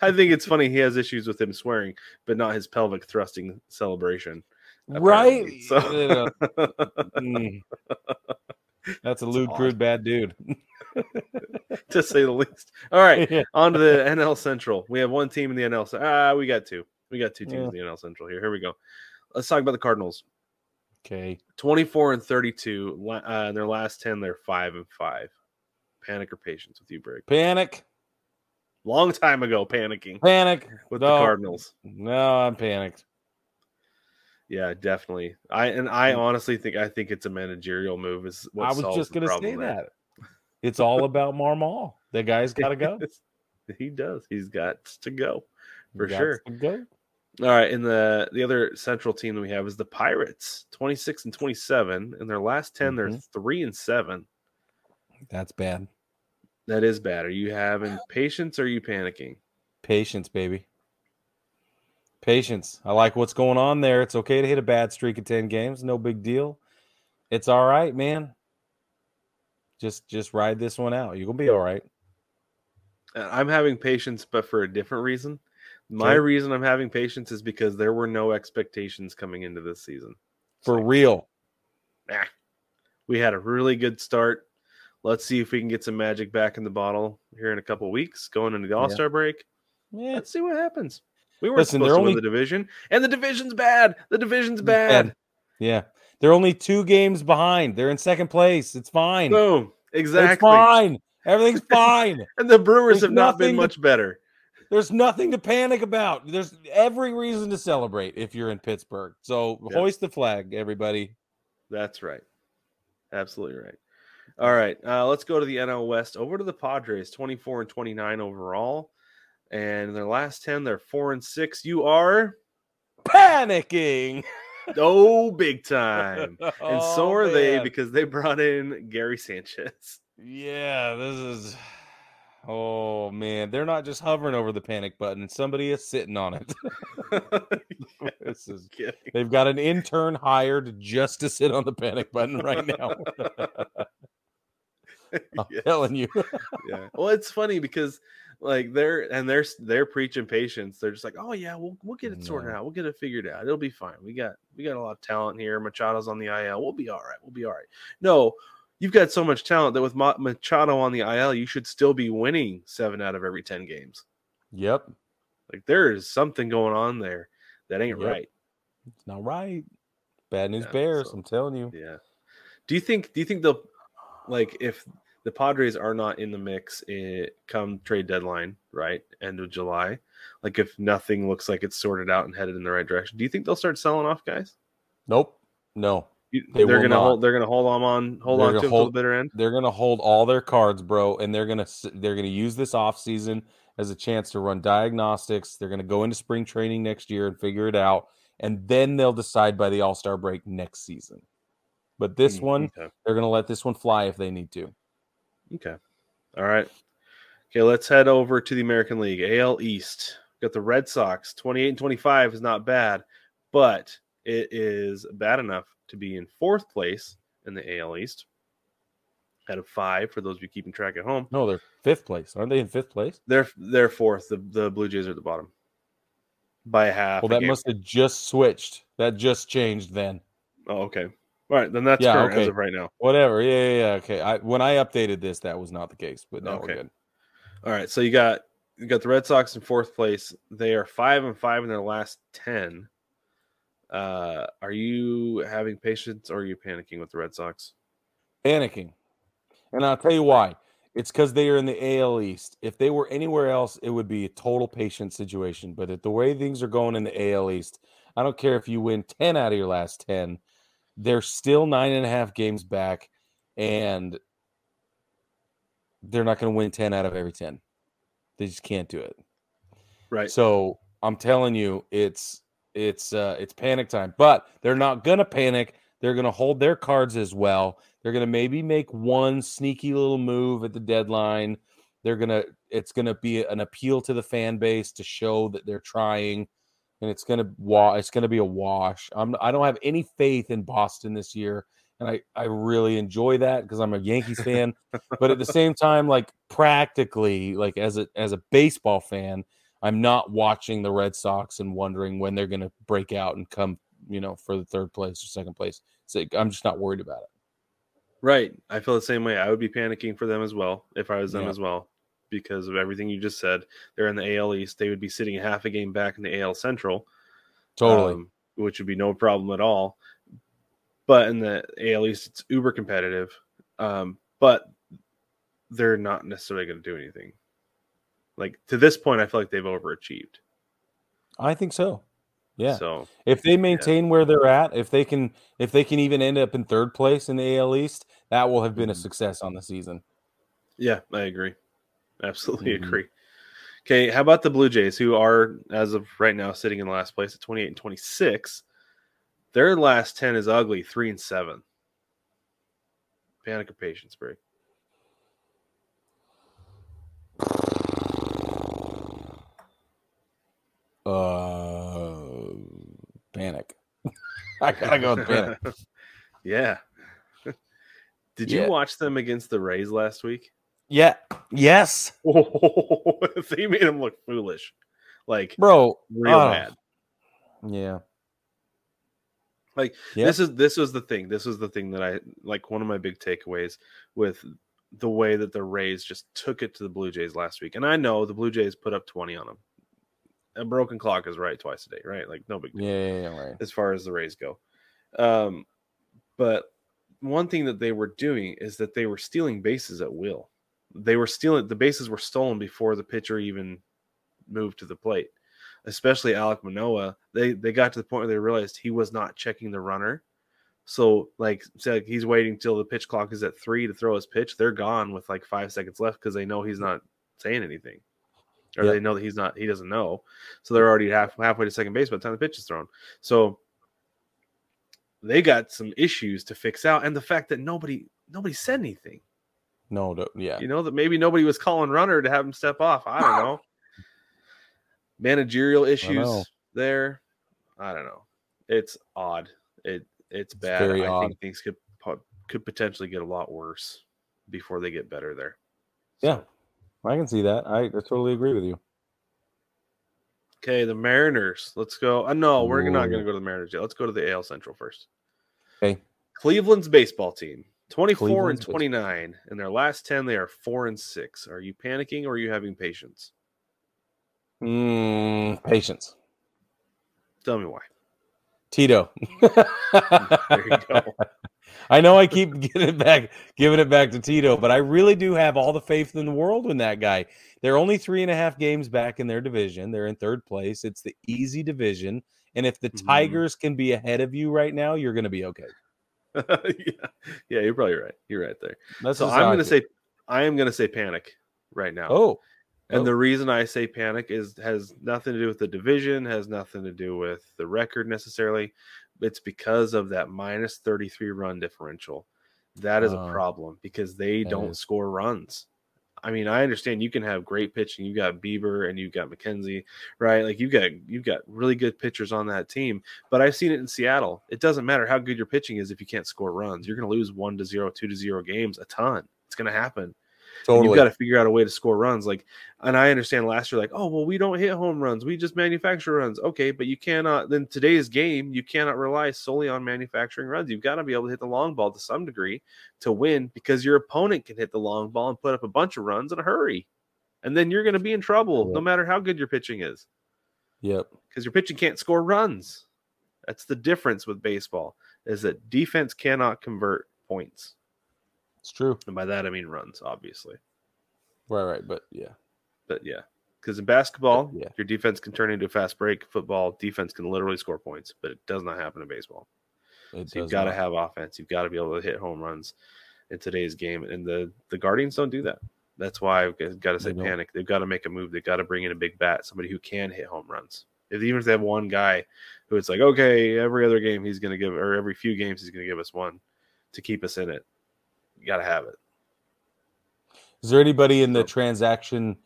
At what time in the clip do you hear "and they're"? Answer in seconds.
149.12-149.44, 191.16-191.46, 263.56-266.24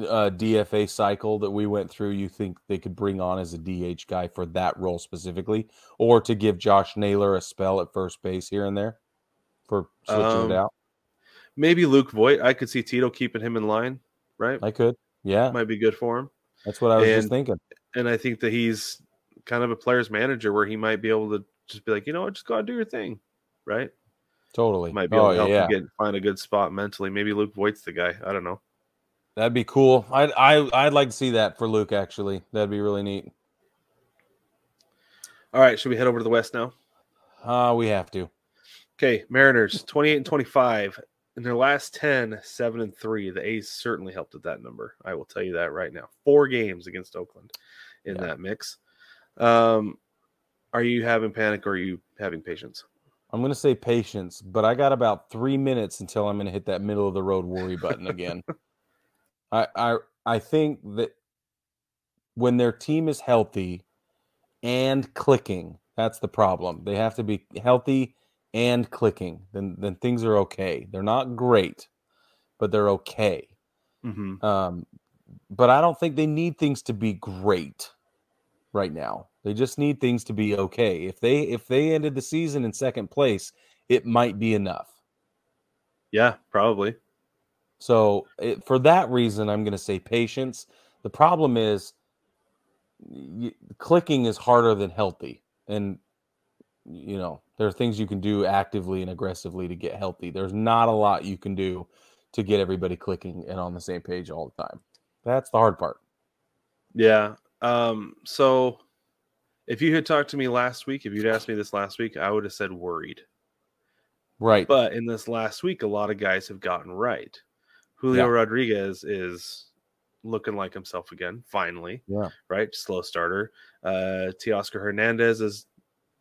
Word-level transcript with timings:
uh, 0.00 0.30
DFA 0.32 0.88
cycle 0.88 1.38
that 1.40 1.50
we 1.50 1.66
went 1.66 1.90
through 1.90 2.10
you 2.10 2.28
think 2.28 2.58
they 2.68 2.78
could 2.78 2.94
bring 2.94 3.20
on 3.20 3.38
as 3.38 3.54
a 3.54 3.58
DH 3.58 4.06
guy 4.06 4.28
for 4.28 4.46
that 4.46 4.78
role 4.78 4.98
specifically, 4.98 5.68
or 5.98 6.20
to 6.20 6.34
give 6.34 6.58
Josh 6.58 6.96
Naylor 6.96 7.36
a 7.36 7.40
spell 7.40 7.80
at 7.80 7.92
first 7.92 8.22
base 8.22 8.48
here 8.48 8.64
and 8.66 8.76
there 8.76 8.98
for 9.68 9.88
switching 10.06 10.24
Um, 10.24 10.50
it 10.52 10.54
out? 10.54 10.72
Maybe 11.56 11.84
Luke 11.86 12.10
Voit. 12.12 12.40
I 12.40 12.52
could 12.54 12.70
see 12.70 12.82
Tito 12.82 13.10
keeping 13.10 13.42
him 13.42 13.56
in 13.56 13.66
line. 13.66 14.00
Right, 14.38 14.58
I 14.62 14.70
could. 14.70 14.96
Yeah, 15.24 15.50
might 15.50 15.68
be 15.68 15.78
good 15.78 15.94
for 15.96 16.18
him. 16.18 16.30
that's 16.64 16.80
what 16.80 16.90
I 16.90 16.96
was 16.96 17.06
just 17.06 17.28
thinking. 17.28 17.58
and 17.94 18.08
I 18.08 18.16
think 18.16 18.40
that 18.40 18.52
he's 18.52 19.00
kind 19.44 19.62
of 19.64 19.70
a 19.70 19.76
player's 19.76 20.10
manager 20.10 20.52
where 20.52 20.66
he 20.66 20.76
might 20.76 21.02
be 21.02 21.10
able 21.10 21.30
to 21.30 21.44
just 21.68 21.84
be 21.84 21.92
like, 21.92 22.06
you 22.06 22.12
know 22.12 22.22
what, 22.22 22.34
just 22.34 22.46
go 22.46 22.54
out 22.54 22.58
and 22.60 22.66
do 22.66 22.74
your 22.74 22.84
thing, 22.84 23.20
right? 23.66 23.90
Totally. 24.52 24.92
Might 24.92 25.10
be 25.10 25.16
able 25.16 25.26
oh 25.26 25.30
to 25.32 25.36
help 25.36 25.48
yeah, 25.48 25.66
you 25.70 25.80
get 25.80 25.88
find 25.96 26.14
a 26.16 26.20
good 26.20 26.38
spot 26.38 26.72
mentally. 26.72 27.08
Maybe 27.10 27.32
Luke 27.32 27.54
Voit's 27.54 27.82
the 27.82 27.92
guy. 27.92 28.14
I 28.24 28.32
don't 28.32 28.44
know. 28.44 28.60
that'd 29.34 29.54
be 29.54 29.64
cool. 29.64 30.04
I'd 30.12 30.30
I, 30.36 30.68
I'd 30.74 30.92
like 30.92 31.08
to 31.08 31.16
see 31.16 31.30
that 31.30 31.56
for 31.56 31.66
Luke. 31.68 31.92
Actually, 31.92 32.42
that'd 32.52 32.70
be 32.70 32.80
really 32.80 33.02
neat. 33.02 33.30
All 35.54 35.60
right, 35.60 35.78
should 35.78 35.90
we 35.90 35.96
head 35.96 36.06
over 36.06 36.18
to 36.18 36.24
the 36.24 36.30
West 36.30 36.54
now? 36.54 36.72
Uh, 37.44 37.74
we 37.76 37.88
have 37.88 38.10
to. 38.12 38.28
Okay, 38.98 39.24
Mariners 39.28 39.82
28 39.84 40.16
and 40.18 40.26
25. 40.26 41.00
In 41.38 41.42
their 41.42 41.54
last 41.56 41.94
10, 41.94 42.38
7 42.42 42.80
and 42.82 42.94
3. 42.94 43.30
The 43.30 43.46
A's 43.46 43.70
certainly 43.70 44.12
helped 44.12 44.34
with 44.34 44.42
that 44.42 44.62
number. 44.62 44.96
I 45.04 45.14
will 45.14 45.24
tell 45.24 45.42
you 45.42 45.54
that 45.54 45.72
right 45.72 45.92
now. 45.92 46.08
Four 46.24 46.46
games 46.46 46.86
against 46.86 47.16
Oakland 47.16 47.50
in 48.04 48.16
Yeah. 48.16 48.20
that 48.22 48.40
mix. 48.40 48.76
Um, 49.38 49.96
are 50.74 50.82
you 50.82 51.04
having 51.04 51.32
panic 51.32 51.66
or 51.66 51.70
are 51.70 51.76
you 51.78 52.00
having 52.18 52.42
patience? 52.42 52.84
I'm 53.32 53.40
going 53.40 53.52
to 53.52 53.58
say 53.58 53.74
patience, 53.74 54.42
but 54.42 54.64
I 54.64 54.74
got 54.74 54.92
about 54.92 55.30
three 55.30 55.56
minutes 55.56 56.00
until 56.00 56.28
I'm 56.28 56.36
going 56.36 56.46
to 56.46 56.52
hit 56.52 56.66
that 56.66 56.82
middle 56.82 57.08
of 57.08 57.14
the 57.14 57.22
road 57.22 57.46
worry 57.46 57.76
button 57.76 58.06
again. 58.06 58.42
I, 59.52 59.66
I 59.74 59.96
I 60.24 60.38
think 60.38 60.80
that 60.96 61.14
when 62.34 62.56
their 62.56 62.72
team 62.72 63.08
is 63.08 63.20
healthy 63.20 63.84
and 64.62 65.12
clicking, 65.14 65.78
that's 65.96 66.18
the 66.18 66.28
problem. 66.28 66.82
They 66.84 66.96
have 66.96 67.14
to 67.16 67.22
be 67.22 67.46
healthy 67.62 68.14
and 68.54 68.90
clicking. 68.90 69.42
Then 69.52 69.76
then 69.78 69.96
things 69.96 70.24
are 70.24 70.36
okay. 70.38 70.86
They're 70.90 71.02
not 71.02 71.36
great, 71.36 71.88
but 72.58 72.70
they're 72.70 72.90
okay. 72.90 73.48
Mm-hmm. 74.04 74.44
Um, 74.44 74.86
but 75.50 75.70
I 75.70 75.80
don't 75.80 75.98
think 75.98 76.16
they 76.16 76.26
need 76.26 76.58
things 76.58 76.82
to 76.82 76.92
be 76.92 77.14
great. 77.14 77.90
Right 78.72 78.92
now. 78.92 79.28
They 79.44 79.54
just 79.54 79.78
need 79.78 80.00
things 80.00 80.24
to 80.24 80.32
be 80.32 80.56
okay. 80.56 81.04
If 81.06 81.20
they 81.20 81.42
if 81.42 81.66
they 81.66 81.92
ended 81.92 82.14
the 82.14 82.22
season 82.22 82.64
in 82.64 82.72
second 82.72 83.10
place, 83.10 83.52
it 83.88 84.06
might 84.06 84.38
be 84.38 84.54
enough. 84.54 84.88
Yeah, 86.12 86.34
probably. 86.50 86.94
So 87.78 88.28
it, 88.38 88.64
for 88.64 88.78
that 88.80 89.10
reason, 89.10 89.48
I'm 89.48 89.64
going 89.64 89.72
to 89.72 89.78
say 89.78 89.98
patience. 89.98 90.66
The 91.02 91.10
problem 91.10 91.56
is 91.56 91.94
y- 93.00 93.52
clicking 93.78 94.26
is 94.26 94.36
harder 94.36 94.74
than 94.74 94.90
healthy, 94.90 95.42
and 95.66 95.98
you 96.84 97.18
know 97.18 97.42
there 97.58 97.66
are 97.66 97.72
things 97.72 97.98
you 97.98 98.06
can 98.06 98.20
do 98.20 98.44
actively 98.44 99.02
and 99.02 99.10
aggressively 99.10 99.66
to 99.68 99.74
get 99.74 99.96
healthy. 99.96 100.30
There's 100.30 100.52
not 100.52 100.88
a 100.88 100.92
lot 100.92 101.24
you 101.24 101.36
can 101.36 101.54
do 101.54 101.88
to 102.32 102.42
get 102.42 102.60
everybody 102.60 102.96
clicking 102.96 103.44
and 103.48 103.58
on 103.60 103.74
the 103.74 103.80
same 103.80 104.00
page 104.00 104.30
all 104.30 104.52
the 104.56 104.62
time. 104.62 104.80
That's 105.24 105.50
the 105.50 105.58
hard 105.58 105.78
part. 105.78 105.98
Yeah. 106.94 107.34
Um, 107.62 108.14
so 108.24 108.78
if 109.66 109.80
you 109.80 109.94
had 109.94 110.04
talked 110.04 110.30
to 110.30 110.36
me 110.36 110.48
last 110.48 110.86
week, 110.86 111.06
if 111.06 111.14
you'd 111.14 111.26
asked 111.26 111.48
me 111.48 111.54
this 111.54 111.72
last 111.72 111.98
week, 111.98 112.16
I 112.16 112.30
would 112.30 112.44
have 112.44 112.52
said 112.52 112.72
worried. 112.72 113.20
Right. 114.40 114.66
But 114.66 114.92
in 114.92 115.06
this 115.06 115.28
last 115.28 115.62
week, 115.62 115.82
a 115.82 115.86
lot 115.86 116.10
of 116.10 116.18
guys 116.18 116.48
have 116.48 116.60
gotten 116.60 116.90
right. 116.90 117.40
Julio 117.94 118.24
Yeah. 118.24 118.30
Rodriguez 118.30 119.04
is 119.04 119.66
looking 120.24 120.56
like 120.56 120.74
himself 120.74 121.12
again, 121.12 121.42
finally. 121.46 122.02
Yeah. 122.08 122.28
Right. 122.48 122.74
Slow 122.74 123.02
starter. 123.02 123.52
Uh 123.84 124.32
Teoscar 124.44 124.80
Hernandez 124.80 125.40
is 125.40 125.66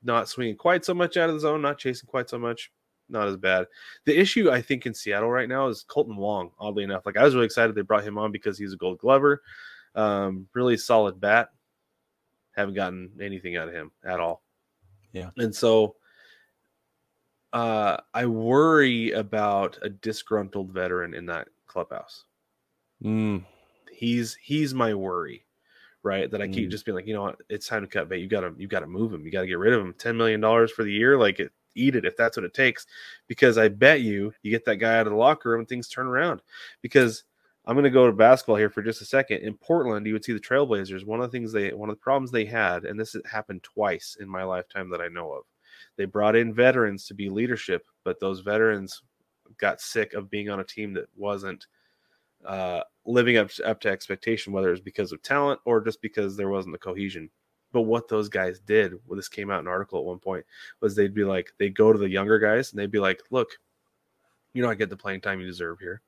not 0.04 0.30
swinging 0.30 0.56
quite 0.56 0.86
so 0.86 0.94
much 0.94 1.18
out 1.18 1.30
of 1.30 1.36
the 1.36 1.42
zone, 1.42 1.62
not 1.62 1.80
chasing 1.80 2.08
quite 2.08 2.30
so 2.30 2.38
much. 2.38 2.72
Not 3.10 3.28
as 3.28 3.38
bad. 3.38 3.66
The 4.06 4.18
issue 4.18 4.52
I 4.52 4.62
think 4.62 4.86
in 4.86 4.94
Seattle 4.94 5.30
right 5.30 5.50
now 5.50 5.68
is 5.68 5.84
Kolten 5.89 6.16
Wong. 6.16 6.52
Oddly 6.60 6.84
enough, 6.84 7.06
like 7.06 7.18
I 7.18 7.24
was 7.24 7.34
really 7.34 7.46
excited 7.46 7.76
they 7.76 7.82
brought 7.82 8.04
him 8.04 8.18
on 8.18 8.32
because 8.32 8.58
he's 8.58 8.74
a 8.74 8.78
Gold 8.78 9.00
Glover, 9.00 9.42
um, 9.96 10.48
really 10.54 10.78
solid 10.78 11.20
bat. 11.20 11.50
Haven't 12.56 12.76
gotten 12.76 13.12
anything 13.22 13.56
out 13.58 13.68
of 13.68 13.74
him 13.74 13.92
at 14.04 14.20
all. 14.20 14.44
Yeah. 15.14 15.32
and 15.38 15.54
so 15.56 15.96
uh, 17.54 17.98
I 18.14 18.26
worry 18.26 19.12
about 19.12 19.78
a 19.82 19.89
disgruntled 19.89 20.72
veteran 20.72 21.14
in 21.14 21.26
that 21.28 21.50
clubhouse. 21.68 22.26
Mm, 23.04 23.44
He's 23.92 24.36
he's 24.42 24.74
my 24.74 24.94
worry, 24.94 25.46
right? 26.02 26.30
That 26.32 26.42
I 26.42 26.48
keep 26.48 26.70
Mm. 26.70 26.72
just 26.72 26.86
being 26.86 26.96
like, 26.96 27.08
you 27.08 27.14
know 27.14 27.24
what, 27.24 27.42
it's 27.50 27.68
time 27.68 27.82
to 27.82 27.88
cut 27.88 28.10
bait. 28.10 28.20
You 28.20 28.28
gotta 28.28 28.54
you 28.58 28.68
gotta 28.68 28.88
move 28.88 29.14
him. 29.14 29.26
You 29.26 29.32
gotta 29.32 29.48
get 29.48 29.60
rid 29.60 29.74
of 29.74 29.82
him. 29.82 29.94
Ten 29.98 30.16
million 30.18 30.39
dollars 30.39 30.72
for 30.72 30.84
the 30.84 30.92
year, 30.92 31.18
like 31.18 31.39
it, 31.39 31.52
eat 31.76 31.96
it 31.96 32.06
if 32.06 32.16
that's 32.18 32.38
what 32.38 32.46
it 32.46 32.54
takes. 32.54 32.86
Because 33.28 33.58
I 33.58 33.68
bet 33.68 34.02
you 34.02 34.34
you 34.44 34.52
get 34.52 34.66
that 34.66 34.78
guy 34.78 34.98
out 34.98 35.08
of 35.08 35.12
the 35.14 35.18
locker 35.20 35.50
room 35.52 35.60
and 35.60 35.68
things 35.70 35.88
turn 35.88 36.08
around. 36.08 36.42
Because 36.82 37.24
I'm 37.66 37.76
going 37.76 37.84
to 37.84 37.91
go 37.91 38.07
to 38.07 38.12
basketball 38.12 38.55
here 38.55 38.70
for 38.70 38.82
just 38.82 39.01
a 39.01 39.05
second. 39.05 39.41
In 39.41 39.53
Portland, 39.53 40.07
you 40.07 40.14
would 40.14 40.26
see 40.26 40.34
the 40.34 40.39
Trailblazers. 40.39 41.05
One 41.05 41.22
of 41.22 41.32
the 41.32 41.38
things 41.38 41.51
they, 41.51 41.72
one 41.74 41.89
of 41.89 41.95
the 41.95 42.01
problems 42.01 42.32
they 42.32 42.45
had, 42.45 42.86
and 42.86 42.99
this 42.99 43.16
happened 43.32 43.62
twice 43.62 44.18
in 44.20 44.28
my 44.28 44.43
lifetime 44.43 44.89
that 44.89 45.01
I 45.01 45.07
know 45.07 45.32
of, 45.34 45.43
they 45.95 46.05
brought 46.05 46.36
in 46.36 46.53
veterans 46.53 47.05
to 47.05 47.14
be 47.14 47.30
leadership, 47.30 47.86
but 48.03 48.20
those 48.20 48.39
veterans 48.39 49.03
got 49.57 49.80
sick 49.80 50.14
of 50.14 50.30
being 50.30 50.49
on 50.49 50.59
a 50.59 50.64
team 50.64 50.93
that 50.93 51.05
wasn't 51.16 51.68
uh, 52.45 52.82
living 53.05 53.38
up 53.38 53.49
to, 53.49 53.68
up 53.68 53.80
to 53.82 53.89
expectation, 53.89 54.53
whether 54.53 54.70
it 54.70 54.72
was 54.72 54.82
because 54.82 55.12
of 55.12 55.22
talent 55.22 55.59
or 55.66 55.82
just 55.82 56.01
because 56.01 56.36
there 56.36 56.49
wasn't 56.49 56.74
the 56.74 56.80
cohesion. 56.80 57.30
But 57.72 57.82
what 57.84 58.07
those 58.07 58.28
guys 58.28 58.59
did, 58.59 58.93
well, 59.05 59.16
this 59.16 59.30
came 59.30 59.51
out 59.51 59.59
in 59.59 59.68
an 59.68 59.72
article 59.72 59.99
at 59.99 60.05
one 60.05 60.20
point, 60.20 60.45
was 60.82 60.95
they'd 60.95 61.14
be 61.14 61.24
like, 61.24 61.51
they'd 61.57 61.76
go 61.76 61.93
to 61.93 61.99
the 61.99 62.09
younger 62.09 62.39
guys 62.39 62.72
and 62.72 62.80
they'd 62.80 62.91
be 62.91 62.99
like, 62.99 63.22
look, 63.30 63.49
you 64.53 64.62
don't 64.62 64.78
get 64.78 64.89
the 64.89 64.97
playing 64.97 65.22
time 65.22 65.39
you 65.39 65.45
deserve 65.45 65.80
here. 65.80 66.01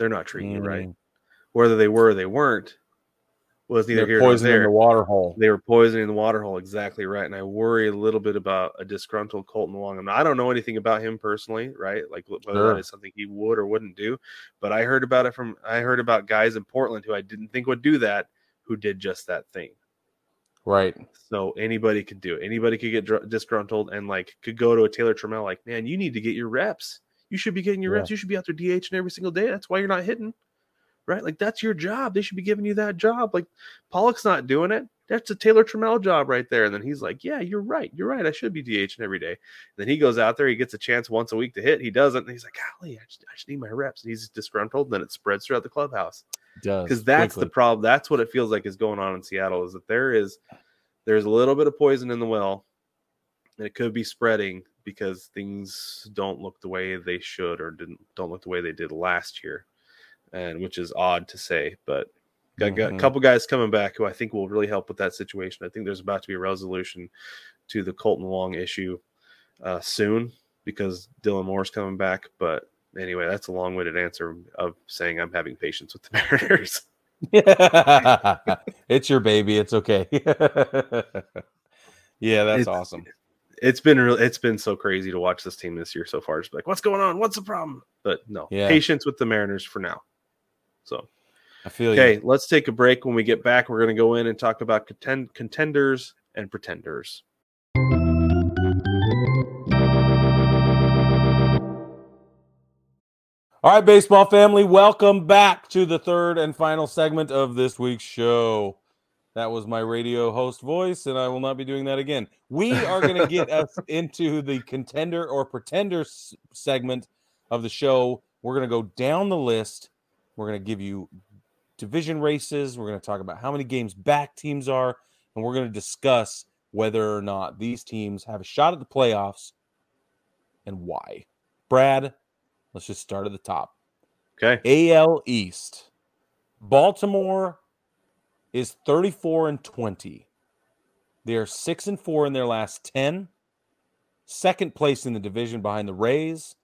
They're 0.00 0.08
not 0.08 0.24
treating 0.26 0.52
you 0.52 0.60
right. 0.62 0.88
mm. 0.88 0.94
Whether 1.52 1.76
they 1.76 1.88
were 1.88 2.06
or 2.06 2.14
they 2.14 2.24
weren't 2.24 2.78
was 3.68 3.86
neither 3.86 4.00
They're 4.00 4.06
here 4.08 4.18
nor 4.20 4.30
poisoning 4.30 4.52
there. 4.54 4.62
the 4.62 4.70
water 4.70 5.04
hole. 5.04 5.34
They 5.38 5.50
were 5.50 5.58
poisoning 5.58 6.06
the 6.06 6.12
water 6.14 6.42
hole. 6.42 6.56
Exactly 6.56 7.04
right. 7.04 7.26
And 7.26 7.34
I 7.34 7.42
worry 7.42 7.88
a 7.88 7.92
little 7.92 8.18
bit 8.18 8.34
about 8.34 8.72
a 8.78 8.84
disgruntled 8.84 9.46
Kolten 9.46 9.72
Wong. 9.72 10.08
I 10.08 10.22
don't 10.22 10.38
know 10.38 10.50
anything 10.50 10.78
about 10.78 11.02
him 11.02 11.18
personally, 11.18 11.68
right? 11.78 12.02
Like 12.10 12.24
whether 12.28 12.42
Sure. 12.58 12.72
that 12.74 12.80
is 12.80 12.88
something 12.88 13.12
he 13.14 13.26
would 13.26 13.58
or 13.58 13.66
wouldn't 13.66 13.94
do. 13.94 14.18
But 14.60 14.72
I 14.72 14.84
heard 14.84 15.04
about 15.04 15.26
it 15.26 15.34
from 15.34 15.54
I 15.64 15.80
heard 15.80 16.00
about 16.00 16.26
guys 16.26 16.56
in 16.56 16.64
Portland 16.64 17.04
who 17.04 17.14
I 17.14 17.20
didn't 17.20 17.48
think 17.52 17.66
would 17.66 17.82
do 17.82 17.98
that, 17.98 18.28
who 18.62 18.74
did 18.74 18.98
just 18.98 19.26
that 19.26 19.44
thing. 19.52 19.70
Right. 20.64 20.96
So 21.28 21.50
anybody 21.52 22.02
could 22.02 22.20
do 22.22 22.36
it. 22.36 22.44
Anybody 22.44 22.76
could 22.78 22.90
get 22.90 23.04
dr- 23.04 23.28
disgruntled 23.28 23.90
and 23.92 24.08
like 24.08 24.34
could 24.42 24.56
go 24.58 24.74
to 24.74 24.84
a 24.84 24.88
Taylor 24.88 25.14
Trammell 25.14 25.44
like, 25.44 25.64
man, 25.66 25.86
you 25.86 25.96
need 25.98 26.14
to 26.14 26.20
get 26.20 26.34
your 26.34 26.48
reps. 26.48 27.00
You 27.30 27.38
should 27.38 27.54
be 27.54 27.62
getting 27.62 27.82
your 27.82 27.94
Yeah. 27.94 28.00
reps. 28.00 28.10
You 28.10 28.16
should 28.16 28.28
be 28.28 28.36
out 28.36 28.44
there 28.46 28.54
DH 28.54 28.88
every 28.92 29.10
single 29.10 29.30
day. 29.32 29.46
That's 29.48 29.70
why 29.70 29.78
you're 29.78 29.88
not 29.88 30.04
hitting, 30.04 30.34
right? 31.06 31.24
Like 31.24 31.38
that's 31.38 31.62
your 31.62 31.74
job. 31.74 32.12
They 32.14 32.22
should 32.22 32.36
be 32.36 32.42
giving 32.42 32.64
you 32.66 32.74
that 32.74 32.96
job. 32.96 33.32
Like 33.34 33.46
Pollock's 33.90 34.24
not 34.24 34.46
doing 34.46 34.70
it. 34.72 34.86
That's 35.08 35.28
a 35.30 35.34
Taylor 35.34 35.64
Trammell 35.64 36.00
job 36.00 36.28
right 36.28 36.48
there. 36.50 36.64
And 36.66 36.72
then 36.74 36.82
he's 36.82 37.02
like, 37.02 37.24
yeah, 37.24 37.40
you're 37.40 37.62
right. 37.62 37.90
You're 37.92 38.06
right. 38.06 38.24
I 38.26 38.30
should 38.30 38.52
be 38.52 38.62
DHing 38.62 39.00
every 39.00 39.18
day. 39.18 39.30
And 39.32 39.38
then 39.76 39.88
he 39.88 39.96
goes 39.98 40.18
out 40.18 40.36
there. 40.36 40.46
He 40.46 40.54
gets 40.54 40.72
a 40.74 40.78
chance 40.78 41.10
once 41.10 41.32
a 41.32 41.36
week 41.36 41.52
to 41.54 41.62
hit. 41.62 41.80
He 41.80 41.90
doesn't. 41.90 42.22
And 42.24 42.30
he's 42.30 42.44
like, 42.44 42.56
golly, 42.80 42.96
I 42.96 43.02
just, 43.08 43.24
I 43.28 43.34
just 43.34 43.48
need 43.48 43.58
my 43.58 43.66
reps. 43.70 44.04
And 44.04 44.10
he's 44.10 44.28
disgruntled. 44.28 44.86
And 44.86 44.92
then 44.94 45.02
it 45.02 45.10
spreads 45.10 45.46
throughout 45.46 45.64
the 45.64 45.68
clubhouse 45.68 46.22
It 46.58 46.62
does. 46.62 46.84
because 46.84 47.02
that's 47.02 47.34
the 47.34 47.48
problem. 47.48 47.82
That's 47.82 48.08
what 48.08 48.20
it 48.20 48.30
feels 48.30 48.52
like 48.52 48.66
is 48.66 48.76
going 48.76 49.00
on 49.00 49.16
in 49.16 49.22
Seattle. 49.24 49.64
Is 49.64 49.72
that 49.72 49.86
there 49.88 50.12
is 50.12 50.38
there's 51.06 51.24
a 51.24 51.30
little 51.30 51.56
bit 51.56 51.66
of 51.66 51.76
poison 51.76 52.12
in 52.12 52.20
the 52.20 52.26
well, 52.26 52.64
and 53.58 53.66
it 53.66 53.74
could 53.74 53.92
be 53.92 54.04
spreading 54.04 54.62
because 54.84 55.26
things 55.34 56.08
don't 56.14 56.40
look 56.40 56.60
the 56.60 56.68
way 56.68 56.96
they 56.96 57.18
should 57.18 57.60
or 57.60 57.70
didn't 57.70 58.00
don't 58.16 58.30
look 58.30 58.42
the 58.42 58.48
way 58.48 58.60
they 58.60 58.72
did 58.72 58.92
last 58.92 59.42
year, 59.44 59.66
and 60.32 60.60
which 60.60 60.78
is 60.78 60.92
odd 60.96 61.28
to 61.28 61.38
say, 61.38 61.76
but. 61.86 62.08
Got, 62.58 62.74
got 62.74 62.90
a 62.90 62.94
Mhm. 62.94 62.98
couple 62.98 63.20
guys 63.20 63.46
coming 63.46 63.70
back 63.70 63.96
who 63.96 64.04
I 64.04 64.12
think 64.12 64.34
will 64.34 64.46
really 64.46 64.66
help 64.66 64.88
with 64.88 64.98
that 64.98 65.14
situation. 65.14 65.64
I 65.64 65.70
think 65.70 65.86
there's 65.86 66.00
about 66.00 66.20
to 66.22 66.28
be 66.28 66.34
a 66.34 66.38
resolution 66.38 67.08
to 67.68 67.82
the 67.82 67.92
Kolten 67.94 68.20
Wong 68.26 68.52
issue 68.52 68.98
uh, 69.62 69.80
soon 69.80 70.30
because 70.64 71.08
Dylan 71.22 71.46
Moore's 71.46 71.70
coming 71.70 71.96
back. 71.96 72.28
But 72.38 72.68
anyway, 72.98 73.26
that's 73.28 73.46
a 73.46 73.52
long-winded 73.52 73.96
answer 73.96 74.36
of 74.56 74.74
saying 74.88 75.18
I'm 75.18 75.32
having 75.32 75.56
patience 75.56 75.94
with 75.94 76.02
the 76.02 76.10
Mariners. 77.32 78.72
it's 78.90 79.08
your 79.08 79.20
baby. 79.20 79.56
It's 79.56 79.72
okay. 79.72 80.06
yeah, 82.20 82.44
that's 82.44 82.62
It's- 82.62 82.66
awesome. 82.66 83.04
It's 83.62 83.80
been 83.80 83.98
real 84.00 84.14
it's 84.14 84.38
been 84.38 84.58
so 84.58 84.74
crazy 84.76 85.10
to 85.10 85.18
watch 85.20 85.42
this 85.44 85.56
team 85.56 85.74
this 85.74 85.94
year 85.94 86.04
so 86.06 86.20
far 86.20 86.40
just 86.40 86.54
like 86.54 86.66
what's 86.66 86.80
going 86.80 87.00
on 87.00 87.18
what's 87.18 87.36
the 87.36 87.42
problem 87.42 87.82
but 88.02 88.20
no 88.28 88.48
Yeah. 88.50 88.68
patience 88.68 89.04
with 89.06 89.18
the 89.18 89.26
mariners 89.26 89.64
for 89.64 89.80
now 89.80 90.02
so 90.84 91.08
I 91.64 91.68
feel 91.68 91.92
okay 91.92 92.14
you. 92.14 92.20
let's 92.24 92.46
take 92.48 92.68
a 92.68 92.72
break 92.72 93.04
when 93.04 93.14
we 93.14 93.22
get 93.22 93.42
back 93.42 93.68
we're 93.68 93.78
going 93.82 93.94
to 93.94 94.00
go 94.00 94.14
in 94.14 94.26
and 94.26 94.38
talk 94.38 94.60
about 94.60 94.86
contend- 94.86 95.34
contenders 95.34 96.14
and 96.34 96.50
pretenders 96.50 97.22
All 103.62 103.72
right, 103.74 103.84
baseball 103.84 104.24
family, 104.24 104.64
welcome 104.64 105.26
back 105.26 105.68
to 105.68 105.84
the 105.84 105.98
third 105.98 106.38
and 106.38 106.56
final 106.56 106.86
segment 106.86 107.30
of 107.30 107.56
this 107.56 107.78
week's 107.78 108.02
show. 108.02 108.78
That 109.34 109.50
was 109.50 109.66
my 109.66 109.78
radio 109.78 110.32
host 110.32 110.60
voice, 110.60 111.06
and 111.06 111.16
I 111.16 111.28
will 111.28 111.38
not 111.38 111.56
be 111.56 111.64
doing 111.64 111.84
that 111.84 111.98
again. 112.00 112.26
We 112.48 112.72
are 112.72 113.00
going 113.00 113.16
to 113.16 113.28
get 113.28 113.48
us 113.50 113.76
into 113.86 114.42
the 114.42 114.60
contender 114.62 115.26
or 115.26 115.44
pretender 115.44 116.00
s- 116.00 116.34
segment 116.52 117.06
of 117.50 117.62
the 117.62 117.68
show. 117.68 118.22
We're 118.42 118.54
going 118.56 118.68
to 118.68 118.74
go 118.74 118.82
down 118.96 119.28
the 119.28 119.36
list. 119.36 119.90
We're 120.34 120.48
going 120.48 120.60
to 120.60 120.66
give 120.66 120.80
you 120.80 121.08
division 121.78 122.20
races. 122.20 122.76
We're 122.76 122.88
going 122.88 122.98
to 122.98 123.06
talk 123.06 123.20
about 123.20 123.38
how 123.38 123.52
many 123.52 123.62
games 123.62 123.94
back 123.94 124.34
teams 124.34 124.68
are, 124.68 124.96
and 125.34 125.44
we're 125.44 125.54
going 125.54 125.66
to 125.66 125.72
discuss 125.72 126.44
whether 126.72 127.16
or 127.16 127.22
not 127.22 127.58
these 127.58 127.84
teams 127.84 128.24
have 128.24 128.40
a 128.40 128.44
shot 128.44 128.72
at 128.72 128.80
the 128.80 128.86
playoffs 128.86 129.52
and 130.66 130.80
why. 130.80 131.24
Brad, 131.68 132.14
let's 132.74 132.86
just 132.86 133.00
start 133.00 133.26
at 133.26 133.32
the 133.32 133.38
top. 133.38 133.76
okay 134.42 134.90
AL 134.90 135.22
East. 135.24 135.90
Baltimore 136.60 137.59
is 138.52 138.76
34 138.86 139.48
and 139.48 139.64
20. 139.64 140.26
They 141.24 141.36
are 141.36 141.46
6 141.46 141.86
and 141.86 142.00
4 142.00 142.26
in 142.26 142.32
their 142.32 142.46
last 142.46 142.90
10. 142.94 143.28
Second 144.24 144.74
place 144.74 145.06
in 145.06 145.12
the 145.12 145.20
division 145.20 145.60
behind 145.60 145.88
the 145.88 145.94
Rays, 145.94 146.54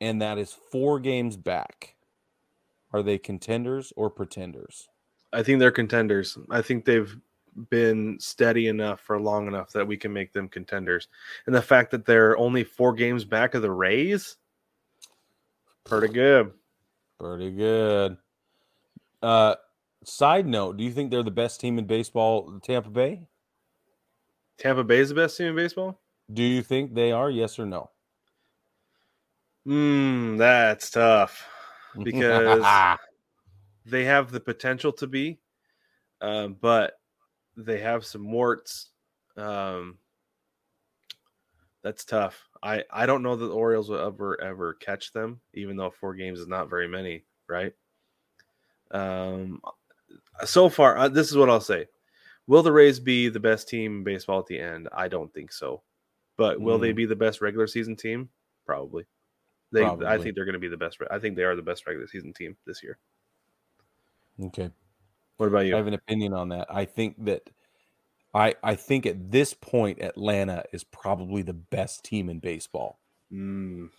and 0.00 0.20
that 0.20 0.38
is 0.38 0.56
4 0.70 1.00
games 1.00 1.36
back. 1.36 1.96
Are 2.92 3.02
they 3.02 3.18
contenders 3.18 3.92
or 3.96 4.10
pretenders? 4.10 4.88
i 5.32 5.42
think 5.42 5.58
they're 5.58 5.72
contenders 5.72 6.38
i 6.50 6.62
think 6.62 6.84
they've 6.84 7.16
been 7.68 8.16
steady 8.20 8.68
enough 8.68 9.00
for 9.00 9.20
long 9.20 9.48
enough 9.48 9.72
that 9.72 9.86
we 9.86 9.96
can 9.96 10.12
make 10.12 10.32
them 10.32 10.48
contenders 10.48 11.08
and 11.46 11.54
the 11.54 11.60
fact 11.60 11.90
that 11.90 12.06
they're 12.06 12.38
only 12.38 12.62
four 12.62 12.92
games 12.92 13.24
back 13.24 13.54
of 13.54 13.60
the 13.60 13.70
rays 13.70 14.36
pretty 15.84 16.06
good 16.06 16.52
Pretty 17.18 17.50
good. 17.50 18.18
Uh 19.22 19.54
side 20.06 20.46
note, 20.46 20.76
do 20.76 20.84
you 20.84 20.92
think 20.92 21.10
they're 21.10 21.22
the 21.22 21.30
best 21.30 21.60
team 21.60 21.78
in 21.78 21.86
baseball, 21.86 22.58
Tampa 22.60 22.90
Bay? 22.90 23.22
tampa 24.58 24.82
bay 24.82 24.98
is 24.98 25.10
the 25.10 25.14
best 25.14 25.36
team 25.36 25.48
in 25.48 25.56
baseball 25.56 26.00
Do 26.32 26.42
you 26.42 26.62
think 26.62 26.94
they 26.94 27.12
are? 27.12 27.30
Yes 27.30 27.58
or 27.58 27.66
no? 27.66 27.90
Hmm, 29.64 30.36
that's 30.36 30.90
tough 30.90 31.46
because 32.02 32.66
they 33.84 34.04
have 34.04 34.30
the 34.30 34.40
potential 34.40 34.92
to 34.92 35.06
be, 35.06 35.40
um, 36.20 36.56
but 36.60 36.94
they 37.56 37.80
have 37.80 38.04
some 38.04 38.30
warts. 38.30 38.90
Um, 39.36 39.98
that's 41.82 42.04
tough. 42.04 42.48
I 42.62 42.84
I 42.90 43.06
don't 43.06 43.22
know 43.22 43.36
that 43.36 43.46
the 43.46 43.52
Orioles 43.52 43.90
will 43.90 44.04
ever 44.04 44.40
ever 44.40 44.74
catch 44.74 45.12
them, 45.12 45.40
even 45.54 45.76
though 45.76 45.90
four 45.90 46.14
games 46.14 46.38
is 46.40 46.48
not 46.48 46.70
very 46.70 46.88
many, 46.88 47.24
right? 47.48 47.72
Um, 48.92 49.60
so 50.44 50.68
far, 50.68 50.96
uh, 50.96 51.08
this 51.08 51.30
is 51.30 51.36
what 51.36 51.48
I'll 51.50 51.60
say: 51.60 51.86
Will 52.46 52.62
the 52.62 52.72
Rays 52.72 53.00
be 53.00 53.28
the 53.28 53.40
best 53.40 53.68
team 53.68 53.98
in 53.98 54.04
baseball 54.04 54.40
at 54.40 54.46
the 54.46 54.58
end? 54.58 54.88
I 54.92 55.08
don't 55.08 55.32
think 55.32 55.52
so. 55.52 55.82
But 56.36 56.60
will 56.60 56.78
they 56.78 56.92
Mm. 56.92 56.96
be 56.96 57.06
the 57.06 57.16
best 57.16 57.40
regular 57.40 57.66
season 57.66 57.96
team? 57.96 58.28
Probably. 58.66 59.06
They, 59.72 59.82
I 59.84 60.18
think 60.18 60.34
they're 60.34 60.44
going 60.44 60.52
to 60.52 60.58
be 60.58 60.68
the 60.68 60.76
best. 60.76 60.98
I 61.10 61.18
think 61.18 61.34
they 61.36 61.42
are 61.44 61.56
the 61.56 61.62
best 61.62 61.86
regular 61.86 62.06
season 62.06 62.32
team 62.32 62.56
this 62.66 62.82
year. 62.82 62.98
Okay. 64.40 64.70
What 65.38 65.46
about 65.46 65.60
you? 65.66 65.74
I 65.74 65.78
have 65.78 65.86
an 65.86 65.94
opinion 65.94 66.32
on 66.32 66.50
that. 66.50 66.66
I 66.70 66.84
think 66.84 67.24
that 67.24 67.50
I 68.34 68.54
I 68.62 68.74
think 68.74 69.06
at 69.06 69.30
this 69.30 69.54
point 69.54 70.00
Atlanta 70.02 70.64
is 70.72 70.84
probably 70.84 71.42
the 71.42 71.52
best 71.52 72.04
team 72.04 72.28
in 72.28 72.38
baseball 72.38 73.00
Mm, 73.32 73.90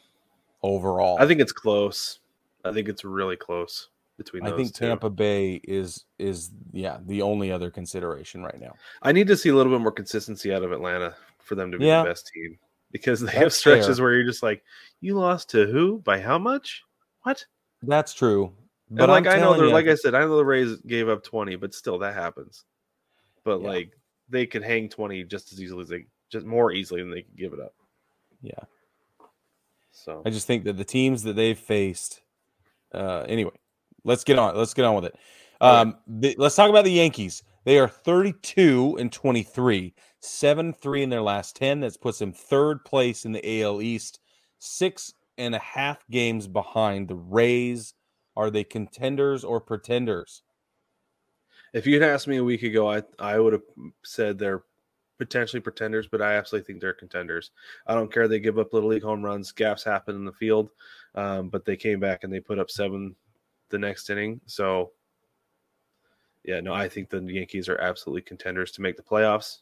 overall. 0.64 1.18
I 1.20 1.28
think 1.28 1.42
it's 1.42 1.52
close. 1.52 2.20
I 2.64 2.72
think 2.72 2.88
it's 2.88 3.04
really 3.04 3.36
close 3.36 3.90
between 4.18 4.44
I 4.46 4.56
think 4.56 4.74
two. 4.74 4.86
Tampa 4.88 5.10
Bay 5.10 5.62
is 5.64 6.06
is 6.20 6.52
yeah 6.72 6.98
the 7.06 7.22
only 7.22 7.52
other 7.52 7.70
consideration 7.72 8.44
right 8.44 8.60
now. 8.60 8.74
I 9.02 9.12
need 9.12 9.28
to 9.28 9.38
see 9.38 9.50
a 9.50 9.56
little 9.56 9.72
bit 9.72 9.82
more 9.82 9.92
consistency 9.92 10.52
out 10.54 10.64
of 10.64 10.72
Atlanta 10.72 11.16
for 11.40 11.56
them 11.56 11.72
to 11.72 11.78
be 11.78 11.86
Yeah. 11.86 12.04
the 12.04 12.10
best 12.10 12.30
team 12.34 12.58
because 12.92 13.22
they 13.22 13.32
have 13.32 13.54
stretches 13.54 13.98
fair. 13.98 14.06
where 14.06 14.14
you're 14.16 14.26
just 14.26 14.44
like, 14.44 14.64
you 15.02 15.16
lost 15.16 15.50
to 15.52 15.66
who 15.68 16.00
by 16.00 16.20
how 16.20 16.38
much? 16.38 16.84
What? 17.24 17.46
That's 17.84 18.14
true. 18.14 18.54
But 18.90 19.08
But 19.08 19.10
like 19.10 19.28
I'm 19.28 19.42
know 19.42 19.56
they're 19.56 19.68
you, 19.68 19.72
like 19.74 19.88
I 19.88 19.96
said, 19.96 20.16
I 20.16 20.22
know 20.22 20.38
the 20.38 20.46
Rays 20.46 20.78
gave 20.88 21.10
up 21.10 21.24
20, 21.24 21.56
but 21.58 21.74
still 21.74 22.00
that 22.00 22.14
happens. 22.16 22.64
But 23.44 23.62
Yeah. 23.62 23.68
like 23.68 23.92
they 24.30 24.46
could 24.46 24.64
hang 24.64 24.90
20 24.90 25.24
just 25.26 25.54
as 25.54 25.62
easily 25.62 25.82
as 25.84 25.90
they 25.90 26.06
just 26.30 26.46
more 26.46 26.72
easily 26.72 27.02
than 27.02 27.12
they 27.12 27.22
could 27.22 27.38
give 27.38 27.54
it 27.54 27.60
up. 27.60 27.74
yeah, 28.42 28.64
So 29.92 30.22
I 30.26 30.30
just 30.30 30.48
think 30.48 30.64
that 30.66 30.78
the 30.78 30.84
teams 30.86 31.24
that 31.24 31.34
they've 31.34 31.58
faced. 31.58 32.22
Uh, 32.94 33.26
anyway, 33.28 33.52
let's 34.08 34.24
get 34.24 34.40
on. 34.40 34.56
Let's 34.56 34.74
get 34.74 34.86
on 34.86 34.96
with 34.96 35.06
it. 35.06 35.16
Um, 35.62 35.98
the, 36.08 36.36
let's 36.38 36.56
talk 36.56 36.70
about 36.70 36.86
the 36.86 36.92
Yankees. 36.92 37.44
They 37.64 37.78
are 37.78 37.88
32 37.88 38.98
and 39.00 39.12
23, 39.12 39.94
7 40.20 40.74
3 40.74 41.04
in 41.04 41.10
their 41.10 41.22
last 41.22 41.56
10. 41.56 41.82
That 41.82 42.02
puts 42.02 42.20
them 42.20 42.34
third 42.34 42.84
place 42.86 43.26
in 43.26 43.34
the 43.34 43.62
AL 43.62 43.82
East, 43.82 44.20
six 44.58 45.14
and 45.38 45.54
a 45.54 45.60
half 45.60 46.08
games 46.10 46.48
behind 46.48 47.08
the 47.08 47.16
Rays. 47.16 47.94
Are 48.36 48.50
they 48.50 48.64
contenders 48.64 49.44
or 49.44 49.60
pretenders? 49.60 50.44
if 51.74 51.86
you'd 51.86 52.04
asked 52.04 52.28
me 52.28 52.38
a 52.38 52.44
week 52.44 52.64
ago, 52.64 52.92
I 52.92 53.04
I 53.20 53.40
would 53.40 53.54
have 53.54 53.64
said 54.04 54.38
they're 54.38 54.64
potentially 55.18 55.60
pretenders, 55.60 56.08
but 56.08 56.22
I 56.22 56.36
absolutely 56.36 56.66
think 56.66 56.82
they're 56.82 56.94
contenders. 56.94 57.52
I 57.88 57.96
don't 57.96 58.12
care 58.12 58.28
they 58.28 58.40
give 58.40 58.60
up 58.60 58.74
little 58.74 58.90
league 58.90 59.04
home 59.04 59.24
runs, 59.24 59.52
gaps 59.52 59.84
happen 59.84 60.16
in 60.16 60.26
the 60.26 60.32
field, 60.32 60.70
um, 61.16 61.50
but 61.50 61.66
they 61.66 61.76
came 61.76 62.00
back 62.00 62.24
and 62.24 62.32
they 62.32 62.40
put 62.40 62.60
up 62.60 62.70
seven 62.70 63.16
the 63.70 63.78
next 63.78 64.10
inning. 64.10 64.40
So 64.46 64.92
yeah, 66.44 66.62
no, 66.62 66.74
I 66.74 66.88
think 66.88 67.10
the 67.10 67.22
Yankees 67.22 67.68
are 67.68 67.78
absolutely 67.80 68.22
contenders 68.22 68.72
to 68.74 68.82
make 68.82 68.96
the 68.96 69.04
playoffs. 69.04 69.60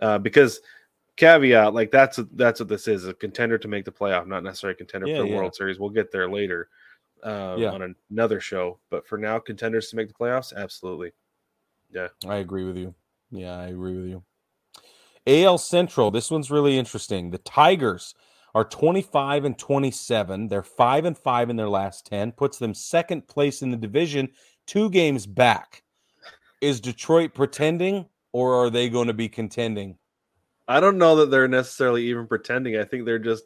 Uh, 0.00 0.18
because 0.18 0.60
caveat, 1.16 1.74
like 1.74 1.90
that's 1.90 2.18
that's 2.32 2.58
what 2.58 2.68
this 2.68 2.88
is, 2.88 3.06
a 3.06 3.14
contender 3.14 3.58
to 3.58 3.68
make 3.68 3.84
the 3.84 3.92
playoff, 3.92 4.26
not 4.26 4.42
necessarily 4.42 4.74
a 4.74 4.78
contender 4.78 5.06
Yeah, 5.08 5.18
for 5.18 5.22
the 5.24 5.28
yeah. 5.28 5.36
World 5.36 5.54
Series. 5.54 5.78
We'll 5.78 5.90
get 5.90 6.10
there 6.10 6.30
later 6.30 6.68
um, 7.22 7.60
Yeah. 7.60 7.72
on 7.72 7.94
another 8.10 8.40
show. 8.40 8.78
But 8.90 9.06
for 9.06 9.18
now, 9.18 9.38
contenders 9.38 9.90
to 9.90 9.96
make 9.96 10.08
the 10.08 10.14
playoffs, 10.14 10.54
absolutely. 10.56 11.12
Yeah, 11.90 12.08
I 12.26 12.36
agree 12.36 12.64
with 12.64 12.78
you. 12.78 12.94
Yeah, 13.30 13.58
I 13.58 13.66
agree 13.66 13.96
with 13.96 14.08
you. 14.08 14.22
AL 15.26 15.58
Central, 15.58 16.10
this 16.10 16.30
one's 16.30 16.50
really 16.50 16.78
interesting. 16.78 17.30
The 17.30 17.38
Tigers 17.38 18.14
are 18.54 18.64
25 18.64 19.44
and 19.44 19.58
27. 19.58 20.48
They're 20.48 20.62
5 20.62 21.04
and 21.04 21.16
5 21.16 21.50
in 21.50 21.56
their 21.56 21.68
last 21.68 22.06
10, 22.06 22.32
puts 22.32 22.58
them 22.58 22.74
second 22.74 23.26
place 23.26 23.62
in 23.62 23.70
the 23.70 23.76
division, 23.76 24.28
two 24.66 24.90
games 24.90 25.26
back. 25.26 25.82
Is 26.60 26.80
Detroit 26.80 27.34
pretending 27.34 28.06
or 28.32 28.54
are 28.54 28.70
they 28.70 28.88
going 28.88 29.08
to 29.08 29.14
be 29.14 29.28
contending? 29.28 29.98
I 30.68 30.80
don't 30.80 30.98
know 30.98 31.16
that 31.16 31.30
they're 31.30 31.48
necessarily 31.48 32.04
even 32.04 32.26
pretending. 32.26 32.76
I 32.76 32.84
think 32.84 33.04
they're 33.04 33.18
just 33.18 33.44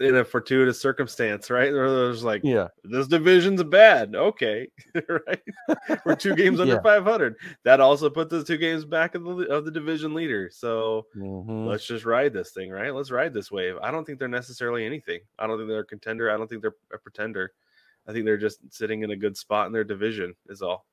in 0.00 0.16
a 0.16 0.24
fortuitous 0.24 0.80
circumstance, 0.80 1.50
right? 1.50 1.72
They're 1.72 1.90
they're 1.90 2.14
like, 2.14 2.42
Yeah. 2.44 2.68
this 2.84 3.06
division's 3.08 3.62
bad. 3.64 4.14
Okay, 4.14 4.68
right? 5.08 5.42
We're 6.04 6.14
two 6.16 6.34
games 6.36 6.60
under 6.60 6.74
Yeah. 6.74 6.82
500. 6.82 7.36
That 7.64 7.80
also 7.80 8.08
puts 8.08 8.32
us 8.32 8.44
two 8.44 8.56
games 8.56 8.84
back 8.84 9.14
of 9.14 9.24
the 9.24 9.46
of 9.48 9.64
the 9.64 9.70
division 9.70 10.14
leader. 10.14 10.48
So 10.52 11.06
Mhm. 11.16 11.66
let's 11.66 11.86
just 11.86 12.04
ride 12.04 12.32
this 12.32 12.52
thing, 12.52 12.70
right? 12.70 12.94
Let's 12.94 13.10
ride 13.10 13.34
this 13.34 13.50
wave. 13.50 13.76
I 13.82 13.90
don't 13.90 14.04
think 14.04 14.18
they're 14.18 14.28
necessarily 14.28 14.86
anything. 14.86 15.20
I 15.38 15.46
don't 15.46 15.58
think 15.58 15.68
they're 15.68 15.80
a 15.80 15.84
contender. 15.84 16.30
I 16.30 16.36
don't 16.36 16.48
think 16.48 16.62
they're 16.62 16.76
a 16.92 16.98
pretender. 16.98 17.52
I 18.06 18.12
think 18.12 18.24
they're 18.24 18.38
just 18.38 18.60
sitting 18.72 19.02
in 19.02 19.10
a 19.10 19.16
good 19.16 19.36
spot 19.36 19.66
in 19.66 19.72
their 19.72 19.84
division. 19.84 20.34
Is 20.48 20.62
all. 20.62 20.86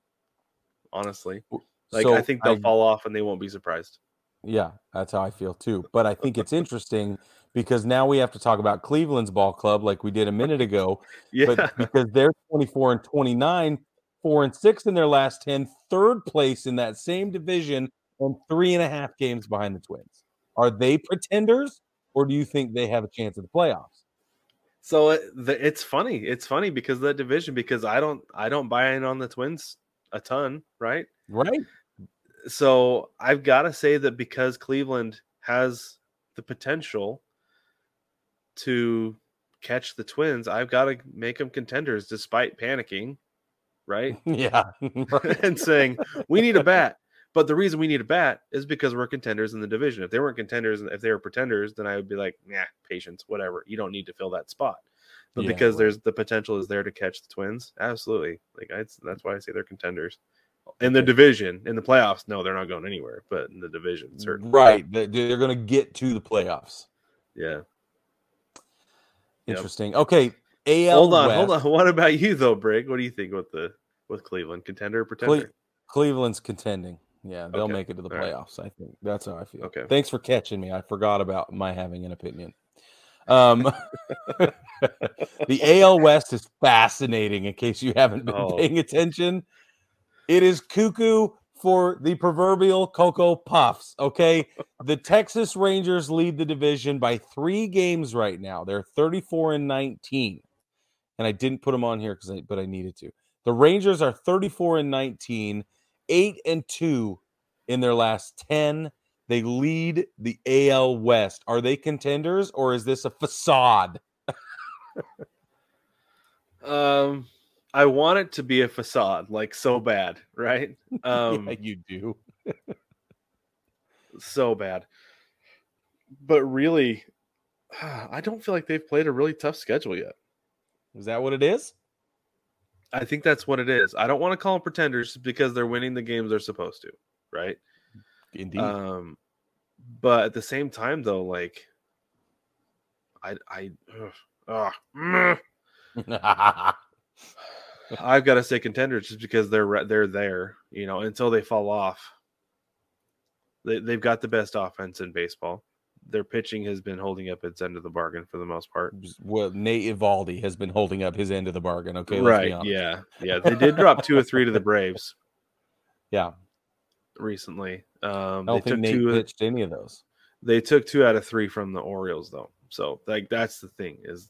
Honestly, 0.94 1.44
like 1.92 2.04
So 2.04 2.16
I 2.16 2.22
think 2.22 2.42
they'll 2.44 2.60
fall 2.62 2.82
off 2.82 3.06
and 3.06 3.14
they 3.16 3.22
won't 3.22 3.42
be 3.42 3.50
surprised. 3.50 4.00
Yeah, 4.44 4.72
that's 4.94 5.12
how 5.12 5.22
I 5.22 5.30
feel 5.32 5.54
too. 5.54 5.84
But 5.92 6.06
I 6.06 6.14
think 6.16 6.38
it's 6.38 6.54
interesting 6.54 7.18
because 7.56 7.86
now 7.86 8.06
we 8.06 8.18
have 8.20 8.32
to 8.34 8.40
talk 8.40 8.60
about 8.60 8.84
Cleveland's 8.84 9.32
ball 9.32 9.54
club 9.54 9.84
like 9.84 10.04
we 10.04 10.12
did 10.12 10.28
a 10.28 10.32
minute 10.32 10.62
ago. 10.62 11.02
Yeah, 11.32 11.48
but 11.48 11.78
because 11.78 12.08
they're 12.14 12.32
24 12.50 12.92
and 12.94 13.04
29, 13.04 13.78
four 14.22 14.44
and 14.46 14.56
six 14.56 14.86
in 14.86 14.94
their 14.94 15.08
last 15.08 15.42
10, 15.42 15.68
third 15.90 16.24
place 16.26 16.66
in 16.66 16.78
that 16.78 16.98
same 16.98 17.30
division, 17.30 17.90
and 18.22 18.36
three 18.50 18.74
and 18.74 18.82
a 18.82 18.88
half 18.88 19.18
games 19.18 19.48
behind 19.48 19.76
the 19.76 19.82
Twins. 19.82 20.24
Are 20.56 20.72
they 20.72 20.98
pretenders, 20.98 21.82
or 22.14 22.26
do 22.26 22.34
you 22.34 22.46
think 22.46 22.74
they 22.74 22.88
have 22.88 23.04
a 23.04 23.10
chance 23.10 23.38
at 23.38 23.44
the 23.44 23.50
playoffs? 23.50 24.04
So 24.80 25.10
it, 25.10 25.24
the, 25.36 25.66
it's 25.66 25.84
funny. 25.84 26.20
It's 26.20 26.48
funny 26.48 26.70
because 26.70 27.00
of 27.00 27.02
that 27.02 27.18
division 27.18 27.54
because 27.54 27.84
I 27.84 28.00
don't 28.00 28.22
I 28.34 28.48
don't 28.48 28.70
buy 28.70 28.94
in 28.94 29.04
on 29.04 29.20
the 29.20 29.28
Twins 29.28 29.76
a 30.14 30.22
ton, 30.22 30.62
right? 30.80 31.06
Right? 31.28 31.60
So 32.48 33.10
I've 33.20 33.44
got 33.44 33.64
to 33.64 33.74
say 33.74 33.98
that 33.98 34.16
because 34.16 34.58
Cleveland 34.58 35.20
has 35.42 35.98
the 36.36 36.44
potential 36.44 37.24
to 38.58 39.16
catch 39.62 39.96
the 39.96 40.04
Twins, 40.04 40.48
I've 40.48 40.70
got 40.70 40.86
to 40.86 40.98
make 41.14 41.38
them 41.38 41.50
contenders 41.50 42.08
despite 42.08 42.58
panicking, 42.60 43.18
right? 43.88 44.18
Yeah. 44.26 44.72
and 45.42 45.60
saying 45.60 45.98
we 46.28 46.42
need 46.42 46.56
a 46.56 46.64
bat. 46.64 46.98
But 47.34 47.48
the 47.48 47.56
reason 47.56 47.80
we 47.82 47.88
need 47.88 48.00
a 48.00 48.06
bat 48.06 48.42
is 48.54 48.66
because 48.66 48.96
we're 48.96 49.08
contenders 49.08 49.54
in 49.54 49.60
the 49.60 49.68
division. 49.68 50.04
If 50.04 50.10
they 50.12 50.20
weren't 50.22 50.38
contenders, 50.38 50.82
if 50.82 51.02
they 51.02 51.10
were 51.12 51.20
pretenders, 51.20 51.74
then 51.74 51.86
I 51.86 51.98
would 51.98 52.08
be 52.08 52.16
like, 52.16 52.36
nah, 52.48 52.64
patience, 52.90 53.26
whatever. 53.28 53.64
You 53.68 53.76
don't 53.76 53.92
need 53.92 54.06
to 54.06 54.14
fill 54.14 54.30
that 54.30 54.50
spot. 54.50 54.78
But 55.34 55.44
Yeah, 55.44 55.50
because 55.50 55.74
right. 55.76 55.80
there's 55.80 56.00
the 56.00 56.14
potential 56.14 56.58
is 56.60 56.68
there 56.70 56.82
to 56.82 56.92
catch 56.94 57.22
the 57.22 57.28
Twins, 57.28 57.74
absolutely. 57.82 58.40
Like 58.58 58.72
I, 58.74 58.86
that's 59.04 59.24
why 59.24 59.36
I 59.36 59.40
say 59.40 59.52
they're 59.52 59.64
contenders 59.66 60.18
in 60.80 60.94
the 60.94 61.02
division. 61.02 61.62
In 61.66 61.76
the 61.76 61.82
playoffs, 61.82 62.26
no, 62.30 62.42
they're 62.42 62.54
not 62.56 62.70
going 62.70 62.86
anywhere. 62.86 63.24
But 63.30 63.50
in 63.50 63.60
the 63.60 63.68
division, 63.68 64.18
certainly, 64.18 64.52
right. 64.52 64.90
They- 64.90 65.06
They're 65.08 65.36
going 65.38 65.50
to 65.50 65.56
get 65.66 65.94
to 65.96 66.14
the 66.14 66.22
playoffs. 66.22 66.86
yeah. 67.36 67.62
Yep. 69.48 69.58
Interesting. 69.58 69.96
Okay. 69.96 70.32
AL 70.68 70.98
hold 70.98 71.14
on, 71.14 71.28
West. 71.28 71.38
hold 71.38 71.52
on. 71.52 71.62
What 71.72 71.88
about 71.88 72.20
you 72.20 72.34
though, 72.36 72.56
Brig? 72.56 72.90
What 72.90 72.98
do 72.98 73.04
you 73.04 73.12
think 73.12 73.34
with 73.34 73.52
the 73.52 73.72
with 74.10 74.24
Cleveland 74.24 74.66
contender 74.66 75.02
or 75.02 75.06
pretender? 75.06 75.42
Cle- 75.42 75.50
Cleveland's 75.88 76.40
contending. 76.40 76.98
Yeah, 77.24 77.48
they'll 77.52 77.64
Okay. 77.64 77.74
make 77.74 77.90
it 77.90 77.96
to 77.98 78.02
the 78.04 78.10
All 78.10 78.18
right. 78.18 78.34
playoffs. 78.34 78.60
I 78.60 78.70
think 78.70 78.96
that's 79.02 79.26
how 79.26 79.36
I 79.38 79.46
feel. 79.46 79.64
Okay. 79.66 79.86
Thanks 79.90 80.10
for 80.10 80.20
catching 80.20 80.60
me. 80.62 80.72
I 80.72 80.82
forgot 80.82 81.22
about 81.22 81.52
my 81.54 81.74
having 81.74 82.06
an 82.06 82.12
opinion. 82.12 82.54
Um, 83.28 83.72
the 84.40 85.60
AL 85.82 86.00
West 86.00 86.34
is 86.34 86.48
fascinating. 86.62 87.46
In 87.46 87.54
case 87.54 87.82
you 87.82 87.94
haven't 87.96 88.26
been 88.26 88.36
Oh. 88.36 88.56
paying 88.58 88.78
attention, 88.80 89.44
it 90.28 90.44
is 90.44 90.62
cuckoo 90.62 91.30
for 91.66 91.98
the 92.00 92.14
proverbial 92.14 92.86
cocoa 92.86 93.36
puffs. 93.36 93.96
Okay, 93.98 94.48
the 94.84 94.96
Texas 94.96 95.56
Rangers 95.56 96.12
lead 96.12 96.38
the 96.38 96.46
division 96.46 97.00
by 97.00 97.18
three 97.18 97.66
games 97.66 98.14
right 98.14 98.40
now. 98.40 98.64
They're 98.64 98.84
thirty-four 98.84 99.54
and 99.54 99.68
nineteen, 99.68 100.42
and 101.18 101.26
I 101.26 101.32
didn't 101.32 101.64
put 101.64 101.72
them 101.72 101.84
on 101.84 102.00
here 102.00 102.14
because, 102.14 102.30
I, 102.30 102.42
but 102.48 102.60
I 102.60 102.68
needed 102.68 102.96
to. 102.98 103.10
The 103.46 103.54
Rangers 103.54 104.04
are 104.04 104.12
thirty-four 104.12 104.78
and 104.78 104.92
nineteen, 104.92 105.64
eight 106.08 106.40
and 106.46 106.64
two 106.68 107.20
in 107.68 107.80
their 107.80 107.96
last 107.96 108.46
ten. 108.48 108.92
They 109.28 109.42
lead 109.42 110.06
the 110.20 110.38
AL 110.46 111.00
West. 111.00 111.44
Are 111.48 111.62
they 111.62 111.78
contenders 111.78 112.52
or 112.52 112.76
is 112.76 112.86
this 112.86 113.06
a 113.06 113.10
facade? 113.10 114.00
Um, 116.64 117.28
I 117.76 117.86
want 117.88 118.20
it 118.20 118.32
to 118.34 118.44
be 118.44 118.62
a 118.62 118.70
facade, 118.70 119.30
like 119.30 119.54
so 119.54 119.82
bad, 119.82 120.18
right? 120.34 120.78
Um, 121.04 121.50
yeah, 121.50 121.56
you 121.60 121.76
do. 121.76 122.16
so 124.18 124.56
bad. 124.56 124.86
But 126.26 126.46
really, 126.46 127.04
I 127.82 128.22
don't 128.22 128.42
feel 128.42 128.56
like 128.56 128.66
they've 128.66 128.88
played 128.88 129.08
a 129.08 129.12
really 129.12 129.34
tough 129.34 129.58
schedule 129.58 129.98
yet. 129.98 130.14
Is 130.96 131.04
that 131.06 131.22
what 131.22 131.34
it 131.34 131.44
is? 131.44 131.74
I 132.94 133.04
think 133.04 133.24
that's 133.24 133.46
what 133.46 133.60
it 133.60 133.68
is. 133.68 133.94
I 133.94 134.08
don't 134.08 134.22
want 134.22 134.32
to 134.32 134.38
call 134.38 134.54
them 134.54 134.62
pretenders 134.62 135.18
because 135.18 135.54
they're 135.54 135.68
winning 135.68 135.94
the 135.94 136.02
games 136.02 136.30
they're 136.30 136.40
supposed 136.40 136.82
to, 136.84 136.92
right? 137.34 137.58
Indeed. 138.34 138.62
Um, 138.62 139.18
but 140.00 140.24
at 140.24 140.34
the 140.34 140.42
same 140.42 140.70
time, 140.70 141.04
though, 141.04 141.26
like 141.26 141.68
I, 143.22 143.36
I, 143.50 143.72
ugh, 144.48 144.72
ugh, 144.96 145.40
I've 148.00 148.26
got 148.26 148.36
to 148.36 148.44
say 148.44 148.60
contenders 148.60 149.08
just 149.08 149.22
because 149.22 149.50
they're 149.50 149.86
they're 149.86 150.08
there, 150.08 150.56
you 150.72 150.86
know, 150.86 151.02
until 151.02 151.30
they 151.30 151.42
fall 151.42 151.70
off. 151.70 152.12
They 153.64 153.80
they've 153.80 154.02
got 154.02 154.22
the 154.22 154.28
best 154.28 154.56
offense 154.56 155.02
in 155.02 155.12
baseball. 155.12 155.64
Their 156.08 156.24
pitching 156.24 156.64
has 156.66 156.82
been 156.82 157.00
holding 157.00 157.32
up 157.32 157.44
its 157.44 157.62
end 157.62 157.78
of 157.78 157.84
the 157.84 157.90
bargain 157.90 158.26
for 158.30 158.38
the 158.38 158.46
most 158.46 158.72
part. 158.72 158.96
well, 159.24 159.50
Nate 159.52 159.96
Eovaldi 159.98 160.42
has 160.44 160.56
been 160.56 160.70
holding 160.70 161.02
up 161.04 161.16
his 161.16 161.32
end 161.32 161.48
of 161.48 161.56
the 161.56 161.62
bargain. 161.62 161.98
Okay, 161.98 162.22
let's 162.22 162.44
be 162.44 162.52
right? 162.52 162.52
honest. 162.52 162.70
Yeah, 162.72 163.02
yeah. 163.22 163.40
They 163.40 163.56
did 163.56 163.76
drop 163.76 164.04
two 164.04 164.18
or 164.18 164.24
three 164.24 164.46
to 164.46 164.52
the 164.52 164.60
Braves 164.62 165.16
yeah. 166.12 166.32
recently. 167.18 167.84
Um, 168.04 168.12
I 168.14 168.38
they 168.38 168.46
don't 168.46 168.64
think 168.64 168.64
took 168.66 168.80
Nate 168.80 168.94
two. 168.94 169.12
pitched 169.14 169.42
any 169.42 169.62
of 169.64 169.72
those. 169.72 170.04
They 170.44 170.62
took 170.62 170.86
two 170.86 171.04
out 171.04 171.16
of 171.16 171.26
three 171.26 171.48
from 171.48 171.74
the 171.74 171.82
Orioles, 171.82 172.30
though. 172.30 172.52
So 172.70 173.02
like 173.08 173.28
that's 173.30 173.60
the 173.60 173.70
thing 173.70 173.98
is, 174.04 174.30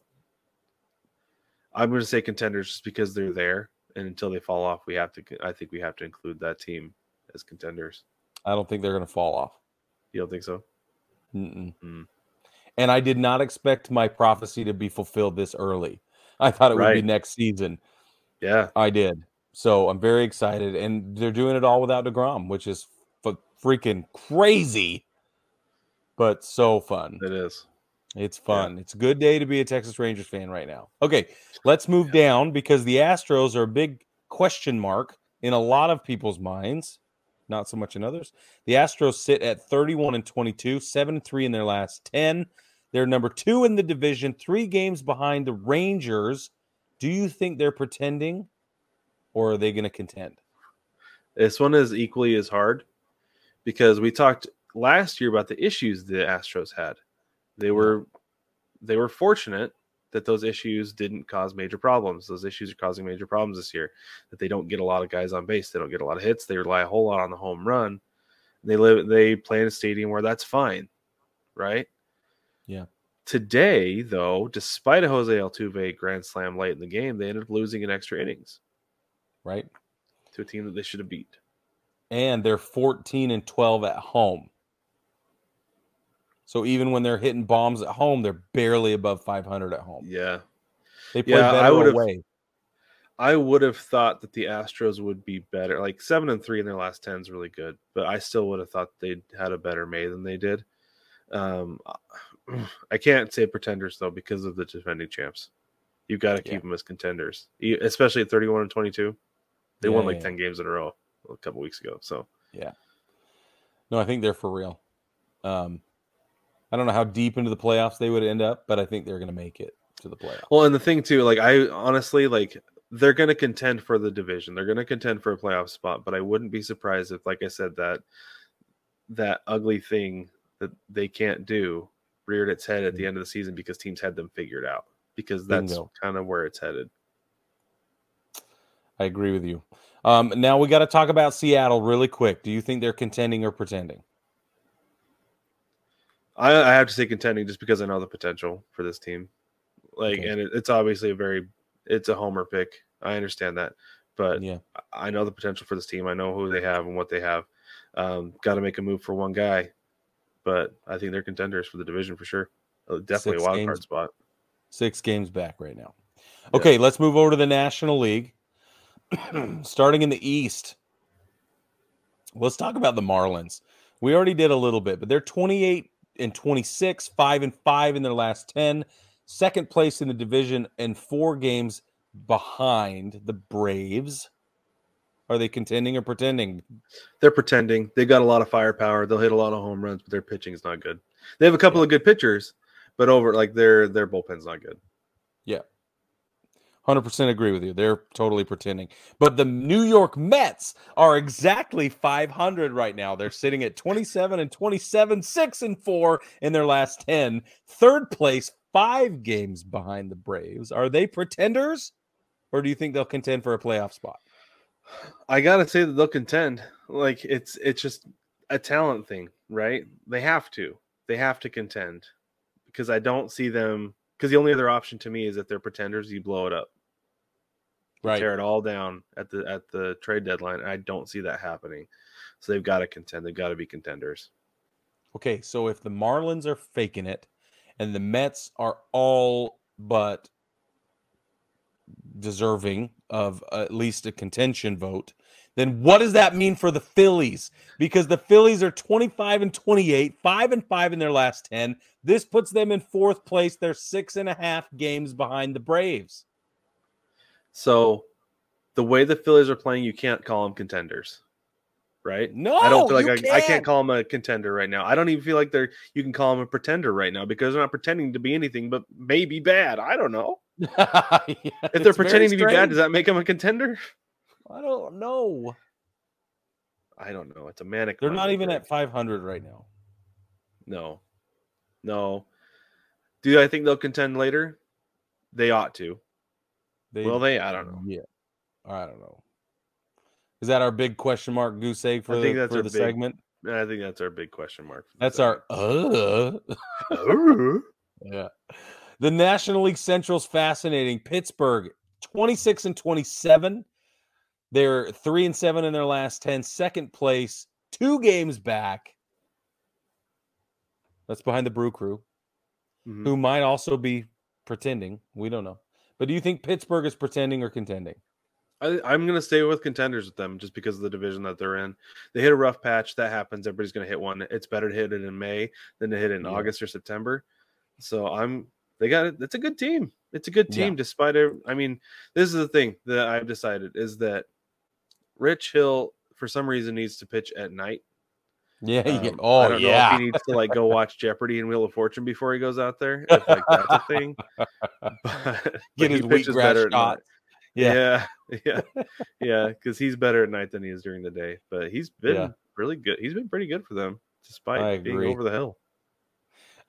I'm 1.76 1.89
going 1.89 2.02
to 2.02 2.07
say 2.07 2.22
contenders 2.22 2.69
just 2.69 2.84
because 2.84 3.14
they're 3.14 3.34
there, 3.34 3.69
and 3.95 4.07
until 4.07 4.30
they 4.30 4.39
fall 4.39 4.64
off, 4.64 4.81
we 4.88 4.95
have 4.95 5.11
to. 5.14 5.23
I 5.43 5.52
think 5.52 5.72
we 5.72 5.80
have 5.81 5.95
to 5.97 6.06
include 6.06 6.39
that 6.39 6.60
team 6.60 6.93
as 7.34 7.43
contenders. 7.43 8.03
I 8.45 8.52
don't 8.52 8.68
think 8.68 8.81
they're 8.81 8.93
going 8.93 9.06
to 9.06 9.11
fall 9.11 9.35
off. 9.35 9.52
You 10.14 10.22
don't 10.22 10.30
think 10.30 10.43
so? 10.43 10.64
Mm-mm. 11.35 11.73
Mm. 11.84 12.07
And 12.77 12.91
I 12.91 12.99
did 12.99 13.18
not 13.18 13.41
expect 13.41 13.91
my 13.91 14.07
prophecy 14.07 14.64
to 14.64 14.73
be 14.73 14.89
fulfilled 14.89 15.35
this 15.35 15.56
early. 15.56 16.02
I 16.39 16.52
thought 16.52 16.72
it 16.72 16.76
would 16.76 16.93
be 16.93 17.02
next 17.02 17.34
season. 17.34 17.80
Yeah, 18.41 18.69
I 18.76 18.89
did. 18.89 19.23
So 19.53 19.89
I'm 19.89 19.99
very 19.99 20.23
excited. 20.23 20.76
And 20.76 21.18
they're 21.18 21.31
doing 21.31 21.56
it 21.56 21.64
all 21.64 21.80
without 21.81 22.06
DeGrom, 22.06 22.49
which 22.49 22.68
is 22.68 22.88
f- 23.26 23.38
freaking 23.64 24.03
crazy, 24.14 25.06
but 26.18 26.43
so 26.43 26.81
fun. 26.81 27.19
it 27.22 27.31
is. 27.31 27.65
It's 28.15 28.37
fun. 28.37 28.79
It's 28.79 28.93
a 28.93 28.97
good 28.97 29.19
day 29.19 29.39
to 29.39 29.45
be 29.45 29.59
a 29.59 29.65
Texas 29.65 29.99
Rangers 29.99 30.27
fan 30.27 30.49
right 30.49 30.67
now. 30.67 30.87
Okay, 31.01 31.27
let's 31.65 31.89
move 31.89 32.11
down 32.13 32.51
because 32.51 32.85
the 32.85 32.97
Astros 32.97 33.55
are 33.55 33.63
a 33.63 33.67
big 33.67 34.05
question 34.29 34.79
mark 34.79 35.17
in 35.41 35.51
a 35.51 35.59
lot 35.59 35.89
of 35.89 36.03
people's 36.03 36.39
minds, 36.39 36.99
not 37.49 37.67
so 37.67 37.75
much 37.75 37.97
in 37.97 38.03
others. 38.05 38.31
The 38.65 38.75
Astros 38.75 39.15
sit 39.15 39.41
at 39.41 39.67
31 39.69 40.15
and 40.15 40.25
22, 40.25 40.79
7 40.79 41.15
and 41.15 41.23
3 41.23 41.45
in 41.45 41.51
their 41.51 41.65
last 41.65 42.05
10. 42.05 42.45
They're 42.93 43.05
number 43.05 43.27
2 43.27 43.65
in 43.65 43.75
the 43.75 43.83
division, 43.83 44.33
3 44.33 44.65
games 44.67 45.01
behind 45.01 45.45
the 45.45 45.53
Rangers. 45.53 46.51
Do 46.99 47.09
you 47.09 47.27
think 47.27 47.57
they're 47.57 47.71
pretending 47.73 48.47
or 49.33 49.51
are 49.51 49.57
they 49.57 49.73
going 49.73 49.83
to 49.83 49.89
contend? 49.89 50.39
This 51.35 51.59
one 51.59 51.73
is 51.73 51.93
equally 51.93 52.35
as 52.35 52.47
hard 52.47 52.85
because 53.65 53.99
we 53.99 54.09
talked 54.09 54.47
last 54.73 55.19
year 55.19 55.29
about 55.29 55.49
the 55.49 55.61
issues 55.61 56.05
the 56.05 56.13
Astros 56.13 56.73
had. 56.73 56.95
They 57.57 57.72
were 57.72 58.07
they 58.82 58.98
were 58.98 59.10
fortunate 59.10 59.72
that 60.11 60.26
those 60.26 60.44
issues 60.44 60.94
didn't 60.94 61.27
cause 61.27 61.56
major 61.56 61.77
problems. 61.77 62.27
Those 62.27 62.45
issues 62.45 62.72
are 62.72 62.76
causing 62.76 63.06
major 63.06 63.27
problems 63.27 63.57
this 63.57 63.73
year. 63.73 63.91
That 64.30 64.40
they 64.40 64.48
don't 64.48 64.68
get 64.68 64.80
a 64.80 64.84
lot 64.84 65.03
of 65.03 65.10
guys 65.10 65.34
on 65.34 65.45
base, 65.45 65.69
they 65.69 65.80
don't 65.80 65.90
get 65.90 66.02
a 66.02 66.06
lot 66.06 66.18
of 66.18 66.23
hits, 66.23 66.45
they 66.45 66.57
rely 66.57 66.82
a 66.82 66.88
whole 66.88 67.06
lot 67.07 67.19
on 67.19 67.32
the 67.32 67.38
home 67.38 67.68
run. 67.68 67.99
They 68.64 68.77
live 68.77 69.07
they 69.07 69.36
play 69.36 69.61
in 69.61 69.68
a 69.68 69.72
stadium 69.72 70.10
where 70.10 70.22
that's 70.22 70.44
fine, 70.44 70.88
right? 71.56 71.88
Yeah. 72.68 72.86
Today, 73.26 74.02
though, 74.03 74.48
despite 74.48 75.03
a 75.03 75.07
Jose 75.10 75.32
Altuve 75.34 75.98
grand 75.98 76.23
slam 76.26 76.57
late 76.57 76.73
in 76.73 76.80
the 76.80 76.88
game, 76.88 77.18
they 77.18 77.27
ended 77.30 77.44
up 77.44 77.49
losing 77.49 77.82
in 77.82 77.90
extra 77.90 78.22
innings 78.22 78.60
Right? 79.44 79.65
to 80.34 80.41
a 80.41 80.45
team 80.45 80.65
that 80.65 80.76
they 80.76 80.82
should 80.84 80.99
have 80.99 81.10
beat. 81.10 81.38
and 82.11 82.44
they're 82.44 82.57
14 82.57 83.32
and 83.32 83.45
12 83.48 83.84
at 83.86 83.95
home. 83.95 84.49
So 86.45 86.65
even 86.65 86.91
when 86.91 87.03
they're 87.03 87.17
hitting 87.17 87.43
bombs 87.43 87.81
at 87.81 87.88
home, 87.89 88.22
they're 88.22 88.41
barely 88.53 88.93
above 88.93 89.23
500 89.23 89.73
at 89.73 89.80
home. 89.81 90.05
Yeah. 90.07 90.39
They 91.13 91.23
play 91.23 91.38
Yeah, 91.38 91.49
I 91.49 91.61
better 91.63 91.76
would've- 91.76 91.93
away. 91.93 92.23
I 93.17 93.35
would 93.38 93.61
have 93.61 93.77
thought 93.77 94.19
that 94.22 94.34
the 94.34 94.43
Astros 94.43 94.99
would 94.99 95.23
be 95.23 95.39
better. 95.39 95.80
Like 95.80 96.01
seven 96.01 96.27
and 96.30 96.43
three 96.43 96.59
in 96.59 96.65
their 96.65 96.76
last 96.76 97.01
ten 97.01 97.22
is 97.22 97.31
really 97.31 97.47
good, 97.47 97.77
but 97.93 98.05
I 98.05 98.19
still 98.19 98.49
would 98.49 98.59
have 98.59 98.69
thought 98.69 98.89
they 98.99 99.22
had 99.39 99.53
a 99.53 99.57
better 99.57 99.85
May 99.85 100.07
than 100.07 100.22
they 100.22 100.35
did. 100.35 100.65
Um, 101.31 101.80
I 102.91 102.97
can't 102.97 103.34
say 103.34 103.45
pretenders 103.47 103.97
though 103.97 104.11
because 104.11 104.43
of 104.43 104.57
the 104.57 104.65
defending 104.65 105.07
champs. 105.09 105.49
You've 106.09 106.19
got 106.19 106.35
to 106.35 106.41
keep 106.43 106.53
Yeah. 106.55 106.59
them 106.59 106.73
as 106.73 106.84
contenders, 106.84 107.47
especially 107.81 108.22
at 108.22 108.30
thirty-one 108.30 108.61
and 108.63 108.69
twenty-two. 108.69 109.15
They 109.80 109.88
Yeah, 109.89 109.95
won 109.95 110.05
like 110.05 110.17
yeah. 110.17 110.22
ten 110.23 110.35
games 110.35 110.59
in 110.59 110.65
a 110.65 110.69
row 110.69 110.93
a 111.30 111.38
couple 111.38 111.61
weeks 111.61 111.80
ago. 111.80 111.97
So 112.01 112.27
yeah, 112.51 112.73
No, 113.91 113.97
I 113.97 114.03
think 114.03 114.22
they're 114.22 114.34
for 114.34 114.51
real. 114.51 114.81
Um, 115.45 115.81
I 116.76 116.77
don't 116.77 116.88
know 116.88 116.91
how 116.91 117.06
deep 117.06 117.38
into 117.38 117.49
the 117.49 117.56
playoffs 117.56 117.97
they 117.97 118.10
would 118.10 118.22
end 118.22 118.41
up, 118.41 118.65
but 118.68 118.81
I 118.81 118.85
think 118.85 119.06
they're 119.06 119.18
going 119.18 119.30
to 119.30 119.34
make 119.34 119.61
it 119.61 119.77
to 120.02 120.10
the 120.10 120.18
playoffs. 120.18 120.43
Well, 120.52 120.65
and 120.65 120.76
the 120.76 120.80
thing 120.80 121.02
too, 121.02 121.23
like 121.23 121.39
I 121.39 121.69
honestly 121.69 122.27
like 122.27 122.61
they're 122.91 123.14
going 123.14 123.30
to 123.30 123.35
contend 123.35 123.81
for 123.81 123.97
the 123.97 124.11
division. 124.11 124.53
They're 124.53 124.65
going 124.65 124.76
to 124.76 124.84
contend 124.84 125.23
for 125.23 125.31
a 125.31 125.38
playoff 125.38 125.69
spot, 125.69 126.03
but 126.03 126.14
I 126.14 126.19
wouldn't 126.19 126.52
be 126.52 126.61
surprised 126.61 127.14
if, 127.14 127.26
like 127.26 127.41
I 127.41 127.47
said, 127.47 127.77
that 127.77 128.02
that 129.07 129.39
ugly 129.47 129.80
thing 129.80 130.30
that 130.60 130.72
they 130.89 131.07
can't 131.07 131.45
do 131.45 131.88
reared 132.26 132.49
its 132.49 132.65
head 132.65 132.84
at 132.84 132.95
the 132.95 133.06
end 133.06 133.15
of 133.15 133.22
the 133.22 133.30
season 133.30 133.56
because 133.56 133.77
teams 133.77 134.02
had 134.02 134.18
them 134.18 134.30
figured 134.35 134.65
out. 134.65 134.84
Because 135.15 135.47
that's 135.47 135.80
kind 136.02 136.18
of 136.18 136.26
where 136.26 136.45
it's 136.45 136.60
headed. 136.60 136.89
I 138.99 139.06
agree 139.06 139.31
with 139.31 139.45
you. 139.45 139.64
Um, 140.03 140.34
now 140.35 140.57
we 140.57 140.68
got 140.68 140.80
to 140.80 140.88
talk 140.88 141.07
about 141.07 141.34
Seattle 141.34 141.81
really 141.81 142.10
quick. 142.10 142.43
Do 142.43 142.52
you 142.52 142.60
think 142.60 142.81
they're 142.81 142.91
contending 142.91 143.45
or 143.45 143.52
pretending? 143.52 144.03
I, 146.37 146.51
I 146.53 146.73
have 146.73 146.87
to 146.87 146.93
say 146.93 147.05
contending 147.05 147.47
just 147.47 147.59
because 147.59 147.81
I 147.81 147.85
know 147.85 147.99
the 147.99 148.07
potential 148.07 148.63
for 148.71 148.83
this 148.83 148.99
team. 148.99 149.29
Like, 149.95 150.19
Okay. 150.19 150.27
and 150.27 150.41
it, 150.41 150.51
it's 150.53 150.69
obviously 150.69 151.11
a 151.11 151.15
very, 151.15 151.47
it's 151.85 152.09
a 152.09 152.15
homer 152.15 152.45
pick. 152.45 152.73
I 153.01 153.15
understand 153.15 153.57
that, 153.57 153.73
but 154.17 154.41
Yeah. 154.41 154.57
I 154.91 155.09
know 155.11 155.23
the 155.23 155.31
potential 155.31 155.65
for 155.67 155.75
this 155.75 155.85
team. 155.85 156.07
I 156.07 156.13
know 156.13 156.33
who 156.33 156.49
they 156.51 156.61
have 156.61 156.85
and 156.85 156.95
what 156.95 157.09
they 157.09 157.21
have. 157.21 157.45
Um, 157.95 158.33
Got 158.43 158.55
to 158.55 158.61
make 158.61 158.77
a 158.77 158.81
move 158.81 159.01
for 159.03 159.13
one 159.13 159.31
guy, 159.31 159.69
but 160.43 160.75
I 160.87 160.97
think 160.97 161.11
they're 161.11 161.23
contenders 161.23 161.67
for 161.67 161.77
the 161.77 161.85
division 161.85 162.17
for 162.17 162.25
sure. 162.25 162.49
Definitely 162.87 163.17
Six 163.39 163.41
a 163.41 163.45
wild 163.45 163.57
games. 163.57 163.67
card 163.67 163.81
spot. 163.83 164.09
Six 164.69 165.01
games 165.01 165.29
back 165.29 165.55
right 165.59 165.77
now. 165.77 165.93
Yeah. 166.17 166.49
Okay, 166.55 166.77
let's 166.77 166.99
move 166.99 167.15
over 167.15 167.31
to 167.31 167.37
the 167.37 167.47
National 167.47 167.97
League. 167.97 168.33
Starting 169.61 170.01
in 170.01 170.09
the 170.09 170.27
East, 170.29 170.75
let's 172.33 172.57
talk 172.57 172.75
about 172.75 172.95
the 172.95 173.01
Marlins. 173.01 173.61
We 174.01 174.13
already 174.13 174.33
did 174.33 174.51
a 174.51 174.55
little 174.55 174.81
bit, 174.81 174.99
but 174.99 175.07
they're 175.09 175.21
28 175.21 175.89
and 176.19 176.33
26, 176.33 177.09
5 177.09 177.43
and 177.43 177.53
5 177.53 177.95
in 177.95 178.03
their 178.03 178.13
last 178.13 178.49
10. 178.49 178.85
Second 179.25 179.69
place 179.69 180.01
in 180.01 180.07
the 180.07 180.13
division 180.13 180.67
and 180.77 180.97
four 180.97 181.35
games 181.35 181.81
behind 182.27 183.21
the 183.25 183.33
Braves. 183.33 184.29
Are 185.29 185.37
they 185.39 185.47
contending 185.47 185.97
or 185.97 186.01
pretending? 186.01 186.61
They're 187.19 187.31
pretending. 187.31 187.89
They've 187.95 188.07
got 188.07 188.21
a 188.21 188.25
lot 188.25 188.43
of 188.43 188.49
firepower. 188.49 189.05
They'll 189.05 189.17
hit 189.17 189.31
a 189.31 189.35
lot 189.35 189.53
of 189.53 189.63
home 189.63 189.83
runs, 189.83 190.03
but 190.03 190.11
their 190.11 190.21
pitching 190.21 190.53
is 190.53 190.63
not 190.63 190.81
good. 190.81 190.99
They 191.39 191.45
have 191.45 191.55
a 191.55 191.59
couple 191.59 191.81
of 191.81 191.89
good 191.89 192.05
pitchers, 192.05 192.53
but 192.97 193.09
over 193.09 193.33
like 193.33 193.55
their 193.55 193.87
their 193.87 194.05
bullpen's 194.05 194.45
not 194.45 194.61
good. 194.61 194.79
100% 196.87 197.29
agree 197.29 197.51
with 197.51 197.63
you. 197.63 197.73
They're 197.73 198.03
totally 198.13 198.43
pretending. 198.43 198.89
But 199.19 199.37
the 199.37 199.45
New 199.45 199.83
York 199.83 200.17
Mets 200.17 200.75
are 200.95 201.17
exactly 201.17 201.89
500 201.89 202.73
right 202.73 202.95
now. 202.95 203.15
They're 203.15 203.31
sitting 203.31 203.63
at 203.63 203.75
27 203.75 204.39
and 204.39 204.51
27, 204.51 205.21
6 205.21 205.61
and 205.61 205.77
4 205.83 206.21
in 206.41 206.53
their 206.53 206.65
last 206.65 207.05
10. 207.07 207.41
Third 207.67 208.11
place, 208.11 208.51
5 208.73 209.23
games 209.23 209.63
behind 209.63 210.11
the 210.11 210.15
Braves. 210.15 210.71
Are 210.71 210.89
they 210.89 211.07
pretenders 211.07 211.91
or 212.55 212.61
do 212.61 212.69
you 212.69 212.75
think 212.75 212.93
they'll 212.93 213.03
contend 213.03 213.43
for 213.43 213.53
a 213.53 213.59
playoff 213.59 213.91
spot? 213.91 214.19
I 215.27 215.41
gotta 215.41 215.67
say 215.67 215.83
that 215.83 215.91
they'll 215.91 216.07
contend. 216.07 216.63
Like 216.87 217.25
it's 217.25 217.57
it's 217.57 217.81
just 217.81 218.07
a 218.49 218.57
talent 218.57 219.07
thing, 219.07 219.27
right? 219.49 219.83
They 220.07 220.21
have 220.21 220.49
to. 220.51 220.77
They 221.07 221.17
have 221.17 221.39
to 221.41 221.49
contend 221.49 222.05
because 222.67 222.89
I 222.89 222.99
don't 222.99 223.31
see 223.31 223.49
them. 223.49 223.93
Because 224.17 224.31
the 224.31 224.37
only 224.37 224.53
other 224.53 224.69
option 224.69 224.97
to 224.99 225.09
me 225.09 225.27
is 225.27 225.35
if 225.35 225.49
they're 225.49 225.59
pretenders, 225.59 226.09
you 226.09 226.23
blow 226.23 226.47
it 226.47 226.53
up, 226.53 226.69
Right. 228.06 228.19
tear 228.19 228.34
it 228.34 228.40
all 228.40 228.61
down 228.61 229.03
at 229.18 229.30
the 229.30 229.45
at 229.48 229.69
the 229.72 229.95
trade 230.02 230.26
deadline. 230.26 230.61
I 230.61 230.77
don't 230.77 231.10
see 231.10 231.22
that 231.22 231.40
happening. 231.40 231.88
So 232.40 232.52
they've 232.52 232.64
got 232.64 232.80
to 232.80 232.88
contend. 232.88 233.26
They've 233.26 233.34
got 233.34 233.49
to 233.49 233.56
be 233.56 233.65
contenders. 233.65 234.30
Okay, 235.15 235.41
so 235.41 235.68
if 235.68 235.82
the 235.82 235.90
Marlins 235.90 236.45
are 236.45 236.56
faking 236.56 237.06
it 237.06 237.26
and 237.80 237.95
the 237.95 237.99
Mets 237.99 238.52
are 238.57 238.77
all 238.91 239.60
but 239.80 240.30
deserving 242.19 242.90
of 243.10 243.44
at 243.52 243.73
least 243.73 244.06
a 244.06 244.11
contention 244.11 244.77
vote, 244.77 245.14
then 245.56 245.82
what 245.82 245.99
does 245.99 246.14
that 246.14 246.36
mean 246.36 246.56
for 246.56 246.69
the 246.69 246.82
Phillies? 246.82 247.49
Because 247.80 248.07
the 248.07 248.18
Phillies 248.18 248.61
are 248.61 248.72
25 248.72 249.41
and 249.41 249.53
28, 249.53 250.19
5 250.22 250.52
and 250.52 250.65
5 250.65 250.94
in 250.94 250.99
their 250.99 251.11
last 251.11 251.45
10. 251.45 251.77
This 252.03 252.26
puts 252.26 252.52
them 252.52 252.72
in 252.72 252.82
fourth 252.82 253.26
place. 253.26 253.56
They're 253.56 253.73
six 253.73 254.15
and 254.15 254.27
a 254.27 254.34
half 254.34 254.65
games 254.76 255.14
behind 255.14 255.56
the 255.56 255.61
Braves. 255.61 256.26
So 257.57 258.03
the 258.76 258.84
way 258.84 259.06
the 259.06 259.15
Phillies 259.15 259.49
are 259.49 259.56
playing, 259.56 259.86
you 259.86 259.94
can't 259.94 260.23
call 260.26 260.44
them 260.44 260.53
contenders. 260.53 261.22
right? 262.03 262.30
No, 262.36 262.57
I 262.57 262.68
don't 262.69 262.86
feel 262.86 263.02
like 263.02 263.07
I, 263.32 263.38
I 263.38 263.40
can't. 263.40 263.64
call 263.64 263.82
them 263.82 263.90
a 263.90 264.03
contender 264.03 264.53
right 264.53 264.69
now. 264.69 264.86
I 264.86 264.94
don't 264.94 265.07
even 265.07 265.23
feel 265.23 265.38
like 265.38 265.52
they're 265.52 265.72
you 265.94 266.03
can 266.03 266.11
call 266.11 266.36
them 266.36 266.44
a 266.44 266.45
pretender 266.45 266.91
right 266.94 267.14
now 267.14 267.23
because 267.23 267.53
they're 267.53 267.64
not 267.64 267.72
pretending 267.72 268.11
to 268.11 268.19
be 268.19 268.34
anything 268.36 268.69
but 268.69 268.84
maybe 268.95 269.40
bad. 269.40 269.80
I 269.80 269.95
don't 269.95 270.11
know. 270.11 270.41
Yeah, 270.68 271.52
If 271.73 271.82
they're 271.84 271.94
pretending 271.94 272.30
to 272.32 272.38
be 272.38 272.44
bad, 272.45 272.68
does 272.69 272.77
that 272.77 272.91
make 272.91 273.06
them 273.06 273.18
a 273.18 273.23
contender? 273.23 273.80
I 274.52 274.60
don't 274.61 274.99
know. 274.99 275.56
I 276.98 277.14
don't 277.14 277.34
know. 277.36 277.48
It's 277.48 277.61
a 277.61 277.65
manic. 277.65 277.99
They're 278.02 278.10
not 278.11 278.32
even 278.32 278.52
at 278.52 278.68
500 278.68 279.23
right 279.23 279.44
now. 279.44 279.65
No, 280.68 280.99
no. 281.84 282.26
Do 283.23 283.41
I 283.41 283.48
think 283.48 283.64
they'll 283.64 283.77
contend 283.77 284.18
later? 284.18 284.60
They 285.34 285.52
ought 285.52 285.73
to. 285.76 285.99
They, 286.95 287.03
Will 287.05 287.19
they? 287.19 287.38
I 287.39 287.51
don't 287.51 287.67
know. 287.67 287.81
Yeah, 287.85 287.99
I 288.65 288.85
don't 288.85 288.99
know. 288.99 289.22
Is 290.41 290.47
that 290.47 290.61
our 290.61 290.72
big 290.72 290.95
question 290.97 291.34
mark 291.34 291.59
goose 291.59 291.84
egg 291.85 292.03
for 292.05 292.15
I 292.17 292.22
think 292.22 292.35
the, 292.35 292.39
that's 292.41 292.51
for 292.53 292.57
our 292.59 292.63
the 292.63 292.69
big- 292.69 292.81
segment? 292.81 293.15
I 293.47 293.65
think 293.65 293.81
that's 293.81 294.01
our 294.01 294.09
big 294.09 294.31
question 294.31 294.65
mark. 294.65 294.88
That's 294.99 295.19
our 295.19 295.43
uh. 295.51 296.31
Yeah. 298.01 298.27
The 298.99 299.11
National 299.11 299.63
League 299.63 299.77
Central's 299.77 300.26
fascinating. 300.26 300.99
Pittsburgh, 300.99 301.69
26 302.01 302.65
and 302.65 302.77
27. 302.77 303.65
They're 304.51 304.89
3 304.91 305.26
and 305.26 305.35
7 305.35 305.65
in 305.65 305.73
their 305.73 305.85
last 305.85 306.22
10. 306.22 306.43
Second 306.43 306.93
place, 306.93 307.47
two 307.72 307.99
games 307.99 308.39
back. 308.39 308.95
That's 311.07 311.22
behind 311.22 311.45
the 311.45 311.51
Brew 311.51 311.72
Crew, 311.72 312.01
Mhm. 312.88 313.03
who 313.03 313.17
might 313.17 313.41
also 313.41 313.76
be 313.77 314.05
pretending. 314.45 315.01
We 315.13 315.30
don't 315.30 315.43
know. 315.43 315.59
But 315.97 316.07
do 316.07 316.13
you 316.13 316.19
think 316.22 316.43
Pittsburgh 316.43 316.85
is 316.85 316.95
pretending 316.95 317.41
or 317.43 317.49
contending? 317.49 317.95
I, 318.61 318.80
I'm 318.85 319.05
going 319.05 319.17
to 319.17 319.22
stay 319.22 319.41
with 319.43 319.61
contenders 319.61 320.05
with 320.05 320.15
them 320.15 320.38
just 320.39 320.53
because 320.53 320.76
of 320.76 320.81
the 320.81 320.89
division 320.89 321.23
that 321.23 321.38
they're 321.38 321.57
in. 321.57 321.76
They 322.13 322.22
hit 322.22 322.31
a 322.31 322.35
rough 322.35 322.61
patch. 322.61 322.95
That 322.95 323.11
happens. 323.11 323.47
Everybody's 323.47 323.72
going 323.72 323.85
to 323.85 323.89
hit 323.89 323.99
one. 323.99 324.26
It's 324.31 324.47
better 324.47 324.69
to 324.69 324.76
hit 324.76 324.93
it 324.93 325.03
in 325.03 325.17
May 325.17 325.51
than 325.80 325.89
to 325.91 325.97
hit 325.97 326.11
it 326.11 326.15
in 326.15 326.23
Yeah. 326.26 326.31
August 326.31 326.61
or 326.61 326.67
September. 326.67 327.23
So 327.80 328.07
I'm. 328.07 328.47
They 328.80 328.89
got 328.89 329.05
it. 329.05 329.15
It's 329.22 329.35
a 329.35 329.39
good 329.39 329.57
team. 329.57 329.91
It's 330.11 330.27
a 330.27 330.31
good 330.31 330.47
Yeah. 330.49 330.65
team, 330.65 330.76
despite. 330.76 331.15
ev- 331.15 331.39
I 331.45 331.53
mean, 331.53 331.80
this 332.13 332.27
is 332.30 332.34
the 332.35 332.47
thing 332.47 332.76
that 332.85 333.07
I've 333.07 333.27
decided 333.27 333.72
is 333.76 333.97
that 333.99 334.26
Rich 335.17 335.51
Hill, 335.53 335.93
for 336.15 336.27
some 336.27 336.47
reason, 336.49 336.76
needs 336.76 336.97
to 336.97 337.05
pitch 337.05 337.31
at 337.38 337.51
night. 337.51 337.84
Yeah. 338.61 338.88
yeah. 338.88 339.10
Um, 339.10 339.19
Oh, 339.19 339.40
I 339.40 339.48
don't 339.49 339.61
know 339.61 339.68
yeah. 339.68 339.94
if 339.94 339.99
he 339.99 340.06
needs 340.06 340.22
to 340.30 340.36
like 340.36 340.52
go 340.53 340.65
watch 340.68 340.98
Jeopardy 340.98 341.40
and 341.40 341.48
Wheel 341.49 341.64
of 341.65 341.73
Fortune 341.73 342.06
before 342.06 342.34
he 342.34 342.40
goes 342.40 342.57
out 342.57 342.80
there. 342.80 343.06
If 343.10 343.27
like 343.27 343.44
that's 343.49 343.65
a 343.69 343.84
thing. 343.88 344.15
But, 345.03 345.61
Get 345.77 345.91
his 345.91 346.02
wheatgrass 346.02 346.10
pitches 346.10 346.36
better 346.36 346.61
at 346.65 346.72
night. 346.72 346.77
shot. 346.77 346.99
Yeah. 347.56 348.06
Yeah, 348.30 348.40
yeah, 348.45 348.61
yeah, 349.22 349.48
because 349.48 349.77
he's 349.77 349.95
better 349.95 350.23
at 350.23 350.30
night 350.30 350.52
than 350.52 350.61
he 350.64 350.69
is 350.69 350.84
during 350.84 351.03
the 351.03 351.11
day. 351.11 351.38
But 351.49 351.72
he's 351.72 351.90
been 351.90 352.15
Yeah. 352.15 352.27
really 352.57 352.76
good. 352.76 352.98
He's 352.99 353.14
been 353.14 353.30
pretty 353.30 353.48
good 353.48 353.65
for 353.65 353.73
them, 353.76 353.99
despite 354.26 354.84
being 354.84 355.02
over 355.03 355.23
the 355.23 355.32
hill. 355.32 355.57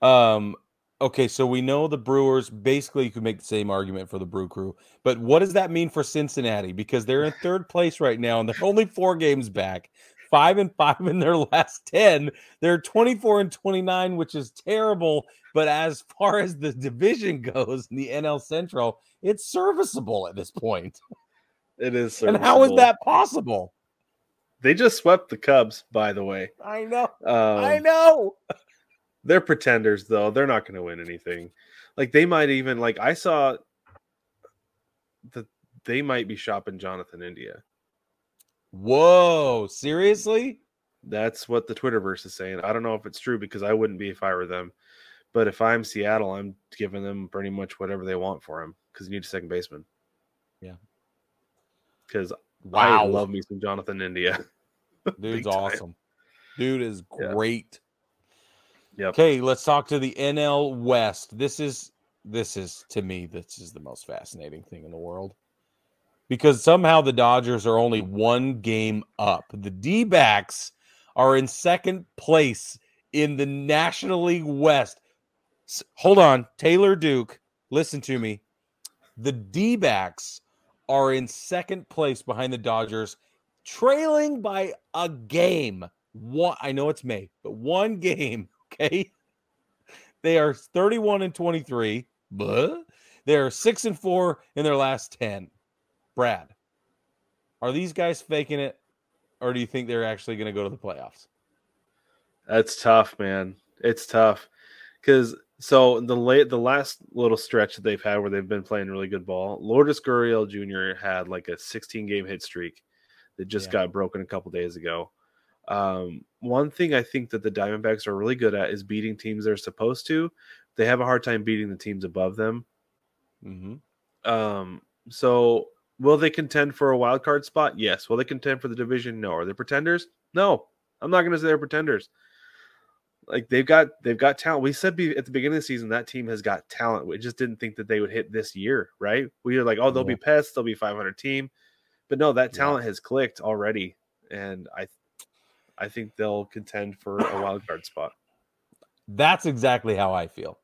Um, 0.01 0.55
okay, 1.01 1.27
so 1.27 1.45
we 1.45 1.61
know 1.61 1.87
the 1.87 1.97
Brewers 1.97 2.49
basically 2.49 3.05
you 3.05 3.11
could 3.11 3.23
make 3.23 3.39
the 3.39 3.45
same 3.45 3.69
argument 3.69 4.09
for 4.09 4.19
the 4.19 4.25
Brew 4.25 4.47
Crew, 4.47 4.75
but 5.03 5.17
what 5.17 5.39
does 5.39 5.53
that 5.53 5.71
mean 5.71 5.89
for 5.89 6.03
Cincinnati? 6.03 6.71
Because 6.71 7.05
they're 7.05 7.23
in 7.23 7.33
third 7.41 7.67
place 7.67 7.99
right 7.99 8.19
now 8.19 8.39
and 8.39 8.47
they're 8.47 8.55
only 8.63 8.85
four 8.85 9.15
games 9.15 9.49
back, 9.49 9.89
five 10.29 10.57
and 10.57 10.73
five 10.75 11.01
in 11.01 11.19
their 11.19 11.37
last 11.51 11.85
10. 11.87 12.31
They're 12.61 12.79
24 12.79 13.41
and 13.41 13.51
29, 13.51 14.17
which 14.17 14.35
is 14.35 14.51
terrible. 14.51 15.25
But 15.53 15.67
as 15.67 16.03
far 16.17 16.39
as 16.39 16.57
the 16.57 16.73
division 16.73 17.41
goes 17.53 17.87
in 17.89 17.97
the 17.97 18.09
NL 18.09 18.41
Central, 18.41 18.99
it's 19.21 19.45
serviceable 19.45 20.27
at 20.27 20.35
this 20.35 20.51
point. 20.51 20.99
It 21.77 21.95
is. 21.95 22.21
And 22.23 22.37
how 22.37 22.63
is 22.63 22.71
that 22.77 22.99
possible? 23.01 23.73
They 24.61 24.73
just 24.73 24.97
swept 24.97 25.29
the 25.29 25.37
Cubs, 25.37 25.83
by 25.91 26.13
the 26.13 26.23
way. 26.23 26.49
I 26.63 26.85
know. 26.85 27.11
Um, 27.25 27.63
I 27.63 27.77
know. 27.77 28.35
They're 29.23 29.41
pretenders, 29.41 30.05
though. 30.05 30.31
They're 30.31 30.47
not 30.47 30.65
going 30.65 30.75
to 30.75 30.83
win 30.83 30.99
anything. 30.99 31.51
Like 31.97 32.11
they 32.11 32.25
might 32.25 32.49
even 32.49 32.77
like 32.77 32.99
I 32.99 33.13
saw 33.13 33.57
that 35.33 35.47
they 35.83 36.01
might 36.01 36.27
be 36.27 36.35
shopping 36.35 36.77
Jonathan 36.77 37.23
India. 37.23 37.63
Whoa, 38.71 39.67
seriously? 39.67 40.61
That's 41.03 41.47
what 41.47 41.67
the 41.67 41.75
Twitterverse 41.75 42.25
is 42.25 42.35
saying. 42.35 42.59
I 42.61 42.73
don't 42.73 42.83
know 42.83 42.95
if 42.95 43.05
it's 43.05 43.19
true 43.19 43.39
because 43.39 43.63
I 43.63 43.73
wouldn't 43.73 43.99
be 43.99 44.09
if 44.09 44.23
I 44.23 44.33
were 44.33 44.45
them. 44.45 44.71
But 45.33 45.47
if 45.47 45.61
I'm 45.61 45.83
Seattle, 45.83 46.33
I'm 46.33 46.55
giving 46.77 47.03
them 47.03 47.29
pretty 47.29 47.49
much 47.49 47.79
whatever 47.79 48.03
they 48.05 48.15
want 48.15 48.43
for 48.43 48.61
him 48.61 48.75
because 48.91 49.07
you 49.07 49.11
need 49.11 49.23
a 49.23 49.27
second 49.27 49.49
baseman. 49.49 49.85
Yeah. 50.61 50.75
Because 52.07 52.33
Wow. 52.63 53.03
I 53.03 53.07
love 53.07 53.29
me 53.29 53.41
some 53.41 53.59
Jonathan 53.61 54.01
India. 54.01 54.43
Dude's 55.19 55.47
awesome. 55.47 55.95
Dude 56.57 56.81
is 56.81 57.03
Yeah. 57.19 57.33
great. 57.33 57.79
Yep. 58.97 59.09
Okay, 59.09 59.41
let's 59.41 59.63
talk 59.63 59.87
to 59.89 59.99
the 59.99 60.15
NL 60.17 60.75
West. 60.75 61.37
This 61.37 61.59
is 61.59 61.91
this 62.25 62.57
is 62.57 62.83
to 62.89 63.01
me 63.01 63.27
this 63.27 63.59
is 63.59 63.71
the 63.71 63.79
most 63.79 64.07
fascinating 64.07 64.63
thing 64.63 64.83
in 64.85 64.91
the 64.91 64.97
world. 64.97 65.35
Because 66.29 66.63
somehow 66.63 67.01
the 67.01 67.13
Dodgers 67.13 67.65
are 67.65 67.77
only 67.77 68.01
one 68.01 68.59
game 68.61 69.03
up. 69.17 69.45
The 69.53 69.71
D-backs 69.71 70.73
are 71.15 71.37
in 71.37 71.47
second 71.47 72.05
place 72.17 72.77
in 73.13 73.37
the 73.37 73.45
National 73.45 74.23
League 74.23 74.43
West. 74.43 74.99
S- 75.67 75.83
Hold 75.95 76.19
on, 76.19 76.45
Taylor 76.57 76.95
Duke, 76.95 77.39
listen 77.69 78.01
to 78.01 78.19
me. 78.19 78.41
The 79.17 79.31
D-backs 79.31 80.41
are 80.89 81.13
in 81.13 81.27
second 81.27 81.87
place 81.89 82.21
behind 82.21 82.51
the 82.53 82.57
Dodgers, 82.57 83.17
trailing 83.65 84.41
by 84.41 84.73
a 84.93 85.09
game. 85.09 85.85
One, 86.13 86.57
I 86.61 86.71
know 86.71 86.89
it's 86.89 87.03
May, 87.03 87.29
but 87.43 87.51
one 87.53 87.97
game. 87.97 88.49
Okay, 88.79 89.09
they 90.21 90.37
are 90.37 90.53
31 90.53 91.21
and 91.21 91.33
23. 91.33 92.05
But 92.31 92.83
they 93.25 93.37
are 93.37 93.49
six 93.49 93.85
and 93.85 93.97
four 93.97 94.39
in 94.57 94.65
their 94.65 94.75
last 94.75 95.17
10. 95.21 95.49
Brad, 96.17 96.49
are 97.61 97.71
these 97.71 97.93
guys 97.93 98.21
faking 98.23 98.59
it, 98.59 98.77
or 99.39 99.53
do 99.53 99.59
you 99.59 99.67
think 99.67 99.87
they're 99.87 100.03
actually 100.03 100.35
going 100.35 100.47
to 100.47 100.51
go 100.51 100.63
to 100.63 100.69
the 100.69 100.75
playoffs? 100.75 101.27
That's 102.47 102.81
tough, 102.81 103.17
man. 103.19 103.55
It's 103.81 104.07
tough 104.07 104.49
because 104.99 105.35
so 105.59 106.01
the 106.01 106.15
late 106.15 106.49
the 106.49 106.57
last 106.57 106.97
little 107.11 107.37
stretch 107.37 107.75
that 107.75 107.83
they've 107.83 108.01
had 108.01 108.17
where 108.17 108.31
they've 108.31 108.47
been 108.47 108.63
playing 108.63 108.89
really 108.89 109.07
good 109.07 109.27
ball. 109.27 109.59
Lourdes 109.61 110.01
Gurriel 110.01 110.49
Jr. 110.49 110.99
had 110.99 111.27
like 111.27 111.49
a 111.49 111.57
16 111.57 112.07
game 112.07 112.25
hit 112.25 112.41
streak 112.41 112.83
that 113.37 113.45
just 113.45 113.67
Yeah. 113.67 113.73
got 113.73 113.91
broken 113.91 114.21
a 114.21 114.25
couple 114.25 114.49
days 114.49 114.75
ago. 114.75 115.11
Um, 115.67 116.25
one 116.39 116.71
thing 116.71 116.95
I 116.95 117.03
think 117.03 117.29
that 117.29 117.43
the 117.43 117.51
Diamondbacks 117.51 118.07
are 118.07 118.15
really 118.15 118.35
good 118.35 118.55
at 118.55 118.71
is 118.71 118.81
beating 118.83 119.17
teams 119.17 119.45
they're 119.45 119.55
supposed 119.55 120.07
to. 120.07 120.31
They 120.77 120.85
have 120.85 121.01
a 121.01 121.05
hard 121.05 121.21
time 121.21 121.43
beating 121.43 121.69
the 121.69 121.75
teams 121.77 122.05
above 122.05 122.35
them. 122.35 122.65
Mm-hmm. 123.45 124.31
Um, 124.31 124.81
so 125.09 125.67
will 125.99 126.17
they 126.17 126.29
contend 126.29 126.75
for 126.75 126.91
a 126.91 126.97
wild 126.97 127.23
card 127.23 127.45
spot? 127.45 127.77
Yes. 127.79 128.09
Will 128.09 128.17
they 128.17 128.23
contend 128.23 128.61
for 128.61 128.67
the 128.67 128.75
division? 128.75 129.19
No. 129.21 129.31
Are 129.33 129.45
they 129.45 129.53
pretenders? 129.53 130.07
No. 130.33 130.67
I'm 131.01 131.11
not 131.11 131.21
going 131.21 131.31
to 131.33 131.37
say 131.39 131.47
they're 131.47 131.57
pretenders. 131.57 132.09
Like 133.27 133.49
they've 133.49 133.65
got 133.65 133.89
they've 134.03 134.17
got 134.17 134.37
talent. 134.37 134.63
We 134.63 134.71
said 134.71 134.95
be, 134.95 135.15
at 135.17 135.25
the 135.25 135.31
beginning 135.31 135.57
of 135.57 135.61
the 135.63 135.67
season 135.67 135.89
that 135.89 136.07
team 136.07 136.27
has 136.27 136.41
got 136.41 136.67
talent. 136.69 137.07
We 137.07 137.17
just 137.17 137.37
didn't 137.37 137.57
think 137.57 137.75
that 137.75 137.87
they 137.87 137.99
would 137.99 138.09
hit 138.11 138.31
this 138.31 138.55
year, 138.55 138.91
right? 138.99 139.27
We 139.43 139.57
were 139.57 139.63
like, 139.65 139.79
oh, 139.81 139.91
they'll 139.91 140.05
be 140.05 140.15
pests, 140.15 140.53
they'll 140.53 140.63
be 140.63 140.73
500 140.75 141.17
team, 141.17 141.49
but 142.07 142.19
no, 142.19 142.31
that 142.33 142.51
Yeah. 142.53 142.59
talent 142.63 142.85
has 142.85 143.01
clicked 143.01 143.41
already, 143.41 143.97
and 144.31 144.69
I, 144.77 144.87
I 145.77 145.89
think 145.89 146.15
they'll 146.15 146.45
contend 146.45 146.97
for 146.99 147.17
a 147.19 147.41
wild 147.41 147.67
card 147.67 147.85
spot. 147.85 148.13
That's 149.09 149.45
exactly 149.45 149.95
how 149.97 150.13
I 150.13 150.27
feel. 150.27 150.59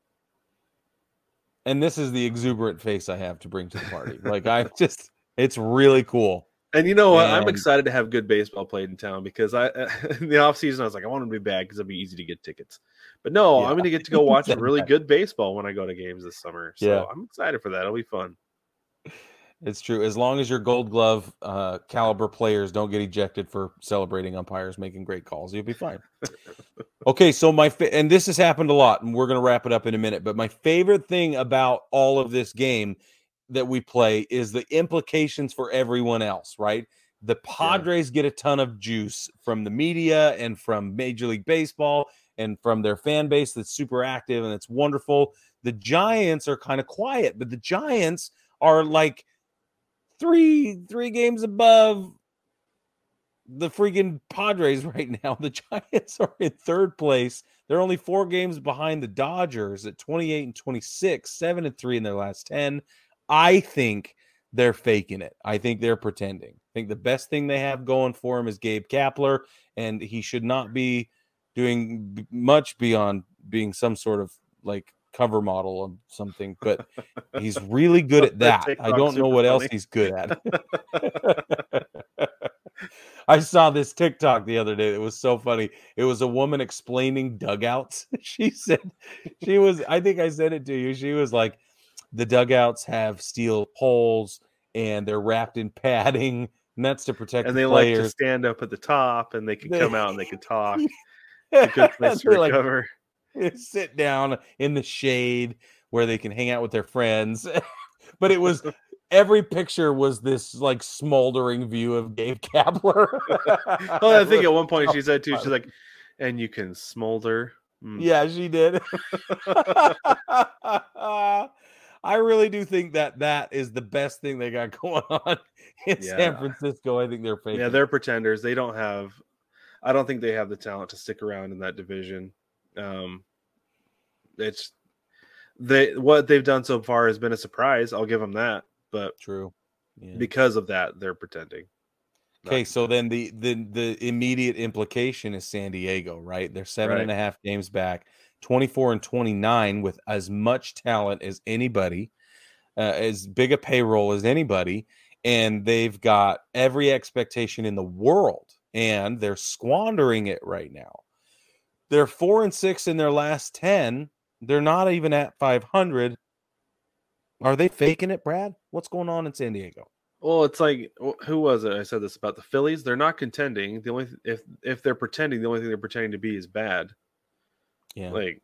And 1.66 1.84
this 1.84 1.98
is 1.98 2.12
the 2.14 2.26
exuberant 2.26 2.80
face 2.80 3.10
I 3.10 3.18
have 3.18 3.40
to 3.40 3.50
bring 3.50 3.68
to 3.70 3.78
the 3.78 3.86
party. 3.86 4.20
like 4.24 4.48
I 4.48 4.64
just, 4.78 5.12
it's 5.38 5.58
really 5.58 6.04
cool. 6.04 6.48
And 6.76 6.88
you 6.88 6.96
know 6.96 7.12
what? 7.14 7.28
I'm 7.28 7.48
excited 7.48 7.86
to 7.86 7.92
have 7.92 8.10
good 8.10 8.28
baseball 8.28 8.66
played 8.66 8.90
in 8.90 8.98
town 8.98 9.24
because 9.24 9.54
I 9.54 9.68
in 10.20 10.28
the 10.30 10.40
off 10.40 10.58
season 10.58 10.82
I 10.82 10.86
was 10.86 10.96
like, 10.96 11.04
I 11.04 11.08
want 11.08 11.24
to 11.24 11.30
be 11.30 11.38
bad 11.38 11.66
because 11.66 11.78
it'll 11.80 11.88
be 11.88 12.00
easy 12.00 12.16
to 12.18 12.24
get 12.24 12.42
tickets. 12.42 12.80
But 13.22 13.32
no, 13.32 13.60
Yeah. 13.62 13.68
I'm 13.68 13.74
going 13.74 13.84
to 13.84 13.92
get 13.92 14.04
to 14.06 14.12
go 14.12 14.22
watch 14.22 14.48
really 14.58 14.82
good 14.82 15.06
baseball 15.06 15.56
when 15.56 15.68
I 15.68 15.72
go 15.72 15.86
to 15.86 15.94
games 15.94 16.24
this 16.24 16.40
summer. 16.40 16.74
So 16.78 16.86
Yeah. 16.88 17.04
I'm 17.12 17.24
excited 17.26 17.62
for 17.62 17.70
that. 17.70 17.82
It'll 17.82 17.94
be 17.94 18.02
fun. 18.02 18.36
It's 19.66 19.80
true. 19.80 20.04
As 20.04 20.18
long 20.18 20.40
as 20.40 20.50
your 20.50 20.60
gold 20.60 20.90
glove 20.90 21.32
uh, 21.42 21.78
caliber 21.88 22.28
players 22.28 22.72
don't 22.72 22.90
get 22.92 23.02
ejected 23.02 23.50
for 23.50 23.72
celebrating 23.80 24.36
umpires 24.36 24.78
making 24.78 25.06
great 25.06 25.24
calls, 25.24 25.54
you'll 25.54 25.64
be 25.64 25.72
fine. 25.74 26.00
okay, 27.08 27.32
so 27.32 27.52
my 27.52 27.70
fa- 27.70 27.94
and 27.94 28.10
this 28.12 28.26
has 28.26 28.36
happened 28.36 28.70
a 28.70 28.74
lot, 28.74 29.04
and 29.04 29.14
we're 29.14 29.28
going 29.28 29.38
to 29.38 29.42
wrap 29.46 29.66
it 29.66 29.72
up 29.72 29.86
in 29.86 29.94
a 29.94 29.98
minute. 29.98 30.22
But 30.24 30.36
my 30.36 30.50
favorite 30.50 31.08
thing 31.08 31.36
about 31.36 31.82
all 31.92 32.20
of 32.20 32.30
this 32.32 32.52
game 32.52 32.98
that 33.54 33.68
we 33.68 33.82
play 33.82 34.22
is 34.30 34.52
the 34.52 34.66
implications 34.70 35.54
for 35.54 35.72
everyone 35.72 36.22
else. 36.22 36.56
Right? 36.60 36.88
The 37.22 37.36
Padres 37.36 38.10
get 38.10 38.26
a 38.26 38.32
ton 38.32 38.60
of 38.60 38.80
juice 38.80 39.30
from 39.42 39.64
the 39.64 39.70
media 39.70 40.32
and 40.32 40.60
from 40.60 40.96
Major 40.96 41.28
League 41.28 41.46
Baseball 41.46 42.10
and 42.38 42.60
from 42.62 42.82
their 42.82 42.98
fan 42.98 43.28
base 43.30 43.54
that's 43.54 43.72
super 43.72 44.04
active 44.04 44.44
and 44.44 44.54
it's 44.54 44.70
wonderful. 44.70 45.34
The 45.64 45.72
Giants 45.72 46.48
are 46.48 46.58
kind 46.58 46.82
of 46.82 46.88
quiet, 46.88 47.40
but 47.40 47.50
the 47.50 47.58
Giants 47.58 48.32
are 48.60 48.84
like 48.84 49.26
three 50.20 50.82
three 50.90 51.10
games 51.10 51.44
above 51.44 52.14
the 53.48 53.70
freaking 53.70 54.20
Padres 54.30 54.86
right 54.86 55.22
now. 55.24 55.36
The 55.40 55.50
Giants 55.50 56.18
are 56.20 56.34
in 56.40 56.52
third 56.52 56.98
place. 56.98 57.44
They're 57.68 57.82
only 57.82 57.98
four 57.98 58.26
games 58.26 58.60
behind 58.60 59.02
the 59.02 59.08
Dodgers 59.08 59.86
at 59.86 59.98
28 59.98 60.44
and 60.44 60.56
26, 60.56 61.30
7 61.30 61.66
and 61.66 61.78
3 61.78 61.98
in 61.98 62.04
their 62.04 62.14
last 62.14 62.48
10. 62.48 62.82
I 63.30 63.60
think 63.60 64.16
they're 64.52 64.74
faking 64.74 65.22
it. 65.22 65.36
I 65.44 65.58
think 65.58 65.82
they're 65.82 65.96
pretending. 65.96 66.54
I 66.56 66.72
think 66.74 66.90
the 66.90 66.96
best 66.96 67.30
thing 67.30 67.48
they 67.48 67.60
have 67.60 67.86
going 67.86 68.14
for 68.14 68.40
him 68.40 68.48
is 68.48 68.58
Gabe 68.58 68.88
Kapler, 68.88 69.40
and 69.78 70.02
he 70.02 70.22
should 70.22 70.44
not 70.44 70.74
be 70.74 71.10
doing 71.56 72.28
much 72.32 72.78
beyond 72.78 73.24
being 73.50 73.74
some 73.74 73.96
sort 73.96 74.22
of 74.22 74.32
like 74.64 74.94
cover 75.14 75.42
model 75.42 75.80
or 75.80 75.92
something, 76.08 76.58
but 76.62 76.88
he's 77.40 77.62
really 77.62 78.02
good 78.04 78.26
at 78.26 78.40
that. 78.40 78.66
I 78.80 78.92
don't 78.92 79.16
know 79.16 79.28
what 79.28 79.46
funny. 79.46 79.48
else 79.48 79.68
he's 79.72 79.86
good 79.86 80.14
at. 80.14 80.40
I 83.28 83.40
saw 83.40 83.70
this 83.70 83.94
TikTok 83.94 84.46
the 84.46 84.58
other 84.58 84.76
day 84.76 84.94
It 84.94 85.00
was 85.00 85.18
so 85.18 85.38
funny. 85.38 85.70
It 85.96 86.04
was 86.04 86.22
a 86.22 86.28
woman 86.28 86.62
explaining 86.62 87.38
dugouts. 87.38 88.08
she 88.22 88.50
said 88.50 88.82
she 89.44 89.58
was 89.58 89.82
I 89.88 90.00
think 90.00 90.20
I 90.20 90.30
said 90.30 90.54
it 90.54 90.66
to 90.66 90.74
you. 90.74 90.94
She 90.94 91.14
was 91.14 91.32
like 91.32 91.58
the 92.14 92.26
dugouts 92.26 92.86
have 92.86 93.22
steel 93.22 93.68
poles 93.78 94.40
and 94.76 95.08
they're 95.08 95.22
wrapped 95.22 95.58
in 95.58 95.70
padding 95.70 96.48
and 96.76 96.86
that's 96.86 97.06
to 97.06 97.14
protect 97.14 97.48
and 97.48 97.58
they 97.58 97.64
the 97.64 97.68
like 97.68 97.96
to 97.96 98.10
stand 98.10 98.46
up 98.46 98.62
at 98.62 98.70
the 98.70 98.78
top 98.78 99.34
and 99.34 99.48
they 99.48 99.56
can 99.56 99.72
come 99.72 99.94
out 99.94 100.10
and 100.10 100.20
they 100.20 100.26
can 100.26 100.40
talk. 100.40 100.80
It's 101.56 101.72
a 101.72 101.76
good 101.76 101.92
place 101.92 102.20
to 102.22 102.30
recover. 102.32 102.90
Like, 103.36 103.56
sit 103.58 103.96
down 103.96 104.40
in 104.58 104.74
the 104.74 104.82
shade 104.82 105.54
where 105.92 106.08
they 106.08 106.18
can 106.18 106.32
hang 106.32 106.50
out 106.50 106.64
with 106.64 106.72
their 106.72 106.82
friends. 106.82 107.48
but 108.20 108.32
it 108.32 108.42
was 108.42 108.64
every 109.12 109.44
picture 109.44 109.94
was 109.94 110.20
this 110.20 110.56
like 110.56 110.82
smoldering 110.82 111.70
view 111.70 111.94
of 111.94 112.16
Gabe 112.16 112.40
Kapler. 112.40 113.08
well, 114.02 114.20
I 114.20 114.26
think 114.26 114.44
at 114.44 114.52
one 114.52 114.66
point 114.66 114.94
she 114.94 115.02
said 115.04 115.22
too, 115.22 115.38
she's 115.38 115.46
like, 115.46 115.70
and 116.18 116.40
you 116.40 116.50
can 116.50 116.74
smolder. 116.74 117.54
Mm. 117.84 118.02
Yeah, 118.02 118.28
she 118.28 118.48
did. 118.48 118.82
I 122.04 122.16
really 122.16 122.50
do 122.50 122.66
think 122.66 122.94
that 122.94 123.20
that 123.20 123.54
is 123.54 123.72
the 123.72 123.82
best 123.82 124.22
thing 124.22 124.38
they 124.38 124.52
got 124.52 124.78
going 124.82 125.04
on 125.10 125.38
in 125.88 125.98
yeah. 126.02 126.18
San 126.18 126.38
Francisco. 126.38 127.00
I 127.00 127.08
think 127.08 127.24
they're 127.24 127.38
fake. 127.38 127.60
Yeah, 127.60 127.70
they're 127.70 127.88
pretenders. 127.88 128.42
They 128.42 128.56
don't 128.56 128.76
have. 128.76 129.14
I 129.82 129.94
don't 129.94 130.06
think 130.06 130.22
they 130.22 130.34
have 130.34 130.50
the 130.50 130.56
talent 130.56 130.90
to 130.92 130.96
stick 130.96 131.22
around 131.22 131.52
in 131.52 131.60
that 131.60 131.76
division. 131.76 132.32
Um, 132.78 133.24
it's 134.38 134.72
they 135.60 135.96
what 135.96 136.28
they've 136.28 136.44
done 136.44 136.64
so 136.64 136.82
far 136.82 137.08
has 137.08 137.20
been 137.20 137.34
a 137.34 137.38
surprise. 137.38 137.94
I'll 137.94 138.06
give 138.06 138.22
them 138.22 138.34
that, 138.34 138.64
but 138.92 139.20
true 139.20 139.54
yeah. 140.00 140.16
because 140.18 140.56
of 140.56 140.68
that, 140.68 141.00
they're 141.00 141.14
pretending. 141.14 141.66
Okay, 142.46 142.66
so 142.66 142.88
then 142.88 143.08
the 143.08 143.32
the 143.38 143.66
the 143.72 144.06
immediate 144.06 144.58
implication 144.58 145.34
is 145.34 145.46
San 145.46 145.72
Diego, 145.72 146.20
right? 146.20 146.54
They're 146.54 146.66
seven 146.66 146.96
right. 146.96 147.02
and 147.02 147.12
a 147.12 147.16
half 147.16 147.42
games 147.42 147.70
back, 147.70 148.06
twenty 148.44 148.68
four 148.68 148.92
and 148.92 149.02
twenty 149.02 149.34
nine, 149.34 149.82
with 149.82 150.00
as 150.08 150.30
much 150.30 150.76
talent 150.76 151.24
as 151.24 151.42
anybody, 151.48 152.12
uh, 152.78 152.82
as 152.82 153.26
big 153.26 153.52
a 153.52 153.58
payroll 153.58 154.12
as 154.12 154.26
anybody, 154.26 154.86
and 155.24 155.66
they've 155.66 156.00
got 156.00 156.42
every 156.54 156.92
expectation 156.92 157.66
in 157.66 157.76
the 157.76 157.84
world, 157.84 158.50
and 158.74 159.20
they're 159.20 159.36
squandering 159.36 160.28
it 160.28 160.40
right 160.44 160.72
now. 160.72 160.92
They're 161.90 162.08
four 162.08 162.44
and 162.44 162.54
six 162.54 162.88
in 162.88 162.98
their 162.98 163.12
last 163.12 163.56
10. 163.56 164.10
They're 164.42 164.62
not 164.62 164.92
even 164.92 165.14
at 165.14 165.38
500. 165.40 166.18
Are 167.42 167.56
they 167.56 167.68
faking 167.68 168.12
it, 168.12 168.24
Brad? 168.24 168.56
What's 168.72 168.88
going 168.88 169.10
on 169.10 169.28
in 169.28 169.34
San 169.34 169.54
Diego? 169.54 169.88
Well, 170.22 170.46
it's 170.46 170.62
like 170.62 170.92
who 171.26 171.40
was 171.40 171.66
it? 171.66 171.74
I 171.74 171.84
said 171.84 172.02
this 172.02 172.16
about 172.16 172.38
the 172.38 172.42
Phillies. 172.42 172.84
They're 172.84 172.96
not 172.96 173.18
contending. 173.18 173.82
The 173.82 173.90
only 173.90 174.08
if 174.24 174.42
if 174.64 174.82
they're 174.82 174.96
pretending, 174.96 175.42
the 175.42 175.48
only 175.48 175.60
thing 175.60 175.68
they're 175.68 175.78
pretending 175.78 176.14
to 176.14 176.18
be 176.18 176.38
is 176.38 176.48
bad. 176.48 176.92
Yeah. 177.96 178.12
Like, 178.12 178.42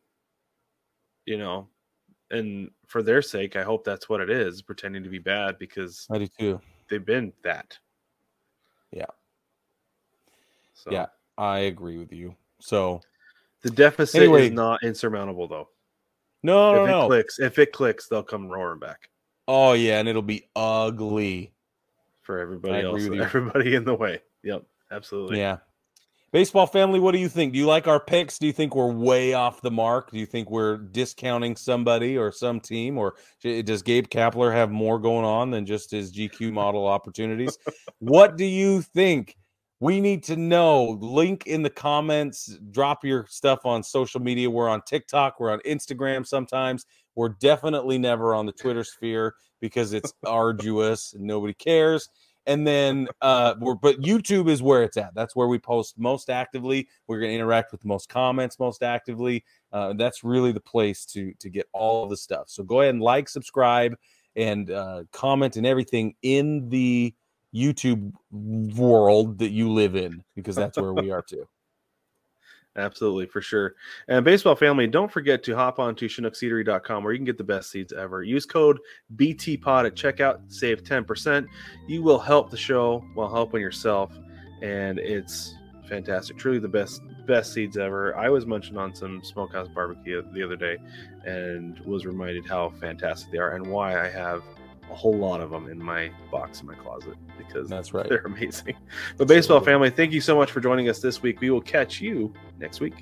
you 1.26 1.38
know, 1.38 1.68
and 2.30 2.70
for 2.86 3.02
their 3.02 3.22
sake, 3.22 3.56
I 3.56 3.62
hope 3.62 3.84
that's 3.84 4.08
what 4.08 4.20
it 4.20 4.30
is, 4.30 4.62
pretending 4.62 5.02
to 5.02 5.08
be 5.08 5.18
bad 5.18 5.58
because 5.58 6.06
I 6.10 6.18
do 6.18 6.28
too. 6.38 6.60
They've 6.88 7.04
been 7.04 7.32
that. 7.44 7.78
Yeah. 8.92 9.06
So. 10.74 10.90
Yeah, 10.90 11.06
I 11.36 11.58
agree 11.60 11.98
with 11.98 12.12
you. 12.12 12.34
So 12.60 13.00
the 13.62 13.70
deficit 13.70 14.22
anyway, 14.22 14.46
is 14.46 14.52
not 14.52 14.82
insurmountable 14.82 15.46
though. 15.48 15.68
No, 16.42 16.70
if 16.70 16.76
no, 16.76 16.84
it 16.84 16.88
no. 16.88 17.06
clicks, 17.06 17.38
if 17.38 17.58
it 17.58 17.72
clicks, 17.72 18.08
they'll 18.08 18.22
come 18.22 18.48
roaring 18.48 18.80
back. 18.80 19.10
Oh 19.46 19.74
yeah, 19.74 19.98
and 19.98 20.08
it'll 20.08 20.22
be 20.22 20.48
ugly 20.56 21.52
for 22.22 22.38
everybody 22.38 22.84
else. 22.84 23.02
Everybody 23.20 23.74
in 23.74 23.84
the 23.84 23.94
way. 23.94 24.20
Yep, 24.44 24.62
absolutely. 24.90 25.38
Yeah. 25.38 25.58
Baseball 26.32 26.66
family, 26.66 27.00
what 27.00 27.12
do 27.12 27.18
you 27.18 27.28
think? 27.28 27.52
Do 27.52 27.58
you 27.58 27.66
like 27.66 27.88
our 27.88 27.98
picks? 27.98 28.38
Do 28.38 28.46
you 28.46 28.52
think 28.52 28.76
we're 28.76 28.92
way 28.92 29.34
off 29.34 29.62
the 29.62 29.70
mark? 29.70 30.12
Do 30.12 30.18
you 30.18 30.26
think 30.26 30.48
we're 30.48 30.76
discounting 30.76 31.56
somebody 31.56 32.16
or 32.16 32.30
some 32.30 32.60
team? 32.60 32.98
Or 32.98 33.14
does 33.42 33.82
Gabe 33.82 34.06
Kapler 34.06 34.52
have 34.52 34.70
more 34.70 35.00
going 35.00 35.24
on 35.24 35.50
than 35.50 35.66
just 35.66 35.90
his 35.90 36.12
GQ 36.12 36.52
model 36.52 36.86
opportunities? 36.86 37.58
what 37.98 38.36
do 38.36 38.44
you 38.44 38.80
think? 38.80 39.36
we 39.80 39.98
need 40.00 40.22
to 40.24 40.36
know. 40.36 40.98
Link 41.00 41.46
in 41.46 41.62
the 41.62 41.70
comments. 41.70 42.58
Drop 42.70 43.02
your 43.02 43.26
stuff 43.28 43.64
on 43.64 43.82
social 43.82 44.20
media. 44.20 44.48
We're 44.48 44.68
on 44.68 44.82
TikTok. 44.86 45.40
We're 45.40 45.50
on 45.50 45.60
Instagram 45.60 46.26
sometimes. 46.26 46.84
We're 47.16 47.30
definitely 47.30 47.98
never 47.98 48.34
on 48.34 48.46
the 48.46 48.52
Twitter 48.52 48.84
sphere 48.84 49.34
because 49.60 49.94
it's 49.94 50.12
arduous 50.26 51.14
and 51.14 51.24
nobody 51.24 51.54
cares. 51.54 52.08
And 52.46 52.66
then 52.66 53.08
uh 53.20 53.54
we're 53.60 53.74
but 53.74 54.00
YouTube 54.00 54.48
is 54.48 54.62
where 54.62 54.82
it's 54.82 54.96
at. 54.96 55.14
That's 55.14 55.36
where 55.36 55.48
we 55.48 55.58
post 55.58 55.98
most 55.98 56.30
actively. 56.30 56.88
We're 57.06 57.20
gonna 57.20 57.32
interact 57.32 57.72
with 57.72 57.82
the 57.82 57.88
most 57.88 58.08
comments 58.08 58.58
most 58.58 58.82
actively. 58.82 59.44
Uh, 59.72 59.92
that's 59.92 60.24
really 60.24 60.52
the 60.52 60.60
place 60.60 61.04
to 61.06 61.32
to 61.40 61.50
get 61.50 61.66
all 61.72 62.08
the 62.08 62.16
stuff. 62.16 62.48
So 62.48 62.62
go 62.62 62.80
ahead 62.80 62.94
and 62.94 63.02
like, 63.02 63.28
subscribe, 63.28 63.96
and 64.36 64.70
uh, 64.70 65.04
comment 65.12 65.56
and 65.56 65.66
everything 65.66 66.14
in 66.22 66.68
the 66.68 67.14
YouTube 67.54 68.12
world 68.32 69.38
that 69.38 69.50
you 69.50 69.70
live 69.70 69.96
in 69.96 70.22
because 70.36 70.56
that's 70.56 70.78
where 70.78 70.94
we 70.94 71.10
are 71.10 71.22
too. 71.22 71.46
Absolutely, 72.80 73.26
for 73.26 73.40
sure. 73.40 73.74
And 74.08 74.24
baseball 74.24 74.56
family, 74.56 74.86
don't 74.86 75.10
forget 75.10 75.42
to 75.44 75.54
hop 75.54 75.78
on 75.78 75.94
to 75.96 76.06
ChinookSeedery.com 76.06 77.04
where 77.04 77.12
you 77.12 77.18
can 77.18 77.26
get 77.26 77.38
the 77.38 77.44
best 77.44 77.70
seeds 77.70 77.92
ever. 77.92 78.22
Use 78.22 78.46
code 78.46 78.78
BTPOD 79.16 79.86
at 79.86 79.94
checkout, 79.94 80.40
save 80.48 80.82
10%. 80.82 81.46
You 81.86 82.02
will 82.02 82.18
help 82.18 82.50
the 82.50 82.56
show 82.56 83.04
while 83.14 83.28
helping 83.32 83.60
yourself. 83.60 84.12
And 84.62 84.98
it's 84.98 85.54
fantastic. 85.88 86.38
Truly 86.38 86.58
the 86.58 86.68
best 86.68 87.02
best 87.26 87.52
seeds 87.52 87.76
ever. 87.76 88.16
I 88.16 88.28
was 88.28 88.46
munching 88.46 88.76
on 88.76 88.94
some 88.94 89.22
smokehouse 89.22 89.68
barbecue 89.68 90.22
the 90.32 90.42
other 90.42 90.56
day 90.56 90.78
and 91.24 91.78
was 91.80 92.06
reminded 92.06 92.46
how 92.46 92.70
fantastic 92.80 93.30
they 93.30 93.38
are 93.38 93.54
and 93.54 93.66
why 93.66 94.00
I 94.00 94.08
have– 94.08 94.42
a 94.90 94.94
whole 94.94 95.16
lot 95.16 95.40
of 95.40 95.50
them 95.50 95.68
in 95.68 95.82
my 95.82 96.10
box 96.30 96.60
in 96.60 96.66
my 96.66 96.74
closet 96.74 97.14
because 97.38 97.68
that's 97.68 97.94
right. 97.94 98.08
They're 98.08 98.22
amazing. 98.24 98.76
But 99.16 99.28
baseball 99.28 99.60
family, 99.60 99.90
thank 99.90 100.12
you 100.12 100.20
so 100.20 100.36
much 100.36 100.50
for 100.50 100.60
joining 100.60 100.88
us 100.88 101.00
this 101.00 101.22
week. 101.22 101.40
We 101.40 101.50
will 101.50 101.60
catch 101.60 102.00
you 102.00 102.32
next 102.58 102.80
week. 102.80 102.94